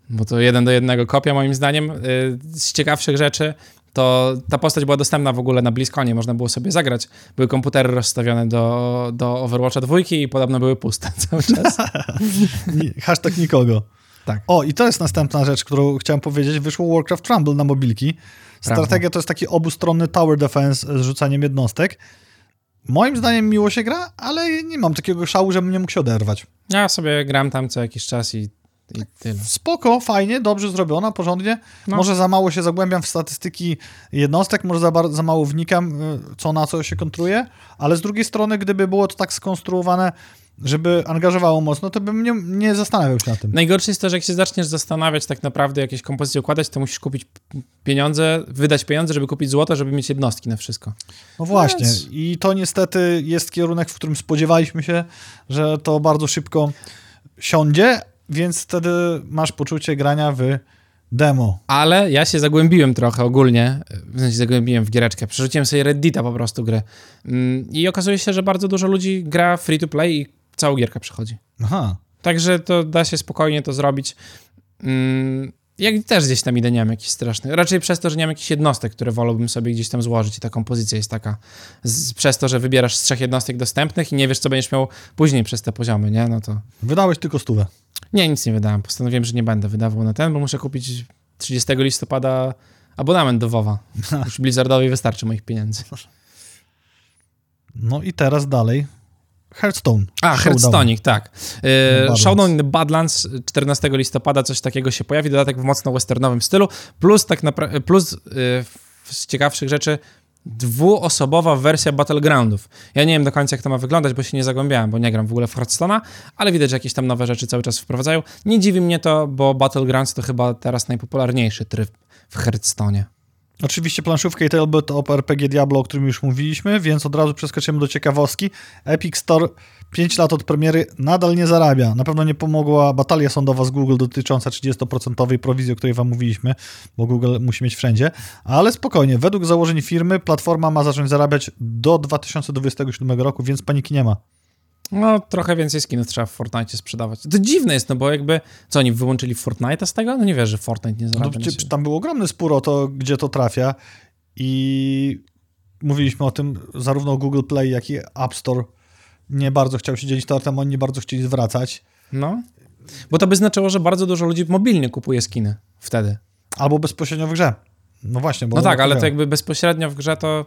bo 0.10 0.26
to 0.26 0.40
jeden 0.40 0.66
do 0.66 0.72
jednego 0.72 1.06
kopia 1.06 1.34
moim 1.34 1.56
zdaniem. 1.56 1.92
Y, 1.92 2.40
z 2.54 2.74
ciekawszych 2.74 3.18
rzeczy 3.18 3.54
to 3.94 4.34
ta 4.50 4.58
postać 4.58 4.86
była 4.86 4.98
dostępna 4.98 5.34
w 5.34 5.40
ogóle 5.40 5.62
na 5.62 5.72
Bliskonie, 5.72 6.16
można 6.16 6.34
było 6.34 6.50
sobie 6.50 6.72
zagrać. 6.72 7.10
Były 7.36 7.48
komputery 7.48 7.92
rozstawione 7.92 8.48
do, 8.48 9.12
do 9.14 9.42
Overwatcha 9.42 9.82
dwójki 9.82 10.22
i 10.22 10.28
podobno 10.28 10.60
były 10.60 10.76
puste 10.76 11.12
cały 11.30 11.44
czas. 11.44 11.78
Hashtag 13.06 13.38
nikogo. 13.38 13.82
Tak. 14.26 14.42
O, 14.48 14.64
i 14.64 14.74
to 14.74 14.86
jest 14.86 15.00
następna 15.00 15.46
rzecz, 15.46 15.64
którą 15.64 15.98
chciałem 15.98 16.22
powiedzieć. 16.22 16.60
Wyszło 16.60 16.96
Warcraft 16.96 17.28
Rumble 17.28 17.54
na 17.54 17.64
mobilki. 17.64 18.18
Strategia 18.62 19.10
to 19.10 19.20
jest 19.20 19.28
taki 19.28 19.48
obustronny 19.48 20.08
tower 20.08 20.38
defense 20.38 21.00
z 21.00 21.02
rzucaniem 21.02 21.42
jednostek. 21.42 22.00
Moim 22.88 23.18
zdaniem 23.18 23.50
miło 23.50 23.70
się 23.70 23.84
gra, 23.84 24.12
ale 24.18 24.64
nie 24.64 24.78
mam 24.78 24.94
takiego 24.94 25.26
szału, 25.26 25.52
żebym 25.52 25.72
nie 25.72 25.80
mógł 25.80 25.92
się 25.92 26.00
oderwać. 26.00 26.48
Ja 26.70 26.90
sobie 26.90 27.26
gram 27.26 27.50
tam 27.52 27.70
co 27.70 27.82
jakiś 27.82 28.06
czas 28.06 28.36
i, 28.36 28.50
i 28.96 29.02
tyle. 29.20 29.36
Spoko, 29.44 30.00
fajnie, 30.00 30.42
dobrze 30.42 30.72
zrobiona, 30.72 31.12
porządnie. 31.12 31.60
No. 31.88 31.98
Może 31.98 32.16
za 32.16 32.28
mało 32.28 32.52
się 32.52 32.64
zagłębiam 32.64 33.02
w 33.02 33.08
statystyki 33.08 33.78
jednostek, 34.12 34.64
może 34.64 34.80
za, 34.80 34.92
za 35.12 35.24
mało 35.24 35.46
wnikam, 35.46 36.02
y, 36.02 36.20
co 36.38 36.54
na 36.54 36.68
co 36.68 36.84
się 36.84 36.96
kontruje, 36.96 37.46
ale 37.78 37.98
z 37.98 38.02
drugiej 38.02 38.26
strony, 38.26 38.58
gdyby 38.58 38.88
było 38.88 39.08
to 39.08 39.16
tak 39.16 39.34
skonstruowane, 39.34 40.12
żeby 40.64 41.04
angażowało 41.08 41.62
mocno, 41.62 41.90
to 41.90 42.02
bym 42.02 42.24
nie, 42.24 42.34
nie 42.46 42.76
zastanawiał 42.76 43.20
się 43.20 43.32
na 43.32 43.38
tym. 43.38 43.52
Najgorsze 43.54 43.92
jest 43.92 44.02
to, 44.02 44.10
że 44.10 44.18
jak 44.18 44.24
się 44.24 44.34
zaczniesz 44.34 44.68
zastanawiać 44.68 45.26
tak 45.26 45.44
naprawdę 45.44 45.82
jakieś 45.82 46.02
kompozycje 46.02 46.42
układać, 46.42 46.70
to 46.70 46.80
musisz 46.80 47.00
kupić 47.00 47.26
pieniądze, 47.84 48.44
wydać 48.48 48.86
pieniądze, 48.86 49.14
żeby 49.14 49.28
kupić 49.28 49.50
złoto, 49.50 49.76
żeby 49.76 49.92
mieć 49.92 50.10
jednostki 50.10 50.50
na 50.50 50.58
wszystko. 50.58 50.94
No 51.40 51.46
właśnie 51.46 51.86
Więc... 51.86 52.08
i 52.12 52.38
to 52.40 52.54
niestety 52.54 53.22
jest 53.26 53.52
kierunek, 53.52 53.90
w 53.90 53.96
którym 53.96 54.16
spodziewaliśmy 54.16 54.84
się, 54.84 55.04
że 55.50 55.78
to 55.78 56.00
bardzo 56.00 56.28
szybko 56.28 56.72
siądzie, 57.40 58.02
więc 58.30 58.62
wtedy 58.62 58.90
masz 59.30 59.52
poczucie 59.52 59.96
grania 59.96 60.32
w 60.32 60.42
demo. 61.12 61.60
Ale 61.68 62.12
ja 62.12 62.26
się 62.26 62.40
zagłębiłem 62.40 62.94
trochę 62.94 63.24
ogólnie, 63.24 63.80
w 64.06 64.20
sensie 64.20 64.38
zagłębiłem 64.38 64.86
w 64.86 64.90
giereczkę. 64.90 65.28
Przerzuciłem 65.28 65.66
sobie 65.66 65.84
Reddita 65.84 66.24
po 66.24 66.32
prostu 66.32 66.64
grę. 66.64 66.82
Mm, 67.26 67.70
I 67.72 67.88
okazuje 67.88 68.18
się, 68.18 68.34
że 68.34 68.44
bardzo 68.44 68.68
dużo 68.68 68.88
ludzi 68.88 69.24
gra 69.24 69.58
free 69.58 69.80
to 69.80 69.88
play 69.88 70.22
i 70.22 70.39
całą 70.60 70.76
gierkę 70.76 71.00
przechodzi. 71.00 71.38
Aha. 71.64 71.96
Także 72.22 72.60
to 72.60 72.84
da 72.84 73.06
się 73.06 73.18
spokojnie 73.18 73.62
to 73.62 73.74
zrobić. 73.74 74.16
Mm, 74.84 75.52
jak 75.80 76.04
też 76.06 76.26
gdzieś 76.26 76.42
tam 76.42 76.58
idę, 76.58 76.72
nie 76.72 76.80
mam 76.80 76.90
jakiś 76.90 77.10
straszny. 77.10 77.56
Raczej 77.56 77.80
przez 77.80 78.00
to, 78.00 78.10
że 78.10 78.16
nie 78.16 78.24
mam 78.24 78.32
jakichś 78.32 78.50
jednostek, 78.50 78.92
które 78.92 79.12
wolałbym 79.12 79.50
sobie 79.50 79.72
gdzieś 79.72 79.90
tam 79.90 80.02
złożyć 80.02 80.38
i 80.38 80.40
ta 80.40 80.50
kompozycja 80.50 80.96
jest 80.96 81.12
taka. 81.12 81.38
Z, 81.84 82.14
przez 82.14 82.38
to, 82.38 82.48
że 82.48 82.60
wybierasz 82.60 82.96
z 82.96 83.04
trzech 83.04 83.20
jednostek 83.20 83.58
dostępnych 83.58 84.12
i 84.12 84.16
nie 84.16 84.28
wiesz, 84.28 84.40
co 84.40 84.50
będziesz 84.50 84.72
miał 84.72 84.88
później 85.16 85.44
przez 85.44 85.62
te 85.62 85.72
poziomy, 85.72 86.12
nie? 86.12 86.28
No 86.28 86.42
to... 86.42 86.62
Wydałeś 86.84 87.18
tylko 87.18 87.40
stówę. 87.40 87.66
Nie, 88.14 88.30
nic 88.30 88.46
nie 88.46 88.54
wydałem. 88.54 88.82
Postanowiłem, 88.82 89.26
że 89.26 89.34
nie 89.34 89.44
będę 89.44 89.68
wydawał 89.68 90.04
na 90.04 90.14
ten, 90.14 90.34
bo 90.34 90.40
muszę 90.40 90.58
kupić 90.58 91.06
30 91.38 91.76
listopada 91.76 92.54
abonament 92.98 93.42
do 93.42 93.50
WoWa. 93.50 93.80
Już 94.26 94.42
Blizzardowi 94.42 94.90
wystarczy 94.90 95.26
moich 95.26 95.42
pieniędzy. 95.42 95.84
No 97.76 98.04
i 98.04 98.14
teraz 98.14 98.50
dalej 98.50 98.86
Hearthstone. 99.56 100.06
A, 100.22 100.38
Hearthstone'ik, 100.38 101.00
tak. 101.00 101.30
Yy, 101.64 102.18
Showdown 102.18 102.52
in 102.52 102.58
the 102.58 102.64
Badlands 102.64 103.28
14 103.46 103.90
listopada 103.92 104.44
coś 104.44 104.62
takiego 104.62 104.92
się 104.92 105.04
pojawi, 105.04 105.30
dodatek 105.30 105.62
w 105.62 105.64
mocno 105.64 105.92
westernowym 105.92 106.42
stylu, 106.42 106.68
plus 107.00 107.26
tak 107.26 107.44
naprawdę, 107.44 107.82
plus 107.82 108.12
yy, 108.12 108.20
z 109.04 109.26
ciekawszych 109.26 109.70
rzeczy 109.70 110.00
dwuosobowa 110.46 111.56
wersja 111.56 111.92
Battlegroundów. 111.92 112.70
Ja 112.96 113.04
nie 113.04 113.14
wiem 113.14 113.24
do 113.24 113.32
końca, 113.32 113.56
jak 113.56 113.64
to 113.64 113.70
ma 113.70 113.78
wyglądać, 113.78 114.14
bo 114.14 114.24
się 114.24 114.38
nie 114.38 114.44
zagłębiałem, 114.44 114.92
bo 114.92 114.98
nie 114.98 115.12
gram 115.12 115.28
w 115.28 115.32
ogóle 115.32 115.48
w 115.48 115.56
Hearthstone'a, 115.56 116.02
ale 116.36 116.52
widać, 116.52 116.70
że 116.70 116.76
jakieś 116.76 116.94
tam 116.94 117.08
nowe 117.08 117.28
rzeczy 117.28 117.48
cały 117.48 117.64
czas 117.64 117.80
wprowadzają. 117.80 118.24
Nie 118.46 118.60
dziwi 118.60 118.82
mnie 118.82 119.00
to, 119.00 119.28
bo 119.28 119.54
Battlegrounds 119.54 120.14
to 120.14 120.22
chyba 120.22 120.54
teraz 120.54 120.88
najpopularniejszy 120.88 121.66
tryb 121.66 121.90
w 122.30 122.38
Hearthstone'ie. 122.38 123.04
Oczywiście 123.64 124.04
planszówkę 124.04 124.46
i 124.46 124.50
tabletop 124.50 125.10
RPG 125.10 125.50
Diablo, 125.50 125.80
o 125.80 125.84
którym 125.84 126.08
już 126.08 126.24
mówiliśmy, 126.24 126.80
więc 126.80 127.06
od 127.06 127.16
razu 127.16 127.34
przeskoczymy 127.34 127.80
do 127.80 127.88
ciekawostki. 127.88 128.52
Epic 128.86 129.18
Store 129.18 129.48
5 129.92 130.18
lat 130.18 130.34
od 130.34 130.44
premiery 130.44 130.86
nadal 131.00 131.36
nie 131.36 131.48
zarabia. 131.48 131.96
Na 131.96 132.04
pewno 132.04 132.24
nie 132.24 132.36
pomogła 132.36 132.94
batalia 132.94 133.30
sądowa 133.30 133.66
z 133.66 133.72
Google 133.72 133.98
dotycząca 133.98 134.50
30% 134.50 135.38
prowizji, 135.38 135.74
o 135.74 135.76
której 135.76 135.94
wam 135.94 136.10
mówiliśmy, 136.10 136.56
bo 136.98 137.06
Google 137.06 137.38
musi 137.40 137.64
mieć 137.64 137.76
wszędzie. 137.76 138.12
Ale 138.44 138.72
spokojnie, 138.72 139.18
według 139.18 139.46
założeń 139.46 139.82
firmy 139.82 140.20
platforma 140.20 140.72
ma 140.72 140.84
zacząć 140.84 141.10
zarabiać 141.10 141.52
do 141.60 141.98
2027 141.98 143.22
roku, 143.22 143.44
więc 143.44 143.62
paniki 143.62 143.94
nie 143.94 144.04
ma. 144.04 144.39
No, 144.92 145.20
trochę 145.20 145.56
więcej 145.56 145.82
skinów 145.82 146.08
trzeba 146.08 146.26
w 146.26 146.32
Fortnite 146.32 146.78
sprzedawać. 146.78 147.22
To 147.22 147.40
dziwne 147.40 147.74
jest, 147.74 147.90
no 147.90 147.96
bo 147.96 148.12
jakby, 148.12 148.42
co 148.70 148.80
oni 148.80 148.92
wyłączyli 148.92 149.36
Fortnite'a 149.36 149.86
z 149.86 149.94
tego? 149.94 150.18
No 150.18 150.26
nie 150.26 150.36
wiesz, 150.36 150.50
że 150.50 150.58
Fortnite 150.58 151.04
nie 151.04 151.10
zarabia. 151.10 151.40
No, 151.40 151.68
tam 151.70 151.84
był 151.84 151.96
ogromny 151.96 152.28
spór 152.28 152.54
o 152.54 152.62
to, 152.62 152.88
gdzie 152.88 153.18
to 153.18 153.30
trafia 153.30 153.76
i 154.36 155.24
mówiliśmy 155.82 156.26
o 156.26 156.32
tym, 156.32 156.60
zarówno 156.76 157.18
Google 157.18 157.42
Play, 157.44 157.70
jak 157.70 157.90
i 157.90 157.98
App 157.98 158.36
Store 158.36 158.64
nie 159.30 159.52
bardzo 159.52 159.78
chciał 159.78 159.98
się 159.98 160.08
dzielić 160.08 160.26
tortem, 160.26 160.60
oni 160.60 160.70
nie 160.70 160.78
bardzo 160.78 161.02
chcieli 161.02 161.24
zwracać. 161.24 161.84
No, 162.14 162.44
bo 163.12 163.18
to 163.18 163.28
by 163.28 163.36
znaczyło, 163.36 163.70
że 163.70 163.80
bardzo 163.80 164.06
dużo 164.06 164.26
ludzi 164.26 164.46
mobilnie 164.48 164.90
kupuje 164.90 165.22
skiny 165.22 165.56
wtedy. 165.80 166.18
Albo 166.58 166.80
bezpośrednio 166.80 167.28
w 167.28 167.32
grze. 167.34 167.54
No 168.04 168.20
właśnie. 168.20 168.48
Bo 168.48 168.58
no 168.58 168.64
tak, 168.64 168.80
ale 168.80 168.96
to 168.96 169.06
jakby 169.06 169.28
bezpośrednio 169.28 169.90
w 169.90 169.96
grze 169.96 170.18
to 170.18 170.46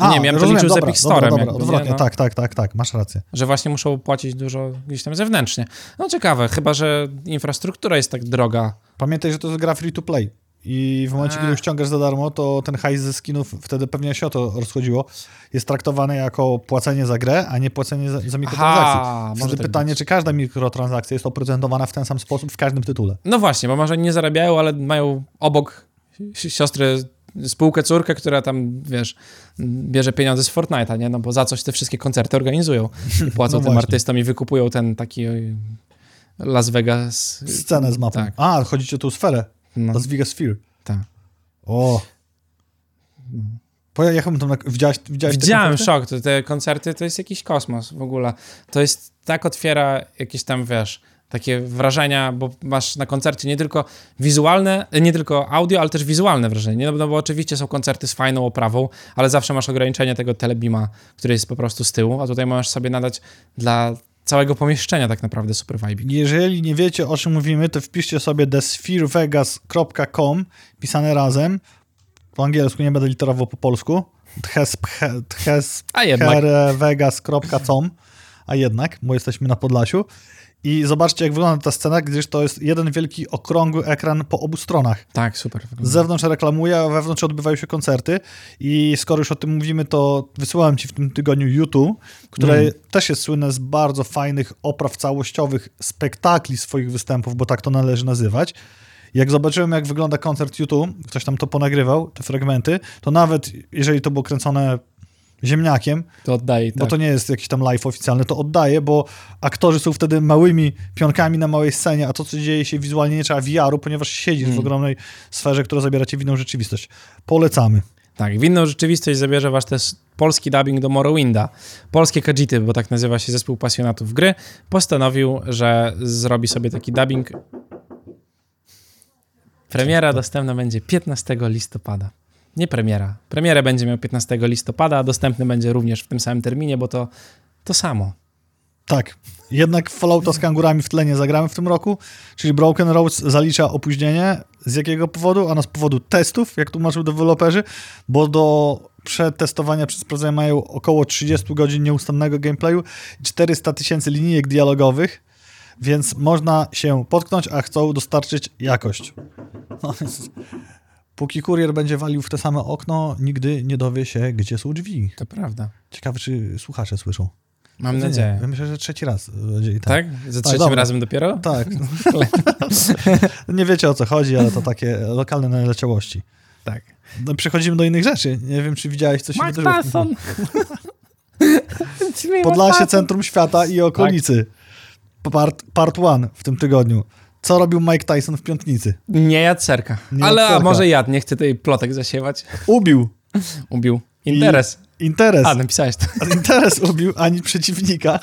a, 0.00 0.08
nie 0.08 0.14
wiem, 0.14 0.24
ja 0.24 0.32
bym 0.32 0.40
to 0.40 0.52
liczył 0.52 0.68
z 0.68 0.76
Epic 0.76 0.98
Storem. 0.98 1.30
Dobra, 1.30 1.46
dobra, 1.46 1.62
odwrotnie, 1.62 1.90
no. 1.90 1.96
tak, 1.96 2.16
tak, 2.16 2.34
tak, 2.34 2.54
tak, 2.54 2.74
masz 2.74 2.94
rację. 2.94 3.22
Że 3.32 3.46
właśnie 3.46 3.70
muszą 3.70 3.98
płacić 3.98 4.34
dużo 4.34 4.70
gdzieś 4.86 5.02
tam 5.02 5.14
zewnętrznie. 5.14 5.64
No 5.98 6.08
ciekawe, 6.08 6.48
chyba, 6.48 6.74
że 6.74 7.08
infrastruktura 7.26 7.96
jest 7.96 8.10
tak 8.10 8.24
droga. 8.24 8.74
Pamiętaj, 8.96 9.32
że 9.32 9.38
to 9.38 9.48
jest 9.48 9.60
gra 9.60 9.74
free 9.74 9.92
to 9.92 10.02
play. 10.02 10.30
I 10.64 11.06
w 11.10 11.12
momencie, 11.12 11.38
kiedy 11.38 11.56
ściągasz 11.56 11.88
za 11.88 11.98
darmo, 11.98 12.30
to 12.30 12.62
ten 12.64 12.74
hajs 12.74 13.00
ze 13.00 13.12
skinów, 13.12 13.54
wtedy 13.62 13.86
pewnie 13.86 14.14
się 14.14 14.26
o 14.26 14.30
to 14.30 14.52
rozchodziło, 14.56 15.04
jest 15.52 15.68
traktowany 15.68 16.16
jako 16.16 16.58
płacenie 16.58 17.06
za 17.06 17.18
grę, 17.18 17.46
a 17.48 17.58
nie 17.58 17.70
płacenie 17.70 18.10
za, 18.10 18.20
za 18.20 18.38
mikrotransakcje. 18.38 19.00
Aha, 19.00 19.34
wtedy 19.36 19.56
tak 19.56 19.66
pytanie, 19.66 19.88
być. 19.88 19.98
czy 19.98 20.04
każda 20.04 20.32
mikrotransakcja 20.32 21.14
jest 21.14 21.26
oprocentowana 21.26 21.86
w 21.86 21.92
ten 21.92 22.04
sam 22.04 22.18
sposób 22.18 22.52
w 22.52 22.56
każdym 22.56 22.82
tytule. 22.82 23.16
No 23.24 23.38
właśnie, 23.38 23.68
bo 23.68 23.76
może 23.76 23.98
nie 23.98 24.12
zarabiają, 24.12 24.58
ale 24.58 24.72
mają 24.72 25.22
obok 25.40 25.86
siostry 26.34 27.04
spółkę 27.46 27.82
córkę, 27.82 28.14
która 28.14 28.42
tam, 28.42 28.82
wiesz, 28.82 29.16
bierze 29.60 30.12
pieniądze 30.12 30.44
z 30.44 30.50
Fortnite'a, 30.50 30.98
nie? 30.98 31.08
No 31.08 31.18
bo 31.18 31.32
za 31.32 31.44
coś 31.44 31.62
te 31.62 31.72
wszystkie 31.72 31.98
koncerty 31.98 32.36
organizują 32.36 32.88
płacą 33.36 33.58
no 33.58 33.64
tym 33.64 33.78
artystom 33.78 34.18
i 34.18 34.24
wykupują 34.24 34.70
ten 34.70 34.96
taki 34.96 35.26
Las 36.38 36.70
Vegas... 36.70 37.44
Scenę 37.46 37.92
z 37.92 37.98
mapą. 37.98 38.20
Tak. 38.20 38.34
A, 38.36 38.64
chodzi 38.64 38.94
o 38.94 38.98
tą 38.98 39.10
sferę. 39.10 39.44
No. 39.76 39.92
Las 39.92 40.06
Vegas 40.06 40.28
Sphere. 40.28 40.54
Tak. 40.84 40.98
O. 41.66 42.02
Pojechałem 43.94 44.40
tam, 44.40 44.48
na... 44.48 44.56
widziałeś, 44.66 44.96
widziałeś 45.10 45.36
Widziałem, 45.36 45.76
szok. 45.76 46.06
Te, 46.06 46.20
te 46.20 46.42
koncerty 46.42 46.94
to 46.94 47.04
jest 47.04 47.18
jakiś 47.18 47.42
kosmos 47.42 47.92
w 47.92 48.02
ogóle. 48.02 48.32
To 48.70 48.80
jest, 48.80 49.12
tak 49.24 49.46
otwiera 49.46 50.04
jakieś 50.18 50.44
tam, 50.44 50.64
wiesz 50.64 51.00
takie 51.32 51.60
wrażenia, 51.60 52.32
bo 52.32 52.50
masz 52.62 52.96
na 52.96 53.06
koncercie 53.06 53.48
nie 53.48 53.56
tylko 53.56 53.84
wizualne, 54.20 54.86
nie 55.00 55.12
tylko 55.12 55.48
audio, 55.50 55.80
ale 55.80 55.90
też 55.90 56.04
wizualne 56.04 56.48
wrażenie. 56.48 56.86
No, 56.86 56.92
no 56.92 57.08
bo 57.08 57.16
oczywiście 57.16 57.56
są 57.56 57.66
koncerty 57.66 58.06
z 58.06 58.12
fajną 58.12 58.46
oprawą, 58.46 58.88
ale 59.16 59.30
zawsze 59.30 59.54
masz 59.54 59.68
ograniczenie 59.68 60.14
tego 60.14 60.34
telebima, 60.34 60.88
który 61.16 61.34
jest 61.34 61.48
po 61.48 61.56
prostu 61.56 61.84
z 61.84 61.92
tyłu, 61.92 62.20
a 62.20 62.26
tutaj 62.26 62.46
możesz 62.46 62.68
sobie 62.68 62.90
nadać 62.90 63.20
dla 63.58 63.96
całego 64.24 64.54
pomieszczenia 64.54 65.08
tak 65.08 65.22
naprawdę 65.22 65.54
super 65.54 65.78
vibe. 65.78 66.02
Jeżeli 66.06 66.62
nie 66.62 66.74
wiecie 66.74 67.08
o 67.08 67.16
czym 67.16 67.32
mówimy, 67.32 67.68
to 67.68 67.80
wpiszcie 67.80 68.20
sobie 68.20 68.46
thespherevegas.com 68.46 70.46
pisane 70.80 71.14
razem. 71.14 71.60
Po 72.34 72.44
angielsku 72.44 72.82
nie 72.82 72.92
będę 72.92 73.08
literował 73.08 73.46
po 73.46 73.56
polsku. 73.56 74.04
thespherevegas.com 75.44 77.90
a 78.46 78.54
jednak, 78.54 78.98
bo 79.02 79.14
jesteśmy 79.14 79.48
na 79.48 79.56
Podlasiu 79.56 80.04
I 80.64 80.84
zobaczcie, 80.84 81.24
jak 81.24 81.34
wygląda 81.34 81.62
ta 81.62 81.70
scena, 81.70 82.00
gdyż 82.00 82.26
to 82.26 82.42
jest 82.42 82.62
jeden 82.62 82.90
wielki, 82.90 83.30
okrągły 83.30 83.84
ekran 83.86 84.24
po 84.24 84.40
obu 84.40 84.56
stronach. 84.56 85.06
Tak, 85.12 85.38
super. 85.38 85.62
Z 85.80 85.90
zewnątrz 85.90 86.24
reklamuje, 86.24 86.78
a 86.80 86.88
wewnątrz 86.88 87.24
odbywają 87.24 87.56
się 87.56 87.66
koncerty. 87.66 88.20
I 88.60 88.94
skoro 88.96 89.20
już 89.20 89.32
o 89.32 89.36
tym 89.36 89.54
mówimy, 89.54 89.84
to 89.84 90.28
wysyłałem 90.38 90.76
ci 90.76 90.88
w 90.88 90.92
tym 90.92 91.10
tygodniu 91.10 91.48
YouTube, 91.48 91.98
które 92.30 92.54
Mm. 92.54 92.72
też 92.90 93.08
jest 93.08 93.22
słynne 93.22 93.52
z 93.52 93.58
bardzo 93.58 94.04
fajnych 94.04 94.52
opraw 94.62 94.96
całościowych, 94.96 95.68
spektakli 95.82 96.56
swoich 96.56 96.92
występów, 96.92 97.36
bo 97.36 97.46
tak 97.46 97.62
to 97.62 97.70
należy 97.70 98.04
nazywać. 98.04 98.54
Jak 99.14 99.30
zobaczyłem, 99.30 99.72
jak 99.72 99.86
wygląda 99.86 100.18
koncert 100.18 100.58
YouTube, 100.58 100.90
ktoś 101.08 101.24
tam 101.24 101.36
to 101.36 101.46
ponagrywał, 101.46 102.10
te 102.10 102.22
fragmenty, 102.22 102.80
to 103.00 103.10
nawet 103.10 103.50
jeżeli 103.72 104.00
to 104.00 104.10
było 104.10 104.22
kręcone 104.22 104.78
ziemniakiem, 105.44 106.04
To 106.24 106.34
oddaję, 106.34 106.72
bo 106.76 106.80
tak. 106.80 106.90
to 106.90 106.96
nie 106.96 107.06
jest 107.06 107.28
jakiś 107.30 107.48
tam 107.48 107.60
live 107.60 107.86
oficjalny, 107.86 108.24
to 108.24 108.36
oddaję, 108.38 108.80
bo 108.80 109.04
aktorzy 109.40 109.78
są 109.78 109.92
wtedy 109.92 110.20
małymi 110.20 110.72
pionkami 110.94 111.38
na 111.38 111.48
małej 111.48 111.72
scenie, 111.72 112.08
a 112.08 112.12
to, 112.12 112.24
co 112.24 112.38
dzieje 112.38 112.64
się 112.64 112.78
wizualnie, 112.78 113.16
nie 113.16 113.24
trzeba 113.24 113.40
VR-u, 113.40 113.78
ponieważ 113.78 114.08
siedzisz 114.08 114.44
Mm. 114.44 114.56
w 114.56 114.60
ogromnej 114.60 114.96
sferze, 115.30 115.62
która 115.62 115.80
zabiera 115.80 116.06
cię 116.06 116.16
w 116.16 116.22
inną 116.22 116.36
rzeczywistość. 116.36 116.88
Polecamy. 117.26 117.82
Tak, 118.16 118.38
w 118.38 118.44
inną 118.44 118.66
rzeczywistość 118.66 119.18
zabierze 119.18 119.50
was 119.50 119.64
też 119.64 119.94
polski 120.16 120.50
dubbing 120.50 120.80
do 120.80 120.88
Morrowinda. 120.88 121.48
Polskie 121.90 122.22
Kajity, 122.22 122.60
bo 122.60 122.72
tak 122.72 122.90
nazywa 122.90 123.18
się 123.18 123.32
zespół 123.32 123.56
pasjonatów 123.56 124.12
gry, 124.12 124.34
postanowił, 124.68 125.40
że 125.46 125.92
zrobi 126.02 126.48
sobie 126.48 126.70
taki 126.70 126.92
dubbing. 126.92 127.30
Premiera 129.68 130.12
dostępna 130.12 130.54
będzie 130.54 130.80
15 130.80 131.36
listopada. 131.40 132.10
Nie 132.56 132.68
premiera. 132.68 133.16
Premierę 133.28 133.62
będzie 133.62 133.86
miał 133.86 133.98
15 133.98 134.38
listopada, 134.40 134.98
a 134.98 135.04
dostępny 135.04 135.46
będzie 135.46 135.72
również 135.72 136.02
w 136.02 136.08
tym 136.08 136.20
samym 136.20 136.42
terminie, 136.42 136.78
bo 136.78 136.88
to 136.88 137.08
to 137.64 137.74
samo. 137.74 138.12
Tak. 138.86 139.16
Jednak 139.50 139.90
Fallouta 139.90 140.32
z 140.32 140.38
kangurami 140.38 140.82
w 140.82 140.88
tle 140.88 141.04
nie 141.04 141.16
zagramy 141.16 141.48
w 141.48 141.54
tym 141.54 141.68
roku, 141.68 141.98
czyli 142.36 142.54
Broken 142.54 142.88
Roads 142.88 143.18
zalicza 143.18 143.70
opóźnienie. 143.70 144.40
Z 144.66 144.74
jakiego 144.74 145.08
powodu? 145.08 145.48
Ano 145.48 145.62
z 145.62 145.66
powodu 145.66 146.00
testów, 146.00 146.56
jak 146.56 146.70
tłumaczył 146.70 147.02
deweloperzy, 147.02 147.64
bo 148.08 148.28
do 148.28 148.80
przetestowania, 149.04 149.86
sprawdzenia 149.90 150.32
mają 150.32 150.64
około 150.64 151.04
30 151.04 151.54
godzin 151.54 151.82
nieustannego 151.82 152.38
gameplayu 152.38 152.82
i 153.20 153.22
400 153.22 153.72
tysięcy 153.72 154.10
linijek 154.10 154.48
dialogowych, 154.48 155.22
więc 155.80 156.16
można 156.16 156.66
się 156.72 157.04
potknąć, 157.08 157.48
a 157.48 157.62
chcą 157.62 157.92
dostarczyć 157.92 158.50
jakość. 158.60 159.14
No, 159.82 159.94
póki 161.16 161.42
kurier 161.42 161.74
będzie 161.74 161.98
walił 161.98 162.22
w 162.22 162.28
te 162.28 162.38
same 162.38 162.60
okno, 162.60 163.16
nigdy 163.20 163.62
nie 163.64 163.76
dowie 163.76 164.06
się, 164.06 164.32
gdzie 164.32 164.58
są 164.58 164.72
drzwi. 164.72 165.10
To 165.16 165.26
prawda. 165.26 165.70
Ciekawe, 165.90 166.18
czy 166.18 166.58
słuchacze 166.58 166.98
słyszą. 166.98 167.28
Mam 167.78 167.96
Nie, 167.96 168.04
nadzieję. 168.04 168.38
Ja 168.40 168.48
myślę, 168.48 168.66
że 168.66 168.78
trzeci 168.78 169.04
raz 169.04 169.30
będzie 169.30 169.72
i 169.72 169.80
tak. 169.80 169.84
Tak? 169.84 170.06
Za 170.32 170.40
Tak, 170.40 170.44
trzecim 170.44 170.58
dobra. 170.58 170.76
razem 170.76 171.00
dopiero? 171.00 171.38
Tak. 171.38 171.68
nie 173.48 173.64
wiecie 173.64 173.90
o 173.90 173.94
co 173.94 174.06
chodzi, 174.06 174.36
ale 174.36 174.50
to 174.50 174.62
takie 174.62 174.96
lokalne 174.96 175.48
naleciałości. 175.48 176.22
Tak. 176.64 176.82
No, 177.26 177.34
przechodzimy 177.34 177.76
do 177.76 177.84
innych 177.84 178.04
rzeczy. 178.04 178.38
Nie 178.42 178.62
wiem, 178.62 178.74
czy 178.74 178.88
widziałeś 178.88 179.22
coś 179.22 179.36
Mike 179.36 179.82
Tyson! 179.82 180.14
Podlasie, 182.42 182.86
centrum 182.86 183.22
świata 183.22 183.66
i 183.66 183.80
okolicy. 183.80 184.46
Part, 185.32 185.62
part 185.72 185.98
one 185.98 186.28
w 186.34 186.44
tym 186.44 186.56
tygodniu. 186.56 187.04
Co 187.42 187.58
robił 187.58 187.80
Mike 187.80 188.04
Tyson 188.14 188.36
w 188.36 188.42
piątnicy? 188.42 188.94
Nie 189.08 189.40
jadł 189.40 189.60
serka. 189.60 189.98
Nie 190.12 190.24
Ale 190.24 190.42
jadł 190.42 190.52
a 190.52 190.56
serka. 190.56 190.64
może 190.64 190.88
jadł, 190.88 191.10
nie 191.10 191.20
chcę 191.20 191.36
tej 191.36 191.54
plotek 191.54 191.94
zasiewać. 191.94 192.44
Ubił. 192.66 193.08
Ubił. 193.70 194.00
Interes. 194.24 194.78
Interes. 195.00 195.46
A, 195.46 195.54
napisałeś 195.54 195.96
to. 195.96 196.06
Interes 196.34 196.78
ubił 196.78 197.12
ani 197.16 197.42
przeciwnika. 197.42 198.20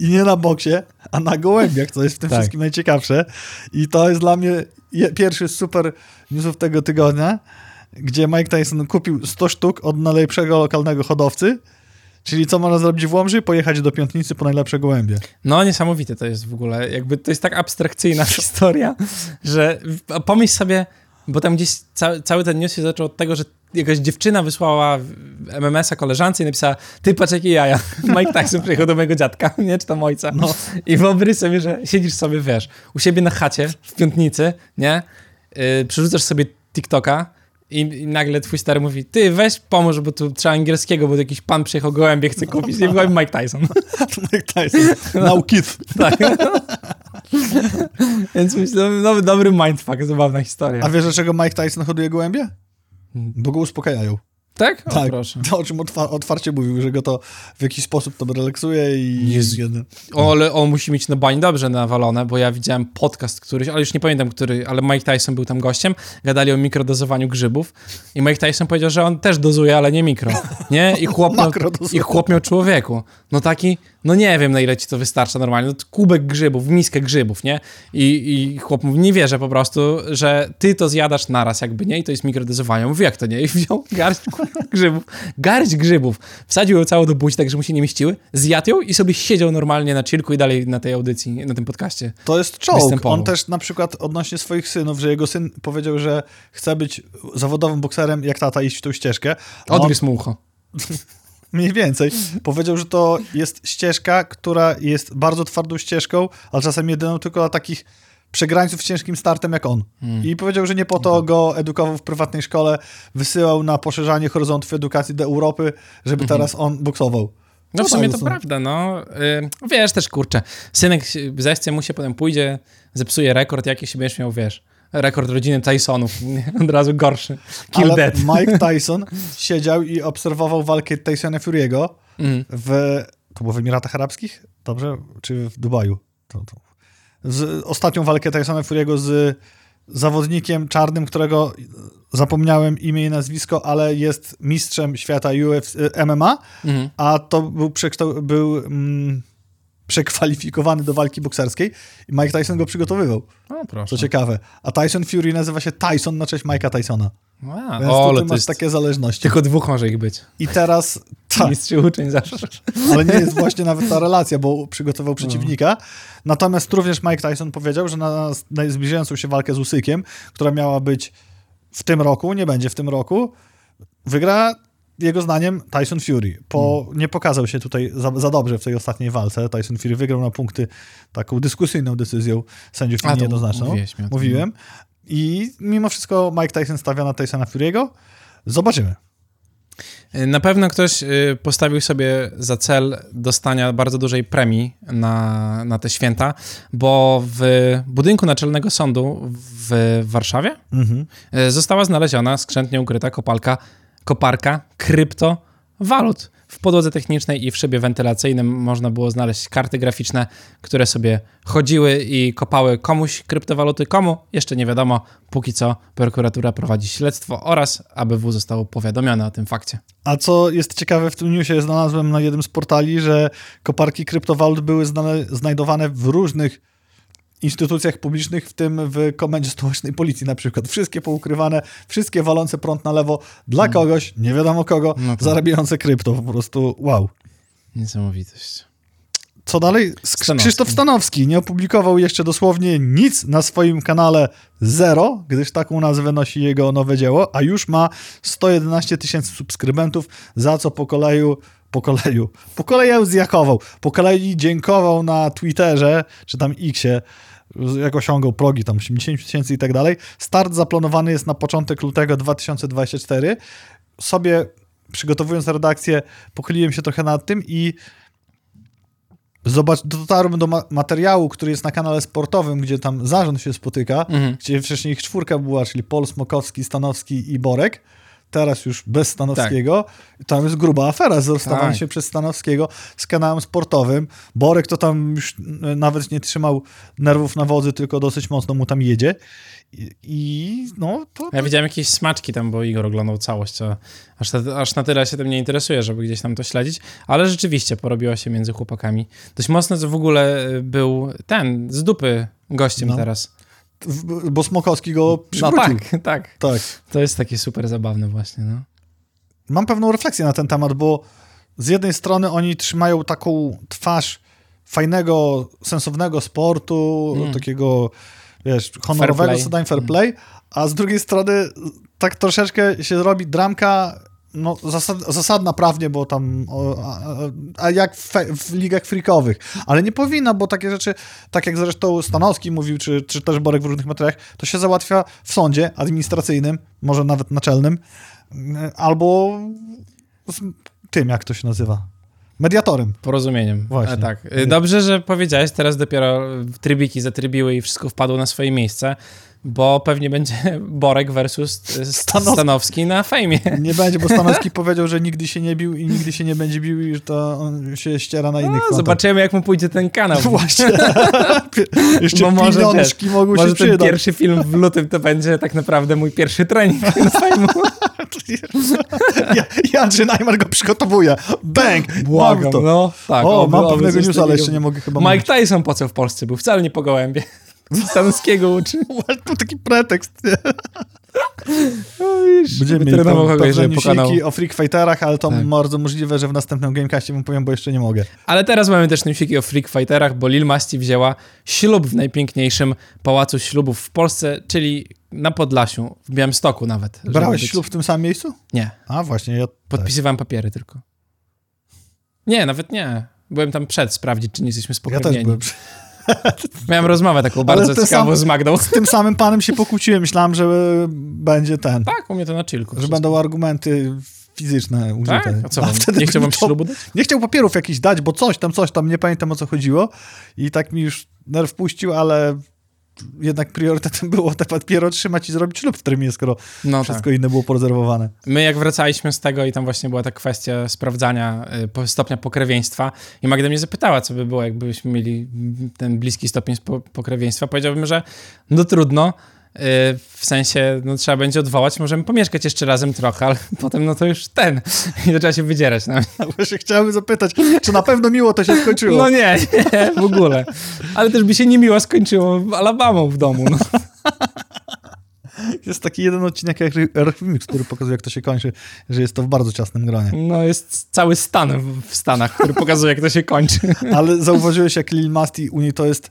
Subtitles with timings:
[0.00, 0.70] I nie na boksie,
[1.12, 2.38] a na gołębiach, co jest w tym Tak.
[2.38, 3.24] wszystkim najciekawsze.
[3.72, 4.64] I to jest dla mnie
[5.14, 5.92] pierwszy super
[6.30, 7.38] newsów tego tygodnia,
[7.92, 11.58] gdzie Mike Tyson kupił 100 sztuk od najlepszego lokalnego hodowcy.
[12.28, 13.42] Czyli co można zrobić w Łomży?
[13.42, 15.18] Pojechać do Piątnicy po najlepsze gołębie.
[15.44, 16.90] No, niesamowite to jest w ogóle.
[16.90, 18.94] Jakby to jest tak abstrakcyjna historia,
[19.44, 19.78] że
[20.26, 20.86] pomyśl sobie,
[21.28, 24.98] bo tam gdzieś ca cały ten news się zaczął od tego, że jakaś dziewczyna wysłała
[25.48, 27.80] MMS-a koleżance i napisała, ty patrz jakie jaja.
[28.18, 30.30] Mike Tyson przyjechał do mojego dziadka, nie, czy tam ojca.
[30.34, 30.54] No.
[30.86, 35.02] I wyobraź sobie, że siedzisz sobie, wiesz, u siebie na chacie w piątnicy, nie?
[35.56, 37.37] Yy, przerzucasz sobie TikToka
[37.70, 41.18] i, i nagle twój stary mówi, ty weź pomóż, bo tu trzeba angielskiego, bo tu
[41.18, 42.80] jakiś pan przyjechał gołębie, chce kupić.
[42.80, 43.60] I byłem Mike Tyson.
[44.32, 44.80] Mike Tyson.
[45.14, 45.76] Now kid.
[45.98, 46.16] tak.
[48.34, 50.82] Więc myślę, no, dobry mindfuck, zabawna historia.
[50.82, 52.48] A wiesz, dlaczego Mike Tyson hoduje gołębie?
[53.14, 54.18] Bo go uspokajają.
[54.58, 54.82] Tak?
[54.86, 55.40] O, tak, proszę.
[55.50, 57.20] to o czym otwa- otwarcie mówił, że go to
[57.58, 59.32] w jakiś sposób to relaksuje i...
[59.58, 59.84] Jeden.
[60.14, 63.80] O, ale on musi mieć na bań dobrze nawalone, bo ja widziałem podcast któryś, ale
[63.80, 65.94] już nie pamiętam który, ale Mike Tyson był tam gościem,
[66.24, 67.72] gadali o mikrodozowaniu grzybów
[68.14, 70.32] i Mike Tyson powiedział, że on też dozuje, ale nie mikro,
[70.70, 70.96] nie?
[71.00, 71.50] I chłop miał,
[71.92, 73.02] i chłop miał człowieku.
[73.32, 76.68] No taki, no nie wiem na ile ci to wystarcza normalnie, no to kubek grzybów,
[76.68, 77.60] miskę grzybów, nie?
[77.92, 81.98] I, I chłop mówi, nie wierzę po prostu, że ty to zjadasz naraz jakby, nie?
[81.98, 82.86] I to jest mikrodozowanie.
[82.86, 83.40] Mówi, jak to nie?
[83.40, 84.20] I wziął garść
[84.72, 85.04] grzybów,
[85.38, 88.80] garść grzybów, wsadził ją całą do buzi, tak że mu się nie mieściły, zjadł ją
[88.80, 92.12] i sobie siedział normalnie na chillku i dalej na tej audycji, na tym podcaście.
[92.24, 93.00] To jest czołg.
[93.04, 96.22] On też na przykład odnośnie swoich synów, że jego syn powiedział, że
[96.52, 97.02] chce być
[97.34, 99.36] zawodowym bokserem, jak tata iść w tą ścieżkę.
[99.68, 100.36] A on, Odgryzł mu ucho.
[101.52, 102.10] mniej więcej.
[102.42, 107.48] Powiedział, że to jest ścieżka, która jest bardzo twardą ścieżką, ale czasem jedyną tylko dla
[107.48, 107.84] takich
[108.30, 109.84] przegrańców z ciężkim startem jak on.
[110.00, 110.24] Hmm.
[110.24, 112.78] I powiedział, że nie po to go edukował w prywatnej szkole,
[113.14, 115.72] wysyłał na poszerzanie horyzontów edukacji do Europy,
[116.06, 117.32] żeby teraz on boksował.
[117.74, 119.04] No w sumie to są- prawda, no.
[119.62, 122.58] Yy, wiesz też, kurczę, synek się- zechce mu się, potem pójdzie,
[122.94, 124.62] zepsuje rekord jakiś i będziesz miał, wiesz,
[124.92, 126.12] rekord rodziny Tysonów,
[126.62, 127.38] od razu gorszy.
[127.70, 128.14] Kill Ale dead.
[128.24, 129.04] Mike Tyson
[129.36, 132.44] siedział i obserwował walkę Tysona Fury'ego Mhm.
[132.50, 132.98] w...
[133.34, 134.46] To było w Emiratach Arabskich?
[134.64, 134.96] Dobrze?
[135.22, 135.98] Czy w Dubaju?
[136.28, 136.56] To, to.
[137.24, 139.38] Z, ostatnią walkę Tysona Fury'ego z
[139.88, 141.52] zawodnikiem czarnym, którego
[142.12, 146.90] zapomniałem imię i nazwisko, ale jest mistrzem świata UFC, MMA, Mhm.
[146.96, 149.22] a to był, przekształ- był mm,
[149.86, 151.70] przekwalifikowany do walki bokserskiej
[152.08, 153.22] i Mike Tyson go przygotowywał.
[153.48, 153.90] O, proszę.
[153.90, 154.38] Co ciekawe.
[154.62, 157.10] A Tyson Fury nazywa się Tyson na cześć Mike'a Tysona.
[157.42, 157.80] Wow.
[157.80, 158.48] Więc O, tutaj ale to masz jest...
[158.48, 159.22] takie zależności.
[159.22, 160.20] Tylko dwóch może ich być.
[160.38, 162.36] I teraz, tak, Mistrz i uczeń zawsze.
[162.92, 165.76] ale nie jest właśnie nawet ta relacja, bo przygotował przeciwnika.
[166.24, 170.80] Natomiast również Mike Tyson powiedział, że na, na zbliżającą się walkę z Usykiem, która miała
[170.80, 171.12] być
[171.72, 173.32] w tym roku, nie będzie w tym roku,
[174.06, 174.54] wygra
[174.98, 179.10] jego zdaniem Tyson Fury po, nie pokazał się tutaj za, za dobrze w tej ostatniej
[179.10, 179.48] walce.
[179.48, 180.68] Tyson Fury wygrał na punkty
[181.12, 183.76] taką dyskusyjną decyzją sędziów A, niejednoznaczną.
[184.10, 184.52] Mówiłem.
[185.08, 187.88] I mimo wszystko Mike Tyson stawia na Tysona Fury'ego.
[188.46, 188.94] Zobaczymy.
[190.26, 195.90] Na pewno ktoś y, postawił sobie za cel dostania bardzo dużej premii na, na te
[195.90, 196.34] święta,
[196.72, 197.40] bo w
[197.86, 199.32] budynku Naczelnego Sądu
[199.68, 201.06] w Warszawie Mhm.
[201.48, 203.58] y, została znaleziona skrzętnie ukryta kopalka,
[204.04, 206.30] koparka kryptowalut.
[206.48, 210.26] W podłodze technicznej i w szybie wentylacyjnym można było znaleźć karty graficzne,
[210.60, 215.00] które sobie chodziły i kopały komuś kryptowaluty, komu jeszcze nie wiadomo.
[215.30, 219.78] Póki co prokuratura prowadzi śledztwo oraz ABW zostało powiadomione o tym fakcie.
[220.04, 223.30] A co jest ciekawe, w tym newsie znalazłem na jednym z portali, że
[223.62, 226.60] koparki kryptowalut były znane, znajdowane w różnych
[227.42, 230.68] instytucjach publicznych, w tym w komendzie stołecznej policji na przykład.
[230.68, 233.18] Wszystkie poukrywane, wszystkie walące prąd na lewo
[233.48, 235.22] dla kogoś, nie wiadomo kogo, No tak.
[235.24, 236.12] zarabiające krypto.
[236.14, 237.08] Po prostu wow.
[237.76, 238.64] Niesamowitość.
[239.44, 239.92] Co dalej?
[239.92, 240.36] Sk- Stanowski.
[240.48, 244.28] Krzysztof Stanowski nie opublikował jeszcze dosłownie nic na swoim kanale
[244.60, 247.88] Zero, gdyż taką nazwę nosi jego nowe dzieło, a już ma
[248.22, 251.38] 111 tysięcy subskrybentów, za co po koleju
[251.70, 257.02] po koleju, po koleju zjakował, po kolei dziękował na Twitterze, czy tam Xie,
[257.80, 259.96] jak osiągał progi, tam 80 tysięcy i tak dalej.
[260.18, 263.36] Start zaplanowany jest na początek lutego 2024.
[264.00, 264.46] Sobie
[264.92, 266.02] przygotowując redakcję,
[266.34, 267.74] pochyliłem się trochę nad tym i
[269.44, 273.98] Zobacz, dotarłem do ma- materiału, który jest na kanale sportowym, gdzie tam zarząd się spotyka,
[274.08, 274.36] Mhm.
[274.40, 277.82] gdzie wcześniej ich czwórka była, czyli Pol, Smokowski, Stanowski i Borek.
[278.30, 279.84] Teraz już bez Stanowskiego.
[280.26, 281.76] Tam jest gruba afera z rozstawaniem Tak.
[281.78, 284.08] się przez Stanowskiego z kanałem sportowym.
[284.34, 286.62] Borek to tam już e, nawet nie trzymał
[286.98, 289.14] nerwów na wodzy, tylko dosyć mocno mu tam jedzie.
[289.72, 291.30] I, i no to...
[291.32, 293.58] Ja widziałem jakieś smaczki tam, bo Igor oglądał całość,
[294.18, 297.28] aż, na- aż na tyle się tym nie interesuje, żeby gdzieś tam to śledzić, ale
[297.28, 299.06] rzeczywiście porobiła się między chłopakami.
[299.36, 302.96] Dość mocno to w ogóle y, był ten, z dupy gościem No.
[302.96, 303.32] teraz.
[304.30, 305.78] Bo Smokowski go No przywrócił.
[305.78, 306.38] tak, tak.
[306.38, 306.62] tak.
[306.90, 308.60] To jest takie super zabawne właśnie, no.
[309.48, 311.02] mam pewną refleksję na ten temat, bo
[311.58, 314.20] z jednej strony oni trzymają taką twarz
[314.64, 317.32] fajnego, sensownego sportu, Mm.
[317.34, 317.90] takiego,
[318.44, 319.42] wiesz, honorowego, play.
[319.44, 320.14] co dań fair play,
[320.50, 321.32] a z drugiej strony
[321.98, 324.00] tak troszeczkę się robi dramka
[324.34, 326.46] no, zasad, zasadna prawnie, bo tam,
[326.82, 330.94] a, a- jak w, w ligach freakowych, ale nie powinna, bo takie rzeczy,
[331.30, 335.04] tak jak zresztą Stanowski mówił, czy, czy też Borek w różnych materiałach, to się załatwia
[335.24, 337.78] w sądzie administracyjnym, może nawet naczelnym,
[338.76, 339.38] albo
[340.32, 340.40] z
[340.90, 341.82] tym, jak to się nazywa,
[342.38, 342.92] mediatorem.
[343.02, 343.66] Porozumieniem.
[343.68, 343.94] Właśnie.
[343.94, 344.18] E, tak.
[344.30, 346.20] E, Dobrze, że powiedziałeś, teraz dopiero
[346.60, 348.96] trybiki zatrybiły i wszystko wpadło na swoje miejsce,
[349.44, 351.62] bo pewnie będzie Borek versus
[351.92, 352.32] Stanowski.
[352.32, 353.40] Stanowski na fejmie.
[353.60, 356.60] Nie będzie, bo Stanowski powiedział, że nigdy się nie bił i nigdy się nie będzie
[356.60, 359.90] bił i że to on się ściera na innych No, zobaczymy, jak mu pójdzie ten
[359.90, 360.20] kanał.
[360.20, 360.66] Właśnie.
[362.00, 363.88] Jeszcze Bo może, pieniążki mogą Może się ten przydać.
[363.88, 367.48] pierwszy film w lutym to będzie tak naprawdę mój pierwszy trening na fejmu.
[369.72, 371.16] Ja, Andrzej Najmar go przygotowuje.
[371.42, 372.02] Bang!
[372.04, 372.60] Błagam, mam to.
[372.60, 372.92] no.
[373.08, 375.26] Tak, o, mam pewnego newsa, ale jeszcze nie mogę chyba Mike mówić.
[375.26, 376.36] Tyson po co w Polsce był?
[376.36, 377.22] Wcale nie po gołębie.
[377.90, 378.78] Stanowskiego uczy.
[379.24, 380.12] To taki pretekst.
[380.24, 380.36] nie?
[382.58, 384.10] Będziemy trenował kogoś, żeby pokonał.
[384.24, 385.46] o Freak Fighterach, ale to Tak.
[385.46, 388.04] bardzo możliwe, że w następnym Gamecastie wam powiem, bo jeszcze nie mogę.
[388.26, 391.14] Ale teraz mamy też newsiki o Freak Fighterach, bo Lil Masti wzięła
[391.44, 397.00] ślub w najpiękniejszym pałacu ślubów w Polsce, czyli na Podlasiu, w Białymstoku nawet.
[397.04, 398.34] Brałeś być- ślub w tym samym miejscu?
[398.52, 399.46] Nie, A właśnie, ja...
[399.68, 400.80] podpisywałem papiery tylko.
[402.26, 403.06] Nie, nawet nie.
[403.30, 404.92] Byłem tam przed sprawdzić, czy nie jesteśmy Tak.
[404.92, 405.38] Ja też byłem.
[406.68, 408.56] Miałem rozmowę taką bardzo ciekawą sam- z Magdą.
[408.56, 410.00] Z tym samym panem się pokłóciłem.
[410.00, 410.46] Myślałem, że
[410.98, 411.84] będzie ten.
[411.84, 412.70] Tak, u mnie to na chillku.
[412.70, 412.96] Że wszystko.
[412.96, 413.92] będą argumenty
[414.36, 415.20] fizyczne użyte.
[415.24, 415.34] Tak?
[415.44, 415.74] A co wam?
[415.74, 416.76] wtedy Nie chciał wam to- ślubu dać?
[416.94, 419.88] Nie chciał papierów jakichś dać, bo coś tam, coś tam, nie pamiętam o co chodziło.
[420.36, 422.38] I tak mi już nerw puścił, ale
[423.20, 426.84] jednak priorytetem było te papiery otrzymać i zrobić ślub w terminie, skoro No tak.
[426.84, 428.08] wszystko inne było porezerwowane.
[428.26, 431.44] My jak wracaliśmy z tego i tam właśnie była ta kwestia sprawdzania
[431.84, 432.92] y, stopnia pokrewieństwa
[433.22, 435.28] i Magda mnie zapytała, co by było, jakbyśmy mieli
[435.76, 436.56] ten bliski stopień
[436.92, 437.46] pokrewieństwa.
[437.46, 438.02] Powiedziałbym, że
[438.50, 439.12] no trudno,
[440.16, 444.06] w sensie no, trzeba będzie odwołać, możemy pomieszkać jeszcze razem trochę, ale potem no to
[444.06, 444.60] już ten
[445.06, 446.04] i zaczęła się wydzierać na mnie.
[446.36, 447.32] Właśnie chciałem zapytać,
[447.62, 448.98] czy na pewno miło to się skończyło.
[448.98, 449.38] No nie,
[449.72, 450.44] nie, w ogóle.
[450.94, 453.44] Ale też by się niemiło skończyło Alabamą w domu.
[453.50, 453.58] No.
[455.66, 458.52] Jest taki jeden odcinek jak Remix, który pokazuje, jak to się kończy,
[458.90, 460.10] że jest to w bardzo ciasnym gronie.
[460.14, 463.60] no jest cały stan w- Stanach, który pokazuje, jak to się kończy.
[463.94, 466.10] Ale zauważyłeś, jak Lil Masti u niej to jest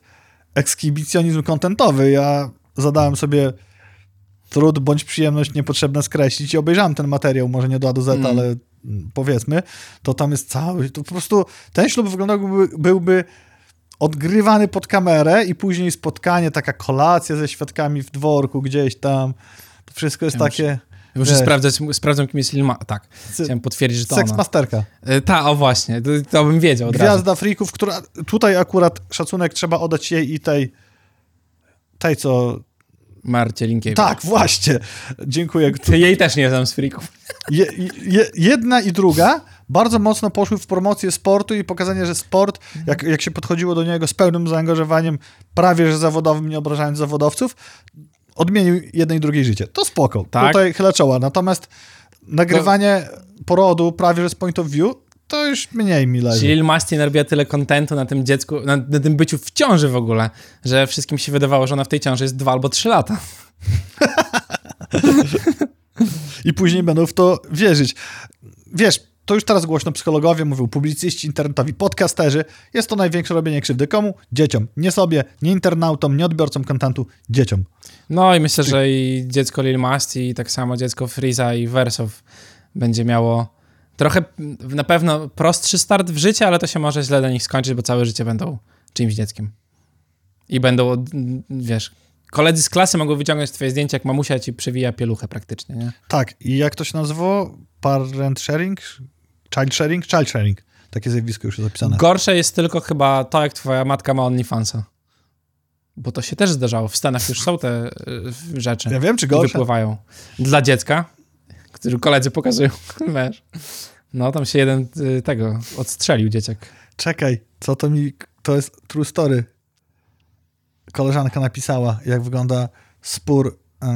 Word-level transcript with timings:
ekshibicjonizm 0.56 1.44
kontentowy. 1.44 2.12
Ja 2.12 2.50
zadałem 2.78 3.16
sobie 3.16 3.54
trud 4.50 4.80
bądź 4.80 5.04
przyjemność 5.04 5.54
niepotrzebne 5.54 6.04
skreślić 6.04 6.54
i 6.54 6.58
obejrzałem 6.58 6.96
ten 6.96 7.08
materiał, 7.08 7.48
może 7.50 7.70
nie 7.70 7.80
do 7.80 7.90
A 7.90 7.94
do 7.94 8.02
Z, 8.02 8.08
Mm. 8.10 8.26
ale 8.26 8.56
powiedzmy, 9.14 9.64
to 10.04 10.14
tam 10.14 10.32
jest 10.32 10.50
cały, 10.50 10.90
to 10.90 11.04
po 11.04 11.10
prostu 11.12 11.46
ten 11.74 11.90
ślub 11.90 12.10
wyglądałby, 12.10 12.68
byłby 12.78 13.24
odgrywany 14.00 14.68
pod 14.68 14.88
kamerę 14.88 15.46
i 15.46 15.56
później 15.56 15.92
spotkanie, 15.92 16.52
taka 16.52 16.74
kolacja 16.74 17.36
ze 17.36 17.48
świadkami 17.48 18.02
w 18.04 18.12
dworku 18.12 18.62
gdzieś 18.62 18.96
tam. 18.96 19.34
To 19.86 19.94
wszystko 19.94 20.26
jest 20.26 20.36
Ja 20.38 20.44
takie... 20.44 20.80
Muszę 21.16 21.32
Wiesz. 21.32 21.42
sprawdzać, 21.42 21.80
sprawdzam, 21.92 22.28
kim 22.28 22.38
jest 22.38 22.54
Lil. 22.54 22.66
Tak, 22.88 23.08
chciałem 23.34 23.60
potwierdzić, 23.60 24.00
że 24.00 24.06
to 24.06 24.16
Seks 24.16 24.32
masterka. 24.34 24.84
Y, 25.10 25.22
Ta, 25.22 25.50
o 25.50 25.56
właśnie, 25.56 26.02
to, 26.02 26.10
to 26.32 26.46
bym 26.46 26.60
wiedział 26.60 26.90
od 26.90 26.96
razu. 26.96 27.06
Gwiazda 27.14 27.36
freaków, 27.36 27.72
która 27.72 28.02
tutaj 28.28 28.56
akurat 28.58 29.00
szacunek 29.12 29.54
trzeba 29.54 29.80
oddać 29.80 30.12
jej 30.12 30.34
i 30.34 30.40
tej 30.40 30.72
tej, 32.00 32.16
co... 32.16 32.60
Marcie 33.24 33.68
Linkiewicz. 33.68 33.98
Tak, 33.98 34.22
właśnie. 34.22 34.80
Dziękuję. 35.28 35.72
Ty 35.72 35.98
jej 35.98 36.18
też 36.18 36.36
nie 36.36 36.50
znam 36.50 36.68
z 36.68 36.74
freaków. 36.74 37.12
Je, 37.52 37.66
je, 38.06 38.26
jedna 38.36 38.82
i 38.82 38.92
druga 38.92 39.42
bardzo 39.70 40.00
mocno 40.00 40.30
poszły 40.30 40.58
w 40.58 40.68
promocję 40.68 41.12
sportu 41.12 41.56
i 41.56 41.64
pokazanie, 41.64 42.06
że 42.06 42.16
sport, 42.16 42.60
jak, 42.88 43.04
jak 43.04 43.22
się 43.22 43.32
podchodziło 43.32 43.76
do 43.76 43.84
niego 43.84 44.08
z 44.08 44.14
pełnym 44.14 44.48
zaangażowaniem, 44.48 45.20
prawie 45.54 45.92
że 45.92 45.98
zawodowym, 45.98 46.50
nie 46.50 46.58
obrażając 46.58 46.98
zawodowców, 46.98 47.56
odmienił 48.36 48.82
jednej 48.94 49.18
i 49.18 49.22
drugiej 49.22 49.46
życie. 49.46 49.68
To 49.68 49.86
spoko. 49.86 50.26
Tak. 50.32 50.48
Tutaj 50.48 50.74
chylę 50.74 50.94
czoła. 50.94 51.20
Natomiast 51.20 51.68
nagrywanie 52.28 53.08
porodu 53.46 53.92
prawie 53.92 54.24
że 54.24 54.30
z 54.30 54.36
point 54.36 54.60
of 54.60 54.68
view, 54.68 54.94
to 55.28 55.46
już 55.48 55.72
mniej 55.72 56.08
mi 56.08 56.22
leży. 56.22 56.40
Czyli 56.40 56.54
Lil 56.54 56.64
Masti 56.64 56.98
narobiła 56.98 57.24
tyle 57.24 57.46
kontentu 57.46 57.96
na 57.96 58.06
tym 58.06 58.26
dziecku, 58.26 58.60
na, 58.60 58.78
na 58.78 59.00
tym 59.00 59.16
byciu 59.16 59.38
w 59.38 59.52
ciąży 59.52 59.90
w 59.90 59.96
ogóle, 59.96 60.30
że 60.66 60.88
wszystkim 60.88 61.18
się 61.18 61.32
wydawało, 61.32 61.68
że 61.68 61.74
ona 61.74 61.84
w 61.84 61.88
tej 61.88 62.00
ciąży 62.00 62.24
jest 62.24 62.36
dwa 62.36 62.52
albo 62.52 62.70
trzy 62.70 62.90
lata. 62.90 63.20
I 66.46 66.54
później 66.54 66.84
będą 66.84 67.06
w 67.06 67.14
to 67.14 67.42
wierzyć. 67.52 67.96
Wiesz, 68.74 69.00
to 69.26 69.36
już 69.36 69.44
teraz 69.44 69.66
głośno 69.66 69.92
psychologowie 69.92 70.46
mówią, 70.46 70.68
publicyści 70.68 71.28
internetowi, 71.28 71.74
podcasterzy. 71.74 72.46
Jest 72.74 72.90
to 72.90 72.96
największe 72.96 73.34
robienie 73.34 73.62
krzywdy 73.62 73.88
komu? 73.88 74.14
Dzieciom. 74.32 74.68
Nie 74.78 74.92
sobie, 74.92 75.24
nie 75.42 75.52
internautom, 75.52 76.18
nie 76.18 76.26
odbiorcom 76.26 76.64
kontentu, 76.64 77.08
dzieciom. 77.30 77.64
No 78.10 78.36
i 78.36 78.40
myślę, 78.40 78.64
że 78.64 78.90
i 78.90 79.24
dziecko 79.28 79.62
Lil 79.62 79.78
Masti 79.80 80.30
i 80.30 80.34
tak 80.34 80.52
samo 80.52 80.78
dziecko 80.78 81.08
Freeza 81.08 81.54
i 81.54 81.68
Wersow 81.68 82.24
będzie 82.76 83.06
miało 83.06 83.57
trochę 83.98 84.24
na 84.60 84.84
pewno 84.84 85.30
prostszy 85.30 85.78
start 85.78 86.12
w 86.12 86.18
życiu, 86.18 86.46
ale 86.46 86.60
to 86.60 86.68
się 86.68 86.80
może 86.80 87.04
źle 87.04 87.20
dla 87.20 87.30
nich 87.30 87.44
skończyć, 87.44 87.74
bo 87.74 87.82
całe 87.82 88.06
życie 88.06 88.26
będą 88.26 88.58
czyimś 88.94 89.14
dzieckiem. 89.14 89.52
I 90.50 90.60
będą, 90.60 91.06
wiesz, 91.50 91.92
koledzy 92.32 92.62
z 92.64 92.70
klasy 92.70 92.98
mogą 92.98 93.16
wyciągnąć 93.16 93.52
twoje 93.52 93.72
zdjęcie, 93.72 93.96
jak 93.96 94.06
mamusia 94.06 94.40
ci 94.40 94.54
przewija 94.54 94.94
pieluchę 94.94 95.28
praktycznie, 95.28 95.76
nie? 95.76 95.92
Tak, 96.08 96.34
i 96.42 96.58
jak 96.58 96.76
to 96.76 96.84
się 96.84 96.98
nazywało? 96.98 97.58
Parent 97.82 98.40
sharing? 98.40 98.82
Child 99.56 99.76
sharing? 99.76 100.06
Child 100.08 100.30
sharing. 100.30 100.64
Takie 100.90 101.10
zjawisko 101.10 101.48
już 101.48 101.58
jest 101.58 101.70
zapisane. 101.70 101.98
Gorsze 101.98 102.36
jest 102.36 102.56
tylko 102.56 102.80
chyba 102.80 103.24
to, 103.24 103.44
jak 103.44 103.54
twoja 103.54 103.86
matka 103.86 104.14
ma 104.14 104.24
OnlyFansa. 104.26 104.84
Bo 105.98 106.12
to 106.12 106.22
się 106.22 106.36
też 106.36 106.50
zdarzało. 106.50 106.88
W 106.88 106.98
Stanach 106.98 107.30
już 107.30 107.42
są 107.42 107.58
te 107.58 107.90
y, 108.56 108.62
rzeczy. 108.62 108.90
Ja 108.92 109.00
wiem, 109.00 109.18
czy 109.18 109.28
gorsze. 109.28 109.48
wypływają. 109.48 109.98
Dla 110.40 110.62
dziecka, 110.62 111.06
który 111.80 112.00
koledzy 112.00 112.32
pokazują, 112.32 112.70
wiesz. 113.16 113.44
No, 114.14 114.32
tam 114.32 114.46
się 114.46 114.60
jeden 114.60 114.88
y, 114.98 115.22
tego 115.22 115.60
odstrzelił 115.78 116.30
dzieciak. 116.30 116.58
Czekaj, 116.96 117.42
co 117.60 117.76
to 117.76 117.90
mi... 117.90 118.14
To 118.42 118.56
jest 118.56 118.88
true 118.88 119.06
story. 119.06 119.44
Koleżanka 120.94 121.40
napisała, 121.40 122.00
jak 122.06 122.22
wygląda 122.22 122.70
spór 123.02 123.60
y, 123.84 123.88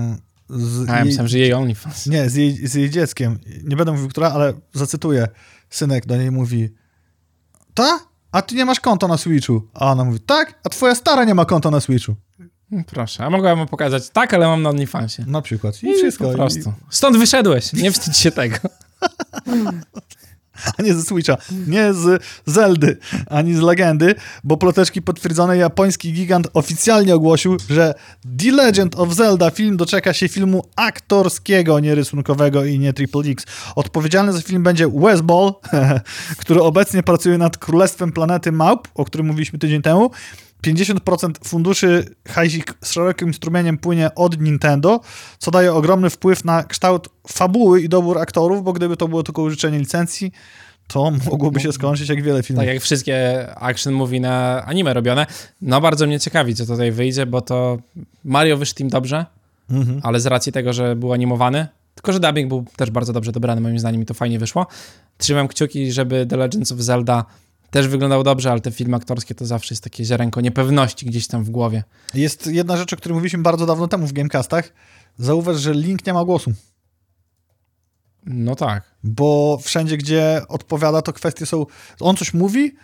z 0.49 0.89
A 0.89 0.91
ja 0.91 0.97
jej... 0.97 1.05
myślałem, 1.05 1.27
że 1.27 1.39
jej 1.39 1.53
OnlyFans. 1.53 2.07
Nie, 2.07 2.29
z 2.29 2.35
jej, 2.35 2.67
z 2.67 2.73
jej 2.73 2.89
dzieckiem. 2.89 3.39
Nie 3.63 3.75
będę 3.75 3.91
mówił, 3.91 4.09
która, 4.09 4.31
ale 4.31 4.53
zacytuję. 4.73 5.27
Synek 5.69 6.05
do 6.05 6.17
niej 6.17 6.31
mówi, 6.31 6.69
ta? 7.73 7.99
A 8.31 8.41
ty 8.41 8.55
nie 8.55 8.65
masz 8.65 8.79
konta 8.79 9.07
na 9.07 9.17
Switchu. 9.17 9.61
A 9.73 9.91
ona 9.91 10.03
mówi, 10.03 10.19
tak? 10.19 10.59
A 10.63 10.69
twoja 10.69 10.95
stara 10.95 11.23
nie 11.23 11.35
ma 11.35 11.45
konta 11.45 11.71
na 11.71 11.79
Switchu. 11.79 12.15
No, 12.71 12.83
Proszę, 12.87 13.25
a 13.25 13.29
mogłem 13.29 13.57
mu 13.57 13.65
pokazać, 13.65 14.09
tak, 14.09 14.33
ale 14.33 14.47
mam 14.47 14.61
na 14.61 14.69
OnlyFansie. 14.69 15.23
Na 15.27 15.41
przykład. 15.41 15.83
I 15.83 15.93
wszystko. 15.93 16.27
Po 16.27 16.33
prostu. 16.33 16.73
Stąd 16.89 17.17
wyszedłeś, 17.17 17.73
nie 17.73 17.91
wstydź 17.91 18.17
się 18.17 18.31
tego. 18.31 18.57
A 20.77 20.81
nie 20.83 20.93
ze 20.93 21.03
Switcha, 21.03 21.37
nie 21.67 21.93
z 21.93 22.23
Zeldy, 22.45 22.97
ani 23.27 23.53
z 23.53 23.59
Legendy, 23.59 24.15
bo 24.43 24.57
ploteczki 24.57 25.01
potwierdzone 25.01 25.57
japoński 25.57 26.13
gigant 26.13 26.47
oficjalnie 26.53 27.15
ogłosił, 27.15 27.57
że 27.69 27.93
The 28.37 28.51
Legend 28.51 28.95
of 28.95 29.13
Zelda 29.13 29.49
film 29.49 29.77
doczeka 29.77 30.13
się 30.13 30.27
filmu 30.27 30.65
aktorskiego, 30.75 31.79
nie 31.79 31.95
rysunkowego 31.95 32.65
i 32.65 32.79
nie 32.79 32.93
Triple 32.93 33.31
X. 33.31 33.45
Odpowiedzialny 33.75 34.33
za 34.33 34.41
film 34.41 34.63
będzie 34.63 34.87
Wes 34.87 35.21
Ball, 35.21 35.53
który 36.41 36.61
obecnie 36.61 37.03
pracuje 37.03 37.37
nad 37.37 37.57
Królestwem 37.57 38.11
Planety 38.11 38.51
Małp, 38.51 38.87
o 38.95 39.05
którym 39.05 39.27
mówiliśmy 39.27 39.59
tydzień 39.59 39.81
temu. 39.81 40.11
50% 40.65 41.31
funduszy 41.43 42.05
hajsik 42.27 42.73
z 42.83 42.91
szerokim 42.91 43.33
strumieniem 43.33 43.77
płynie 43.77 44.15
od 44.15 44.41
Nintendo, 44.41 44.99
co 45.39 45.51
daje 45.51 45.73
ogromny 45.73 46.09
wpływ 46.09 46.45
na 46.45 46.63
kształt 46.63 47.09
fabuły 47.27 47.81
i 47.81 47.89
dobór 47.89 48.17
aktorów, 48.17 48.63
bo 48.63 48.73
gdyby 48.73 48.97
to 48.97 49.07
było 49.07 49.23
tylko 49.23 49.41
użyczenie 49.41 49.79
licencji, 49.79 50.31
to 50.87 51.11
mogłoby 51.31 51.59
się 51.59 51.71
skończyć 51.71 52.09
jak 52.09 52.23
wiele 52.23 52.43
filmów. 52.43 52.65
Tak 52.65 52.73
jak 52.73 52.83
wszystkie 52.83 53.47
action 53.55 53.93
movie 53.93 54.19
na 54.19 54.65
anime 54.65 54.93
robione. 54.93 55.25
No 55.61 55.81
bardzo 55.81 56.07
mnie 56.07 56.19
ciekawi, 56.19 56.55
co 56.55 56.65
tutaj 56.65 56.91
wyjdzie, 56.91 57.25
bo 57.25 57.41
to 57.41 57.77
Mario 58.25 58.57
wyszedł 58.57 58.81
im 58.83 58.89
dobrze, 58.89 59.25
Mhm. 59.69 59.99
ale 60.03 60.19
z 60.19 60.25
racji 60.25 60.51
tego, 60.51 60.73
że 60.73 60.95
był 60.95 61.13
animowany, 61.13 61.67
tylko 61.95 62.13
że 62.13 62.19
dubbing 62.19 62.47
był 62.49 62.65
też 62.75 62.91
bardzo 62.91 63.13
dobrze 63.13 63.31
dobrany, 63.31 63.61
moim 63.61 63.79
zdaniem, 63.79 64.01
i 64.01 64.05
to 64.05 64.13
fajnie 64.13 64.39
wyszło. 64.39 64.67
Trzymam 65.17 65.47
kciuki, 65.47 65.91
żeby 65.91 66.25
The 66.25 66.37
Legends 66.37 66.71
of 66.71 66.79
Zelda 66.79 67.25
też 67.71 67.87
wyglądał 67.87 68.23
dobrze, 68.23 68.51
ale 68.51 68.61
te 68.61 68.71
filmy 68.71 68.95
aktorskie 68.97 69.35
to 69.35 69.45
zawsze 69.45 69.73
jest 69.73 69.83
takie 69.83 70.05
ziarenko 70.05 70.41
niepewności 70.41 71.05
gdzieś 71.05 71.27
tam 71.27 71.43
w 71.43 71.49
głowie. 71.49 71.83
Jest 72.13 72.47
jedna 72.47 72.77
rzecz, 72.77 72.93
o 72.93 72.97
której 72.97 73.13
mówiliśmy 73.13 73.43
bardzo 73.43 73.65
dawno 73.65 73.87
temu 73.87 74.07
w 74.07 74.13
Gamecastach. 74.13 74.73
Zauważ, 75.17 75.57
że 75.57 75.73
Link 75.73 76.05
nie 76.05 76.13
ma 76.13 76.25
głosu, 76.25 76.53
No 78.25 78.55
tak. 78.55 78.83
bo 79.03 79.59
wszędzie, 79.63 79.97
gdzie 79.97 80.41
odpowiada, 80.47 81.01
to 81.01 81.13
kwestie 81.13 81.45
są... 81.45 81.65
On 81.99 82.15
coś 82.17 82.33
mówi, 82.33 82.75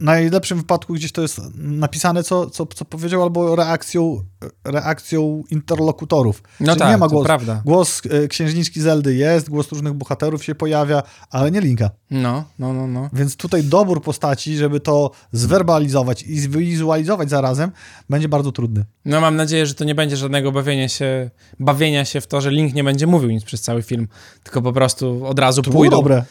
najlepszym 0.00 0.58
wypadku 0.58 0.94
gdzieś 0.94 1.12
to 1.12 1.22
jest 1.22 1.40
napisane, 1.54 2.22
co, 2.22 2.50
co, 2.50 2.66
co 2.66 2.84
powiedział, 2.84 3.22
albo 3.22 3.56
reakcją, 3.56 4.22
reakcją 4.64 5.42
interlokutorów. 5.50 6.42
No 6.60 6.66
Czyli 6.66 6.78
tak, 6.78 6.90
nie 6.90 6.96
ma 6.96 7.08
głosu. 7.08 7.24
prawda. 7.26 7.62
Głos 7.64 8.02
e, 8.10 8.28
księżniczki 8.28 8.80
Zeldy 8.80 9.14
jest, 9.14 9.50
głos 9.50 9.72
różnych 9.72 9.92
bohaterów 9.94 10.44
się 10.44 10.54
pojawia, 10.54 11.02
ale 11.30 11.50
nie 11.50 11.60
Linka. 11.60 11.90
No, 12.10 12.44
no, 12.58 12.72
no, 12.72 12.86
no. 12.86 13.08
Więc 13.12 13.36
tutaj 13.36 13.64
dobór 13.64 14.02
postaci, 14.02 14.56
żeby 14.56 14.80
to 14.80 15.10
zwerbalizować 15.32 16.22
i 16.22 16.40
zwizualizować 16.40 17.30
zarazem, 17.30 17.70
będzie 18.10 18.28
bardzo 18.28 18.52
trudny. 18.52 18.84
No 19.04 19.20
mam 19.20 19.36
nadzieję, 19.36 19.66
że 19.66 19.74
to 19.74 19.84
nie 19.84 19.94
będzie 19.94 20.16
żadnego 20.16 20.52
bawienia 20.52 20.88
się, 20.88 21.30
bawienia 21.60 22.04
się 22.04 22.20
w 22.20 22.26
to, 22.26 22.40
że 22.40 22.50
Link 22.50 22.74
nie 22.74 22.84
będzie 22.84 23.06
mówił 23.06 23.30
nic 23.30 23.44
przez 23.44 23.60
cały 23.60 23.82
film, 23.82 24.08
tylko 24.42 24.62
po 24.62 24.72
prostu 24.72 25.26
od 25.26 25.38
razu 25.38 25.62
To 25.62 25.70
było 25.70 25.80
pójdą. 25.80 25.96
dobre. 25.96 26.24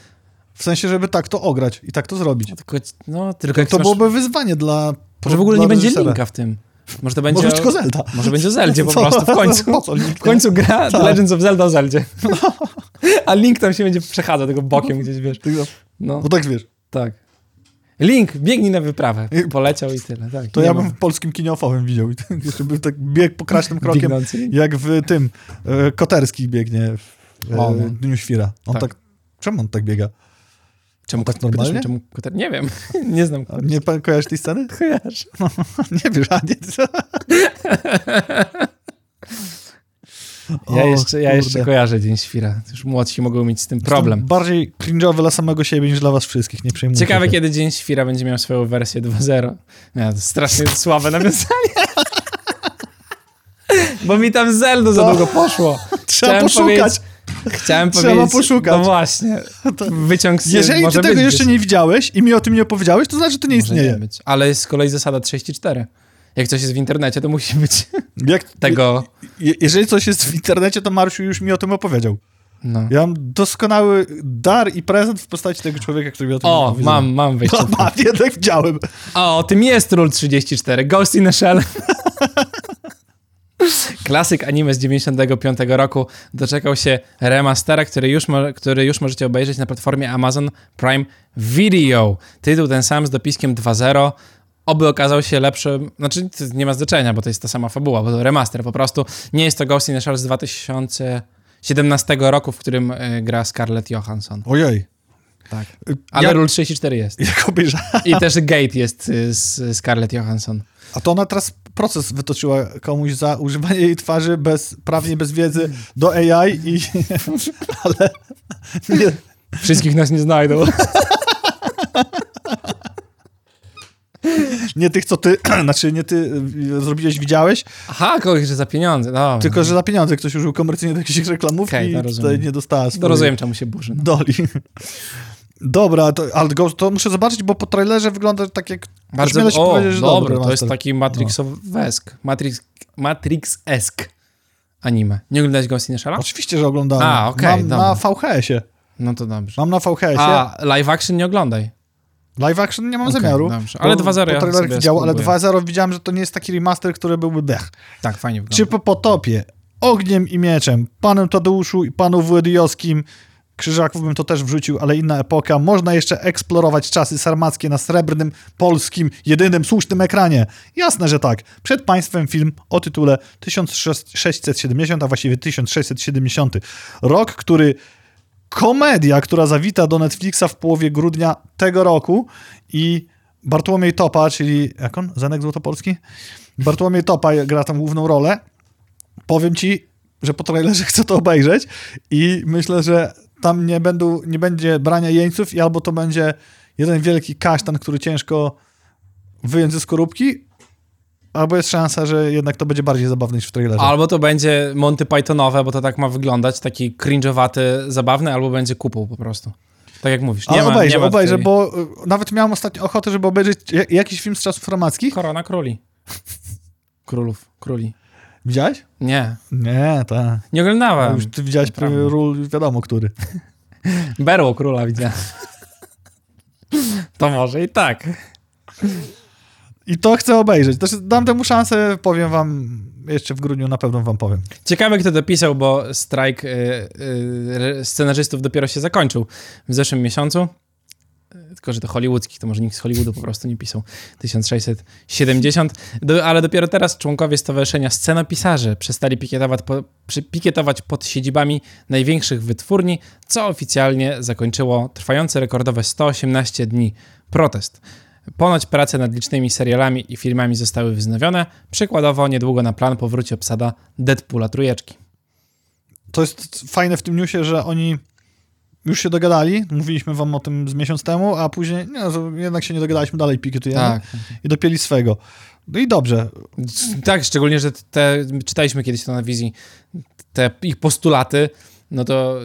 W 0.58 0.64
sensie, 0.64 0.88
żeby 0.88 1.08
tak 1.08 1.28
to 1.28 1.42
ograć 1.42 1.82
i 1.84 1.92
tak 1.92 2.08
to 2.08 2.16
zrobić. 2.16 2.54
Tylko, 2.56 2.78
no, 3.08 3.34
tylko 3.34 3.62
jak 3.62 3.70
To 3.70 3.78
masz, 3.78 3.84
byłoby 3.84 4.10
wyzwanie 4.10 4.56
dla. 4.56 4.94
Może 5.26 5.38
w 5.38 5.42
ogóle 5.42 5.60
nie 5.60 5.68
będzie. 5.68 5.90
Linka 5.90 6.26
w 6.26 6.32
tym. 6.32 6.58
Może 7.04 7.16
to 7.16 7.22
będzie... 7.22 7.44
Może 7.44 7.56
tylko 7.56 7.72
Zelda. 7.72 8.04
Może 8.14 8.32
będzie 8.32 8.48
o 8.48 8.52
Zeldzie 8.52 8.86
po 8.86 8.92
prostu 9.02 9.22
w 9.22 9.26
końcu. 9.26 9.82
W 10.16 10.20
końcu 10.20 10.52
gra 10.52 10.92
Tak. 10.92 11.04
Legends 11.04 11.32
of 11.32 11.42
Zelda 11.42 11.66
o 11.66 11.70
Zeldzie. 11.70 12.06
A 13.26 13.34
Link 13.34 13.60
tam 13.60 13.74
się 13.74 13.84
będzie 13.84 14.02
przechadzał 14.02 14.48
tego 14.48 14.62
bokiem 14.62 15.00
gdzieś, 15.00 15.20
wiesz. 15.20 15.40
No, 16.00 16.22
Bo 16.22 16.30
tak 16.30 16.46
wiesz. 16.46 16.68
tak. 16.90 17.14
Link, 18.00 18.38
biegnij 18.38 18.72
na 18.72 18.82
wyprawę. 18.82 19.30
Poleciał 19.52 19.94
i 19.94 20.00
tyle, 20.00 20.30
tak. 20.32 20.48
To 20.52 20.62
ja 20.62 20.74
bym 20.74 20.90
w 20.90 20.98
polskim 20.98 21.32
kiniofowym 21.32 21.86
widział. 21.86 22.10
Jeszcze 22.46 22.64
by 22.64 22.80
tak 22.80 23.00
biegł 23.00 23.36
pokracznym 23.36 23.80
krokiem, 23.80 24.02
Biegnący 24.02 24.50
jak 24.52 24.78
w 24.78 25.02
tym 25.06 25.30
e, 25.66 25.92
Koterski 25.92 26.48
biegnie 26.48 26.98
w 26.98 27.54
e, 27.54 27.58
O, 27.58 27.72
no. 27.72 27.90
Dniu 27.90 28.18
Świra. 28.18 28.52
On 28.66 28.74
tak. 28.74 28.82
Tak. 28.82 28.96
Czemu 29.40 29.62
on 29.62 29.68
tak 29.68 29.84
biega? 29.84 30.10
Czemu 31.08 31.24
tak 31.24 31.42
normalnie? 31.42 31.82
Czemu, 31.82 32.00
koter- 32.16 32.36
nie 32.36 32.52
wiem, 32.52 32.70
nie 33.16 33.26
znam. 33.26 33.46
A 33.50 33.58
Nie 33.64 33.82
pan 33.82 34.02
kojarzysz 34.02 34.26
tej 34.26 34.38
sceny? 34.38 34.68
Kojarzę. 34.68 35.26
nie 36.04 36.12
wiesz, 36.12 36.28
a 36.30 36.40
nie. 36.48 36.56
Ja, 40.76 40.84
O, 40.84 40.88
jeszcze, 40.88 41.22
ja 41.22 41.34
jeszcze 41.34 41.66
kojarzę 41.66 42.02
Dzień 42.02 42.18
Świra. 42.18 42.62
Już 42.72 42.86
młodsi 42.86 43.22
mogą 43.22 43.46
mieć 43.46 43.62
z 43.62 43.68
tym 43.68 43.76
Jestem 43.78 43.90
problem. 43.92 44.26
Bardziej 44.26 44.72
cringe'owy 44.80 45.16
dla 45.16 45.32
samego 45.32 45.64
siebie 45.64 45.88
niż 45.90 46.00
dla 46.00 46.12
was 46.12 46.26
wszystkich, 46.26 46.64
nie 46.64 46.72
przejmujcie 46.72 47.00
Ciekawe, 47.00 47.26
się. 47.26 47.32
kiedy 47.32 47.52
Dzień 47.52 47.72
Świra 47.72 48.06
będzie 48.06 48.26
miał 48.26 48.38
swoją 48.38 48.66
wersję 48.66 49.02
2.0. 49.02 49.56
Nie, 49.96 50.14
to 50.14 50.20
strasznie 50.22 50.68
słabe 50.68 51.12
nawiązanie. 51.12 51.74
Bo 54.06 54.18
mi 54.18 54.32
tam 54.32 54.54
Zelda 54.54 54.92
za 54.92 55.10
długo 55.10 55.28
poszło. 55.28 55.80
Trzeba 56.06 56.32
Chciałem 56.32 56.44
poszukać. 56.44 57.02
Chciałem 57.54 57.92
Trzeba 57.92 58.08
powiedzieć... 58.14 58.32
poszukać. 58.32 58.74
No 58.78 58.84
właśnie. 58.84 59.42
Wyciąg 60.08 60.44
z 60.44 60.46
Jeżeli 60.52 60.82
może 60.82 61.02
ty 61.02 61.08
tego 61.08 61.22
jeszcze 61.22 61.38
gdzieś. 61.44 61.48
nie 61.54 61.60
widziałeś 61.60 62.12
i 62.14 62.22
mi 62.22 62.34
o 62.34 62.42
tym 62.42 62.54
nie 62.54 62.62
opowiedziałeś, 62.62 63.08
to 63.08 63.18
znaczy, 63.18 63.32
że 63.32 63.40
to 63.40 63.48
nie 63.48 63.56
Może 63.58 63.66
istnieje. 63.74 63.94
być. 63.98 64.20
Ale 64.26 64.48
jest 64.48 64.62
z 64.62 64.68
kolei 64.68 64.90
zasada 64.90 65.20
34. 65.20 65.86
Jak 66.36 66.48
coś 66.48 66.62
jest 66.62 66.74
w 66.74 66.78
internecie, 66.78 67.22
to 67.22 67.30
musi 67.30 67.56
być 67.56 67.88
Jak, 68.28 68.44
tego... 68.60 69.04
je, 69.40 69.54
jeżeli 69.62 69.88
coś 69.88 70.08
jest 70.08 70.26
w 70.26 70.34
internecie, 70.36 70.82
to 70.82 70.92
Marszu 70.92 71.24
już 71.24 71.42
mi 71.42 71.52
o 71.52 71.58
tym 71.58 71.72
opowiedział. 71.72 72.18
No. 72.64 72.88
Ja 72.92 73.00
mam 73.02 73.14
doskonały 73.18 74.06
dar 74.24 74.76
i 74.76 74.84
prezent 74.84 75.22
w 75.22 75.28
postaci 75.28 75.62
tego 75.62 75.80
człowieka, 75.80 76.12
który 76.12 76.30
mi 76.30 76.36
o 76.36 76.40
tym 76.40 76.50
O, 76.50 76.70
mówi. 76.72 76.84
mam, 76.84 77.14
mam 77.14 77.38
wejście. 77.38 77.58
No, 77.62 77.68
mam, 77.78 77.92
jednak 77.98 78.34
widziałem. 78.34 78.80
O, 79.14 79.44
tym 79.44 79.64
jest 79.64 79.94
Rule 79.94 80.10
34. 80.10 80.86
Ghost 80.86 81.16
in 81.16 81.28
a 81.28 81.32
Shell. 81.32 81.62
Klasyk 84.04 84.44
anime 84.44 84.74
z 84.74 84.78
95 84.80 85.58
roku 85.68 86.08
doczekał 86.34 86.76
się 86.76 87.00
remastera, 87.22 87.86
który 87.86 88.10
już, 88.10 88.28
mo- 88.28 88.54
który 88.56 88.86
już 88.86 89.02
możecie 89.02 89.26
obejrzeć 89.26 89.58
na 89.58 89.66
platformie 89.66 90.12
Amazon 90.12 90.50
Prime 90.78 91.06
Video. 91.38 92.18
Tytuł 92.42 92.68
ten 92.68 92.84
sam 92.84 93.08
z 93.08 93.10
dopiskiem 93.10 93.56
2.0. 93.56 94.12
Oby 94.66 94.88
okazał 94.88 95.24
się 95.24 95.40
lepszym, 95.40 95.92
znaczy 96.00 96.30
nie 96.54 96.66
ma 96.66 96.74
znaczenia, 96.74 97.14
bo 97.14 97.22
to 97.22 97.30
jest 97.30 97.42
ta 97.42 97.48
sama 97.48 97.70
fabuła, 97.70 98.04
bo 98.04 98.12
to 98.12 98.24
remaster 98.24 98.64
po 98.64 98.72
prostu. 98.72 99.06
Nie 99.34 99.44
jest 99.46 99.58
to 99.58 99.66
Ghost 99.66 99.90
in 99.90 99.96
a 99.96 100.02
Shell 100.02 100.18
z 100.18 100.24
2017 100.24 102.18
roku, 102.20 102.52
w 102.52 102.58
którym 102.58 102.92
y, 102.92 103.22
gra 103.22 103.46
Scarlett 103.46 103.90
Johansson. 103.90 104.44
Ojej. 104.46 104.86
Tak. 105.50 105.66
Ale 106.12 106.28
Ja- 106.28 106.34
Rule 106.34 106.48
34 106.48 106.98
jest. 106.98 107.20
Jak 107.28 107.50
obejrzałem. 107.50 107.86
I 108.06 108.16
też 108.20 108.36
Gate 108.42 108.80
jest 108.80 109.10
y, 109.10 109.34
z 109.34 109.78
Scarlett 109.78 110.14
Johansson. 110.14 110.64
A 110.98 111.02
to 111.02 111.12
ona 111.12 111.26
teraz 111.26 111.54
proces 111.74 112.12
wytoczyła 112.12 112.66
komuś 112.66 113.14
za 113.14 113.36
używanie 113.36 113.80
jej 113.80 113.96
twarzy 113.96 114.38
bez, 114.38 114.76
prawnie 114.84 115.18
bez 115.18 115.32
wiedzy 115.32 115.72
do 115.96 116.14
AI 116.14 116.60
i... 116.66 116.80
Ale... 117.84 118.10
Nie, 118.90 119.12
Wszystkich 119.60 119.96
nas 119.96 120.12
nie 120.12 120.20
znajdą. 120.20 120.66
nie 124.76 124.90
tych, 124.90 125.06
co 125.06 125.18
ty... 125.18 125.38
Znaczy, 125.64 125.92
nie 125.92 126.04
ty 126.04 126.16
y, 126.16 126.82
zrobiłeś, 126.82 127.20
widziałeś, 127.20 127.66
Aha, 127.88 128.20
kogoś, 128.20 128.48
że 128.48 128.56
za 128.56 128.66
pieniądze. 128.66 129.12
No, 129.12 129.40
tylko, 129.40 129.64
że 129.64 129.74
za 129.74 129.84
pieniądze 129.84 130.18
ktoś 130.18 130.36
użył 130.36 130.54
komercyjnie 130.54 130.94
do 130.94 131.00
jakiejś 131.00 131.28
reklamówki 131.28 131.76
to 131.94 132.10
i 132.10 132.16
tutaj 132.16 132.40
nie 132.40 132.52
dostała 132.52 132.92
swojej 132.92 133.10
rozumiem, 133.10 133.38
czemu 133.38 133.54
się 133.54 133.66
burzy. 133.66 133.94
No. 133.96 134.04
doli. 134.04 134.34
Dobra, 135.62 136.12
to, 136.12 136.24
ale 136.34 136.50
go, 136.50 136.70
to 136.70 136.92
muszę 136.92 137.10
zobaczyć, 137.10 137.44
bo 137.44 137.56
po 137.56 137.66
trailerze 137.66 138.12
wygląda 138.12 138.50
tak 138.50 138.70
jak... 138.70 138.86
Bardzo 139.14 139.48
o, 139.62 139.70
powiedzieć, 139.70 139.94
że 139.94 140.02
dobry, 140.02 140.36
dobry 140.36 140.46
to 140.46 140.52
jest 140.52 140.64
master. 140.64 140.70
taki 140.70 140.94
Matrixowesk. 140.94 142.16
Matrix, 142.24 142.62
Matrix-esk 142.98 144.10
anime. 144.82 145.20
Nie 145.32 145.42
oglądałeś 145.42 145.68
Ghost 145.68 145.90
in 145.90 145.98
the 145.98 146.04
Shell'a? 146.04 146.20
Oczywiście, 146.20 146.58
że 146.58 146.68
oglądałem. 146.68 147.08
A, 147.08 147.30
okej, 147.30 147.50
Mam 147.50 147.68
na 147.68 147.96
dobra. 147.96 148.14
VHS-ie. 148.14 148.62
No 149.00 149.14
to 149.14 149.26
dobrze. 149.26 149.62
Mam 149.62 149.70
na 149.70 149.80
VHS-ie. 149.80 150.20
A, 150.20 150.58
live 150.66 150.90
action 150.90 151.18
nie 151.18 151.26
oglądaj. 151.26 151.72
Live 152.40 152.60
action 152.60 152.90
nie 152.90 152.98
mam 152.98 153.08
Okej, 153.08 153.22
zamiaru. 153.22 153.50
dobrze. 153.50 153.80
Ale 153.82 153.96
bo 153.96 154.04
2.0 154.04 154.40
po 154.40 154.48
ja 154.48 154.54
sobie 154.54 154.76
widział, 154.76 155.04
ale 155.04 155.12
spróbuję. 155.12 155.38
2.0 155.38 155.66
widziałem, 155.66 155.94
że 155.94 156.00
to 156.00 156.12
nie 156.12 156.20
jest 156.20 156.34
taki 156.34 156.52
remaster, 156.52 156.94
który 156.94 157.18
byłby 157.18 157.42
dech. 157.42 157.72
Tak, 158.02 158.18
fajnie 158.18 158.42
wygląda. 158.42 158.56
Czy 158.58 158.66
po 158.66 158.80
potopie, 158.80 159.44
ogniem 159.82 160.28
i 160.28 160.40
mieczem, 160.40 160.88
panem 161.02 161.30
Tadeuszu 161.30 161.84
i 161.84 161.92
panu 161.92 162.22
Włodyjowskim, 162.22 163.04
Krzyżaków 163.58 164.02
bym 164.02 164.16
to 164.16 164.24
też 164.24 164.44
wrzucił, 164.44 164.80
ale 164.80 164.96
inna 164.96 165.20
epoka, 165.20 165.60
można 165.60 165.94
jeszcze 165.94 166.22
eksplorować 166.22 166.90
czasy 166.90 167.18
sarmackie 167.18 167.70
na 167.70 167.78
srebrnym, 167.78 168.32
polskim, 168.58 169.10
jedynym 169.26 169.66
słusznym 169.66 170.02
ekranie. 170.02 170.46
Jasne, 170.76 171.08
że 171.08 171.20
tak. 171.20 171.44
Przed 171.64 171.86
państwem 171.86 172.28
film 172.28 172.52
o 172.70 172.80
tytule 172.80 173.18
1670, 173.40 175.04
a 175.04 175.08
właściwie 175.08 175.38
1670. 175.38 176.58
Rok, 177.02 177.32
który 177.32 177.76
komedia, 178.50 179.22
która 179.22 179.46
zawita 179.46 179.88
do 179.88 180.00
Netflixa 180.00 180.44
w 180.50 180.56
połowie 180.56 180.92
grudnia 180.92 181.36
tego 181.58 181.84
roku 181.84 182.28
i 182.74 183.06
Bartłomiej 183.44 183.94
Topa, 183.94 184.30
czyli 184.30 184.74
jak 184.80 184.98
on? 184.98 185.12
Zenek 185.16 185.42
Złotopolski? 185.42 185.96
Bartłomiej 186.58 187.04
Topa 187.04 187.46
gra 187.46 187.64
tam 187.64 187.78
główną 187.78 188.08
rolę. 188.08 188.40
Powiem 189.26 189.56
ci, 189.56 189.88
że 190.24 190.34
po 190.34 190.44
trailerze 190.44 190.84
chcę 190.84 191.04
to 191.04 191.16
obejrzeć 191.16 191.68
i 192.12 192.44
myślę, 192.46 192.84
że 192.84 193.14
tam 193.42 193.66
nie, 193.66 193.80
będą, 193.80 194.22
nie 194.28 194.40
będzie 194.40 194.80
brania 194.80 195.10
jeńców 195.10 195.54
i 195.54 195.62
albo 195.62 195.82
to 195.82 195.92
będzie 195.92 196.34
jeden 196.78 197.02
wielki 197.02 197.36
kasztan, 197.36 197.80
który 197.80 198.00
ciężko 198.00 198.56
wyjąć 199.44 199.74
ze 199.74 199.80
skorupki, 199.80 200.48
albo 201.34 201.58
jest 201.58 201.70
szansa, 201.70 202.06
że 202.06 202.32
jednak 202.32 202.58
to 202.58 202.66
będzie 202.66 202.84
bardziej 202.84 203.08
zabawne 203.08 203.36
niż 203.36 203.48
w 203.48 203.52
trailerze. 203.52 203.82
Albo 203.82 204.08
to 204.08 204.20
będzie 204.20 204.72
Monty 204.76 205.06
Pythonowe, 205.06 205.64
bo 205.64 205.72
to 205.72 205.82
tak 205.82 205.98
ma 205.98 206.10
wyglądać, 206.10 206.60
taki 206.60 206.96
cringe'owaty, 206.96 207.62
zabawny, 207.88 208.34
albo 208.34 208.50
będzie 208.50 208.76
kupą 208.76 209.08
po 209.08 209.18
prostu. 209.18 209.52
Tak 210.02 210.12
jak 210.12 210.22
mówisz. 210.22 210.50
Nie 210.50 210.62
Ale 210.62 210.70
ma, 210.70 210.76
obejrzę, 210.76 210.96
nie 210.96 211.02
ma 211.02 211.08
obejrzę, 211.08 211.38
tutaj... 211.38 211.44
bo 211.44 211.82
y, 211.82 212.08
nawet 212.08 212.32
miałem 212.32 212.52
ostatnio 212.52 212.84
ochotę, 212.84 213.12
żeby 213.12 213.28
obejrzeć 213.28 213.72
ja- 213.72 213.84
jakiś 213.90 214.22
film 214.22 214.36
z 214.36 214.42
czasów 214.42 214.68
romackich. 214.68 215.14
Korona 215.14 215.44
króli. 215.44 215.78
Królów, 217.06 217.46
króli. 217.60 217.94
Widziałeś? 218.48 218.86
Nie, 219.02 219.36
Nie, 219.52 220.04
tak. 220.08 220.40
nie 220.54 220.62
oglądałem. 220.62 221.16
Już 221.16 221.26
ty 221.26 221.44
widziałeś 221.44 221.72
prawie 221.72 221.96
ról, 221.96 222.48
wiadomo 222.48 222.82
który. 222.82 223.12
Berło 224.20 224.56
króla 224.56 224.86
widziałem. 224.86 225.14
To 227.18 227.30
może 227.30 227.64
i 227.64 227.70
tak. 227.70 228.10
I 229.88 229.98
to 229.98 230.16
chcę 230.16 230.38
obejrzeć. 230.38 230.78
Też 230.78 230.92
dam 231.02 231.26
temu 231.26 231.44
szansę, 231.44 231.98
powiem 232.02 232.30
wam, 232.30 232.80
jeszcze 233.08 233.34
w 233.34 233.40
grudniu 233.40 233.68
na 233.68 233.78
pewno 233.78 234.02
wam 234.02 234.18
powiem. 234.18 234.42
Ciekawe, 234.66 234.98
kto 234.98 235.12
dopisał, 235.12 235.56
bo 235.56 235.94
strajk 235.94 236.44
y, 236.44 236.50
y, 237.80 237.86
scenarzystów 237.86 238.42
dopiero 238.42 238.68
się 238.68 238.80
zakończył 238.80 239.28
w 239.70 239.74
zeszłym 239.74 240.02
miesiącu. 240.02 240.48
Tylko, 241.58 241.74
że 241.74 241.80
to 241.80 241.88
hollywoodzki, 241.88 242.40
to 242.40 242.48
może 242.48 242.62
nikt 242.62 242.76
z 242.76 242.80
Hollywoodu 242.80 243.14
po 243.14 243.22
prostu 243.22 243.48
nie 243.48 243.58
pisał. 243.58 243.84
1670. 244.20 245.74
Do, 246.02 246.26
ale 246.26 246.42
dopiero 246.42 246.68
teraz 246.68 246.98
członkowie 246.98 247.38
Stowarzyszenia 247.38 247.90
Scenopisarzy 247.90 248.76
przestali 248.76 249.18
pikietować, 249.18 249.62
po, 249.62 249.84
przy, 250.08 250.22
pikietować 250.22 250.82
pod 250.82 251.06
siedzibami 251.06 251.62
największych 251.90 252.44
wytwórni, 252.44 253.00
co 253.28 253.48
oficjalnie 253.48 254.16
zakończyło 254.20 254.90
trwający 254.94 255.40
rekordowe 255.40 255.84
118 255.84 256.68
dni 256.68 256.94
protest. 257.30 257.82
Ponoć 258.38 258.66
prace 258.66 258.98
nad 258.98 259.14
licznymi 259.14 259.50
serialami 259.50 260.14
i 260.14 260.18
filmami 260.18 260.56
zostały 260.56 260.96
wznowione. 260.96 261.46
Przykładowo 261.72 262.28
niedługo 262.28 262.64
na 262.64 262.74
plan 262.74 262.98
powróci 262.98 263.34
obsada 263.34 263.74
Deadpoola 264.00 264.50
trójeczki. 264.50 264.96
To 266.12 266.22
jest 266.22 266.72
fajne 266.72 266.98
w 266.98 267.02
tym 267.02 267.16
newsie, 267.16 267.44
że 267.44 267.66
oni 267.66 267.98
już 268.88 269.02
się 269.04 269.10
dogadali, 269.10 269.64
mówiliśmy 269.72 270.14
wam 270.14 270.36
o 270.36 270.40
tym 270.40 270.70
z 270.70 270.74
miesiąc 270.74 271.04
temu, 271.04 271.36
a 271.36 271.50
później 271.50 271.88
nie, 271.88 272.00
no, 272.00 272.38
jednak 272.38 272.64
się 272.64 272.74
nie 272.74 272.80
dogadaliśmy, 272.80 273.18
dalej 273.18 273.40
pikietujemy 273.40 273.82
Tak. 273.82 274.02
i 274.44 274.48
dopięli 274.48 274.78
swego. 274.78 275.18
No 275.68 275.80
i 275.80 275.88
dobrze. 275.88 276.30
Tak, 277.04 277.24
szczególnie, 277.24 277.60
że 277.60 277.72
te, 277.72 278.26
czytaliśmy 278.46 278.84
kiedyś 278.84 279.04
to 279.04 279.14
na 279.14 279.24
wizji, 279.24 279.54
te 280.34 280.52
ich 280.62 280.76
postulaty, 280.76 281.50
no 281.92 282.04
to 282.06 282.40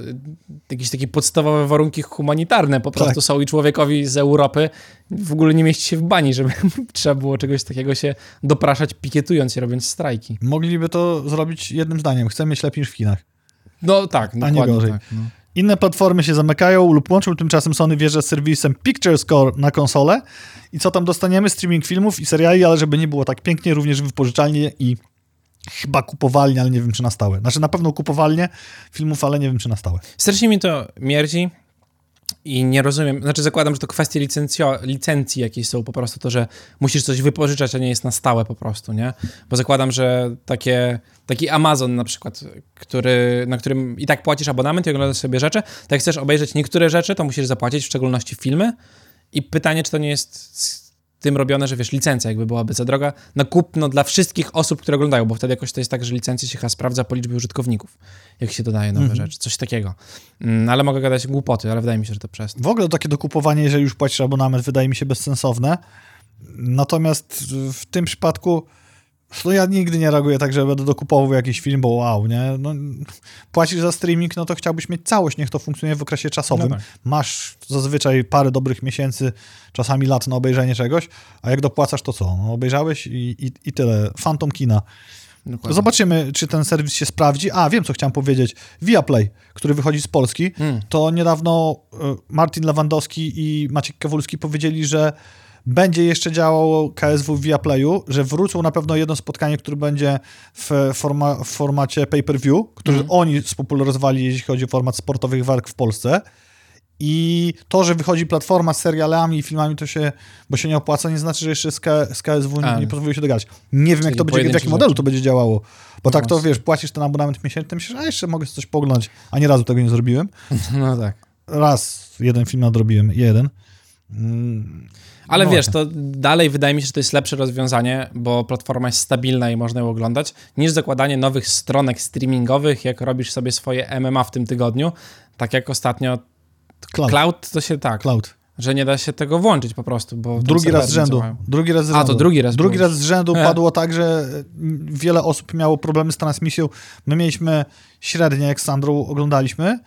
jakieś 0.71 0.91
takie 0.91 1.09
podstawowe 1.09 1.67
warunki 1.67 2.03
humanitarne 2.03 2.81
po 2.81 2.91
prostu 2.91 3.15
Tak. 3.15 3.25
są 3.25 3.41
i 3.41 3.47
człowiekowi 3.47 4.07
z 4.07 4.17
Europy 4.17 4.71
w 5.11 5.33
ogóle 5.33 5.55
nie 5.55 5.65
mieści 5.65 5.83
się 5.85 5.97
w 5.97 6.03
bani, 6.03 6.35
żeby 6.35 6.51
trzeba 6.93 7.15
było 7.15 7.39
czegoś 7.39 7.65
takiego 7.65 7.95
się 7.95 8.15
dopraszać, 8.43 8.95
pikietując 8.95 9.53
się, 9.53 9.61
robiąc 9.61 9.87
strajki. 9.89 10.39
Mogliby 10.43 10.89
to 10.89 11.29
zrobić 11.29 11.73
jednym 11.73 12.01
zdaniem. 12.01 12.29
Chcemy 12.29 12.51
mieć 12.51 12.63
lepiej 12.63 12.83
niż 12.83 12.91
w 12.91 12.95
Chinach. 12.95 13.19
No 13.83 14.07
tak, 14.07 14.35
nie 14.35 14.41
dokładnie 14.41 14.75
gorzej. 14.75 14.91
tak. 14.91 15.01
No. 15.13 15.21
Inne 15.55 15.77
platformy 15.77 16.23
się 16.23 16.35
zamykają 16.35 16.93
lub 16.93 17.11
łączą, 17.11 17.37
tymczasem 17.37 17.75
Sony 17.75 17.97
wjeżdża 17.97 18.23
z 18.23 18.27
serwisem 18.27 18.75
Picture 18.83 19.19
Score 19.19 19.53
na 19.57 19.71
konsolę. 19.71 20.23
I 20.73 20.79
co 20.79 20.91
tam 20.91 21.05
dostaniemy? 21.05 21.51
Streaming 21.51 21.87
filmów 21.87 22.21
i 22.21 22.27
seriali, 22.27 22.65
ale 22.65 22.79
żeby 22.79 22.99
nie 22.99 23.09
było 23.09 23.25
tak 23.25 23.41
pięknie, 23.41 23.75
również 23.75 24.03
wypożyczalnie 24.03 24.73
i 24.79 24.97
chyba 25.71 26.03
kupowalnie, 26.03 26.61
ale 26.61 26.71
nie 26.71 26.81
wiem 26.81 26.93
czy 26.93 27.03
na 27.03 27.11
stałe. 27.11 27.41
Znaczy 27.41 27.61
na 27.61 27.69
pewno 27.69 27.93
kupowalnie 27.93 28.49
filmów, 28.93 29.25
ale 29.25 29.39
nie 29.39 29.47
wiem 29.47 29.59
czy 29.59 29.69
na 29.69 29.77
stałe. 29.77 29.99
Strasznie 30.17 30.49
mi 30.49 30.59
to 30.59 30.89
mierdzi 31.01 31.51
i 32.45 32.65
nie 32.65 32.83
rozumiem, 32.83 33.23
znaczy 33.23 33.43
zakładam, 33.43 33.75
że 33.75 33.79
to 33.79 33.87
kwestie 33.87 34.21
licencjo, 34.21 34.79
licencji 34.83 35.43
jakieś 35.43 35.69
są 35.69 35.85
po 35.85 35.93
prostu 35.93 36.21
to, 36.21 36.31
że 36.31 36.47
musisz 36.81 37.03
coś 37.03 37.23
wypożyczać, 37.23 37.75
a 37.75 37.79
nie 37.79 37.89
jest 37.89 38.05
na 38.05 38.11
stałe 38.11 38.45
po 38.45 38.55
prostu, 38.55 38.93
nie? 38.93 39.13
Bo 39.49 39.57
zakładam, 39.57 39.93
że 39.93 40.37
takie, 40.47 41.01
taki 41.27 41.49
Amazon 41.49 41.97
na 41.97 42.05
przykład, 42.05 42.41
który, 42.75 43.45
na 43.49 43.59
którym 43.59 44.01
i 44.01 44.07
tak 44.07 44.23
płacisz 44.23 44.49
abonament 44.49 44.87
i 44.87 44.91
oglądasz 44.91 45.17
sobie 45.17 45.41
rzeczy, 45.41 45.63
to 45.63 45.95
jak 45.95 46.01
chcesz 46.01 46.17
obejrzeć 46.17 46.55
niektóre 46.55 46.91
rzeczy, 46.91 47.15
to 47.15 47.25
musisz 47.25 47.47
zapłacić, 47.47 47.83
w 47.85 47.87
szczególności 47.87 48.37
filmy 48.37 48.73
i 49.33 49.43
pytanie, 49.43 49.83
czy 49.83 49.91
to 49.91 49.99
nie 49.99 50.09
jest 50.09 50.82
tym 51.23 51.37
robione, 51.37 51.69
że 51.69 51.77
wiesz, 51.77 51.93
licencja 51.93 52.31
jakby 52.31 52.47
byłaby 52.47 52.75
za 52.75 52.85
droga 52.85 53.13
na 53.37 53.45
kupno 53.45 53.89
dla 53.89 54.05
wszystkich 54.05 54.57
osób, 54.57 54.83
które 54.83 54.95
oglądają, 54.95 55.25
bo 55.25 55.35
wtedy 55.35 55.53
jakoś 55.53 55.73
to 55.73 55.81
jest 55.81 55.91
tak, 55.91 56.05
że 56.05 56.15
licencję 56.15 56.49
się 56.49 56.59
chyba 56.59 56.69
sprawdza 56.69 57.05
po 57.05 57.15
liczbie 57.15 57.37
użytkowników, 57.37 57.99
jak 58.41 58.53
się 58.53 58.63
dodaje 58.63 58.93
nowe 58.93 59.17
rzeczy, 59.17 59.39
coś 59.39 59.57
takiego. 59.57 59.95
Mm, 60.41 60.69
ale 60.69 60.85
mogę 60.85 61.01
gadać 61.01 61.27
głupoty, 61.27 61.73
ale 61.73 61.81
wydaje 61.81 61.99
mi 61.99 62.07
się, 62.07 62.15
że 62.15 62.21
to 62.21 62.29
przez. 62.29 62.55
W 62.59 62.67
ogóle 62.67 62.89
takie 62.89 63.09
dokupowanie, 63.09 63.63
jeżeli 63.63 63.83
już 63.83 63.95
płacisz 63.95 64.21
abonament, 64.21 64.65
wydaje 64.65 64.89
mi 64.89 64.97
się 64.97 65.07
bezsensowne. 65.07 65.79
Natomiast 66.57 67.45
w 67.73 67.87
tym 67.87 68.05
przypadku 68.05 68.67
no 69.45 69.53
ja 69.53 69.67
nigdy 69.67 69.99
nie 69.99 70.11
reaguję 70.11 70.39
tak, 70.39 70.53
że 70.53 70.67
będę 70.67 70.85
dokupował 70.85 71.33
jakiś 71.33 71.61
film, 71.61 71.81
bo 71.81 71.89
wow, 71.89 72.27
nie? 72.27 72.41
No, 72.59 72.75
płacisz 73.53 73.81
za 73.81 73.93
streaming, 73.93 74.37
no 74.37 74.45
to 74.45 74.55
chciałbyś 74.55 74.89
mieć 74.89 75.01
całość, 75.05 75.37
niech 75.39 75.51
to 75.51 75.59
funkcjonuje 75.59 75.97
w 75.97 76.03
okresie 76.03 76.31
czasowym. 76.31 76.69
No 76.69 76.77
tak. 76.77 76.85
Masz 77.05 77.57
zazwyczaj 77.67 78.25
parę 78.25 78.51
dobrych 78.51 78.83
miesięcy, 78.83 79.33
czasami 79.73 80.07
lat 80.07 80.27
na 80.27 80.37
obejrzenie 80.37 80.75
czegoś, 80.75 81.09
a 81.43 81.51
jak 81.51 81.61
dopłacasz, 81.61 82.03
to 82.03 82.13
co? 82.13 82.37
No, 82.37 82.53
obejrzałeś 82.53 83.07
i, 83.07 83.37
i, 83.39 83.53
i 83.65 83.73
tyle. 83.73 84.11
Phantom 84.23 84.51
kina. 84.51 84.83
Dokładnie. 85.47 85.75
Zobaczymy, 85.75 86.33
czy 86.35 86.47
ten 86.47 86.65
serwis 86.65 86.93
się 86.95 87.07
sprawdzi. 87.07 87.51
A, 87.51 87.71
wiem, 87.71 87.85
co 87.85 87.93
chciałem 87.93 88.13
powiedzieć. 88.13 88.57
Viaplay, 88.83 89.31
który 89.55 89.75
wychodzi 89.75 90.01
z 90.01 90.09
Polski, 90.09 90.53
Mm. 90.59 90.81
to 90.89 91.11
niedawno 91.11 91.77
e, 91.93 91.97
Martin 92.29 92.67
Lewandowski 92.67 93.33
i 93.37 93.69
Maciek 93.71 93.99
Kawulski 93.99 94.39
powiedzieli, 94.39 94.87
że 94.87 95.13
będzie 95.67 96.05
jeszcze 96.05 96.33
działało 96.33 96.91
KSW 96.91 97.37
w 97.37 97.41
Viaplayu, 97.41 98.05
że 98.09 98.25
wrócą 98.25 98.63
na 98.63 98.71
pewno 98.71 98.97
jedno 98.97 99.17
spotkanie, 99.17 99.57
które 99.57 99.77
będzie 99.77 100.21
w, 100.55 100.71
forma, 100.95 101.35
w 101.35 101.49
formacie 101.49 102.07
pay-per-view, 102.07 102.67
który 102.75 102.99
Mhm. 102.99 103.11
oni 103.21 103.43
spopularyzowali, 103.43 104.25
jeśli 104.25 104.41
chodzi 104.43 104.65
o 104.65 104.69
format 104.69 104.97
sportowych 104.97 105.45
walk 105.45 105.69
w 105.69 105.75
Polsce. 105.75 106.21
I 107.05 107.55
to, 107.69 107.85
że 107.85 107.95
wychodzi 107.95 108.27
platforma 108.27 108.75
z 108.75 108.81
serialami 108.81 109.39
i 109.39 109.43
filmami, 109.43 109.77
to 109.77 109.87
się, 109.87 110.13
bo 110.51 110.57
się 110.57 110.69
nie 110.69 110.77
opłaca, 110.77 111.11
nie 111.11 111.19
znaczy, 111.19 111.41
że 111.45 111.49
jeszcze 111.51 111.73
z, 111.73 111.81
K, 111.81 112.07
z 112.15 112.23
KSW 112.23 112.61
nie, 112.61 112.81
nie 112.81 112.87
pozwoliło 112.87 113.15
się 113.15 113.21
dogadać. 113.21 113.47
Nie 113.73 113.97
wiem, 113.97 114.05
jak 114.05 114.17
to 114.17 114.25
będzie, 114.25 114.51
w 114.51 114.55
jakim 114.55 114.71
modelu 114.71 114.95
to 114.95 115.03
będzie 115.03 115.23
działało. 115.23 115.61
Bo 116.03 116.11
tak 116.11 116.27
to, 116.27 116.41
wiesz, 116.41 116.59
płacisz 116.59 116.91
ten 116.91 117.03
abonament 117.03 117.45
miesięczny, 117.45 117.75
myślisz, 117.75 117.99
a 117.99 118.05
jeszcze 118.05 118.27
mogę 118.27 118.47
coś 118.47 118.67
poglądać, 118.67 119.11
a 119.31 119.39
nie 119.39 119.49
razu 119.49 119.65
tego 119.65 119.81
nie 119.81 119.91
zrobiłem. 119.91 120.29
No 120.79 120.97
tak. 120.97 121.15
Raz 121.47 122.11
jeden 122.21 122.47
film 122.47 122.61
nadrobiłem, 122.61 123.13
jeden. 123.15 123.49
Mm, 124.17 124.89
Ale 125.29 125.45
no 125.45 125.51
wiesz, 125.51 125.67
to 125.67 125.87
dalej 125.95 126.51
wydaje 126.51 126.75
mi 126.75 126.81
się, 126.83 126.87
że 126.87 126.93
to 126.93 127.01
jest 127.01 127.13
lepsze 127.13 127.37
rozwiązanie, 127.37 128.11
bo 128.15 128.45
platforma 128.45 128.89
jest 128.89 128.99
stabilna 128.99 129.51
i 129.51 129.57
można 129.57 129.81
ją 129.81 129.89
oglądać, 129.91 130.35
niż 130.57 130.71
zakładanie 130.73 131.17
nowych 131.17 131.49
stronek 131.49 132.01
streamingowych, 132.01 132.85
jak 132.85 133.01
robisz 133.01 133.33
sobie 133.33 133.53
swoje 133.53 134.01
MMA 134.01 134.25
w 134.25 134.31
tym 134.31 134.47
tygodniu. 134.47 134.93
Tak 135.37 135.53
jak 135.53 135.71
ostatnio 135.71 136.19
Cloud. 136.93 137.11
Cloud, 137.11 137.51
to 137.51 137.61
się 137.61 137.79
tak, 137.79 138.01
Cloud. 138.01 138.35
że 138.59 138.75
nie 138.75 138.85
da 138.85 138.99
się 138.99 139.13
tego 139.13 139.39
włączyć 139.39 139.75
po 139.75 139.83
prostu, 139.85 140.17
bo 140.17 140.39
Drugi 140.43 140.71
raz 140.71 140.89
z 140.89 140.93
rzędu. 140.93 141.11
działają. 141.17 141.37
Drugi 141.49 141.73
raz 141.73 141.87
z 141.87 141.91
A, 141.91 141.93
rzędu. 141.93 142.13
to 142.13 142.19
drugi 142.19 142.43
raz 142.43 142.57
Drugi 142.57 142.79
raz 142.79 142.93
z 142.99 143.03
rzędu 143.03 143.33
E. 143.37 143.45
padło 143.45 143.71
tak, 143.71 143.93
że 143.93 144.29
wiele 144.85 145.23
osób 145.23 145.55
miało 145.55 145.79
problemy 145.79 146.13
z 146.13 146.17
transmisją. 146.17 146.69
My 147.07 147.17
mieliśmy 147.17 147.65
średnie, 148.01 148.47
jak 148.47 148.61
z 148.61 148.65
Sandrą 148.65 149.07
oglądaliśmy. 149.07 149.79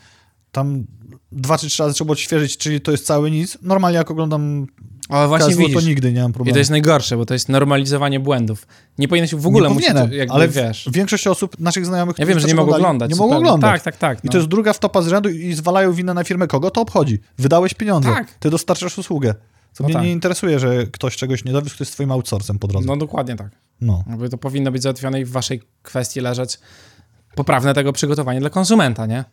Tam 0.52 0.86
dwa 1.32 1.58
czy 1.58 1.68
trzy 1.68 1.84
razy 1.84 1.96
trzeba 1.96 2.06
było 2.06 2.14
odświeżyć, 2.14 2.58
czyli 2.58 2.82
to 2.82 2.92
jest 2.92 3.06
cały 3.06 3.32
nic. 3.32 3.58
Normalnie 3.62 3.98
jak 3.98 4.12
oglądam 4.12 4.68
Ale 5.10 5.28
właśnie 5.28 5.48
KSW, 5.48 5.60
widzisz, 5.62 5.76
to 5.76 5.82
nigdy 5.82 6.14
nie 6.14 6.22
mam 6.22 6.32
i 6.32 6.34
problemu. 6.34 6.54
to 6.54 6.60
jest 6.60 6.72
najgorsze, 6.72 7.18
bo 7.18 7.26
to 7.26 7.34
jest 7.34 7.50
normalizowanie 7.50 8.20
błędów. 8.20 8.68
Nie 8.98 9.08
powinieneś 9.08 9.36
w 9.36 9.48
ogóle 9.48 9.70
nie 9.70 9.76
musieć, 9.76 9.90
powinienem, 9.90 10.18
jakby, 10.18 10.34
ale 10.34 10.48
wiesz... 10.48 10.90
większość 10.92 11.28
osób, 11.28 11.60
naszych 11.60 11.86
znajomych, 11.86 12.20
Ja 12.20 12.26
wiem, 12.26 12.40
że 12.40 12.48
nie 12.48 12.56
mogą 12.56 12.76
oglądać. 12.76 13.10
Nie 13.10 13.16
mogą 13.16 13.38
oglądać. 13.38 13.72
Tak, 13.72 13.84
tak, 13.84 13.98
tak. 13.98 14.18
I 14.24 14.28
no. 14.28 14.32
to 14.32 14.38
jest 14.38 14.50
druga 14.50 14.74
wtopa 14.74 15.02
z 15.02 15.08
rzędu 15.08 15.30
i 15.30 15.54
zwalają 15.54 15.94
winę 15.94 16.14
na 16.14 16.24
firmę. 16.24 16.48
Kogo 16.48 16.72
to 16.72 16.82
obchodzi? 16.82 17.20
Wydałeś 17.38 17.74
pieniądze. 17.74 18.10
Tak. 18.10 18.32
Ty 18.40 18.50
dostarczasz 18.50 18.98
usługę. 18.98 19.34
To 19.34 19.84
No 19.84 19.86
mnie 19.86 19.94
tak. 19.94 20.04
nie 20.04 20.12
interesuje, 20.12 20.60
że 20.60 20.88
ktoś 20.88 21.18
czegoś 21.18 21.46
nie 21.46 21.52
dowiózł, 21.52 21.76
ktoś 21.76 21.88
jest 21.88 21.92
twoim 21.94 22.12
outsourcem 22.12 22.60
po 22.60 22.68
drodze. 22.68 22.88
No 22.88 22.98
dokładnie 22.98 23.36
tak. 23.36 23.50
No. 23.82 24.04
Jakby 24.10 24.30
to 24.30 24.38
powinno 24.38 24.72
być 24.72 24.82
załatwione 24.82 25.22
i 25.22 25.26
w 25.26 25.32
waszej 25.32 25.62
kwestii 25.82 26.22
leżeć 26.22 26.60
poprawne 27.36 27.74
tego 27.74 27.94
przygotowanie 27.94 28.40
dla 28.40 28.50
konsumenta, 28.50 29.06
nie? 29.06 29.24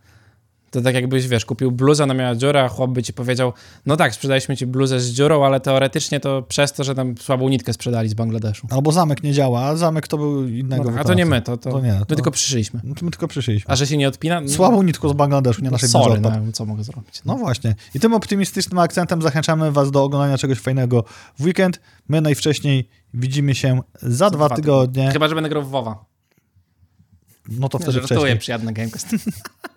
To 0.72 0.80
tak 0.80 0.94
jakbyś, 0.94 1.28
wiesz, 1.28 1.44
kupił 1.44 1.72
bluzę, 1.72 2.04
ona 2.04 2.14
miała 2.14 2.34
dziurę, 2.34 2.64
a 2.64 2.68
chłop 2.68 2.90
by 2.90 3.02
ci 3.02 3.12
powiedział, 3.12 3.52
no 3.86 3.96
tak, 3.96 4.14
sprzedaliśmy 4.14 4.56
ci 4.56 4.66
bluzę 4.66 5.00
z 5.00 5.10
dziurą, 5.10 5.44
ale 5.44 5.60
teoretycznie 5.60 6.20
to 6.20 6.42
przez 6.42 6.72
to, 6.72 6.84
że 6.84 6.94
tam 6.94 7.18
słabą 7.18 7.48
nitkę 7.48 7.72
sprzedali 7.72 8.08
z 8.08 8.14
Bangladeszu. 8.14 8.66
Albo 8.70 8.92
zamek 8.92 9.22
nie 9.22 9.32
działa, 9.32 9.62
a 9.62 9.76
zamek 9.76 10.08
to 10.08 10.18
był 10.18 10.48
innego 10.48 10.84
No 10.84 10.90
tak, 10.90 11.00
a 11.00 11.04
to 11.04 11.14
nie 11.14 11.26
my, 11.26 11.42
to, 11.42 11.56
to, 11.56 11.70
To 11.70 11.80
nie, 11.80 11.92
my 11.92 12.06
to- 12.06 12.14
tylko 12.14 12.30
przyszliśmy. 12.30 12.80
No 12.84 12.94
my 13.02 13.10
tylko 13.10 13.28
przyszliśmy. 13.28 13.72
A 13.72 13.76
że 13.76 13.86
się 13.86 13.96
nie 13.96 14.08
odpina? 14.08 14.40
No, 14.40 14.48
Słabą 14.48 14.82
nitką 14.82 15.08
z 15.08 15.12
Bangladeszu, 15.12 15.62
nie 15.62 15.70
naszej 15.70 15.88
Sorry, 15.88 16.20
no, 16.20 16.32
co 16.52 16.64
mogę 16.64 16.84
zrobić? 16.84 17.20
No 17.24 17.36
właśnie. 17.36 17.74
I 17.94 18.00
tym 18.00 18.14
optymistycznym 18.14 18.78
akcentem 18.78 19.22
zachęcamy 19.22 19.72
was 19.72 19.90
do 19.90 20.02
oglądania 20.04 20.38
czegoś 20.38 20.58
fajnego 20.58 21.04
w 21.38 21.44
weekend. 21.44 21.80
My 22.08 22.20
najwcześniej 22.20 22.88
widzimy 23.14 23.54
się 23.54 23.80
za, 24.02 24.30
dwa, 24.30 24.48
tygodnie. 24.48 25.10
Chyba, 25.12 25.28
że 25.28 25.34
będę 25.34 25.50
grał 25.50 25.62
w 25.62 25.68
WoWa. 25.70 26.04
No 27.48 27.68
to 27.68 27.78
wtedy 27.78 27.92
żartuję, 27.92 28.18
wcześniej. 28.20 28.38
przyjadny 28.38 28.72
Gamecast. 28.72 29.14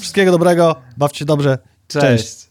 Wszystkiego 0.00 0.32
dobrego, 0.32 0.76
bawcie 0.96 1.24
dobrze. 1.24 1.58
Cześć. 1.88 2.45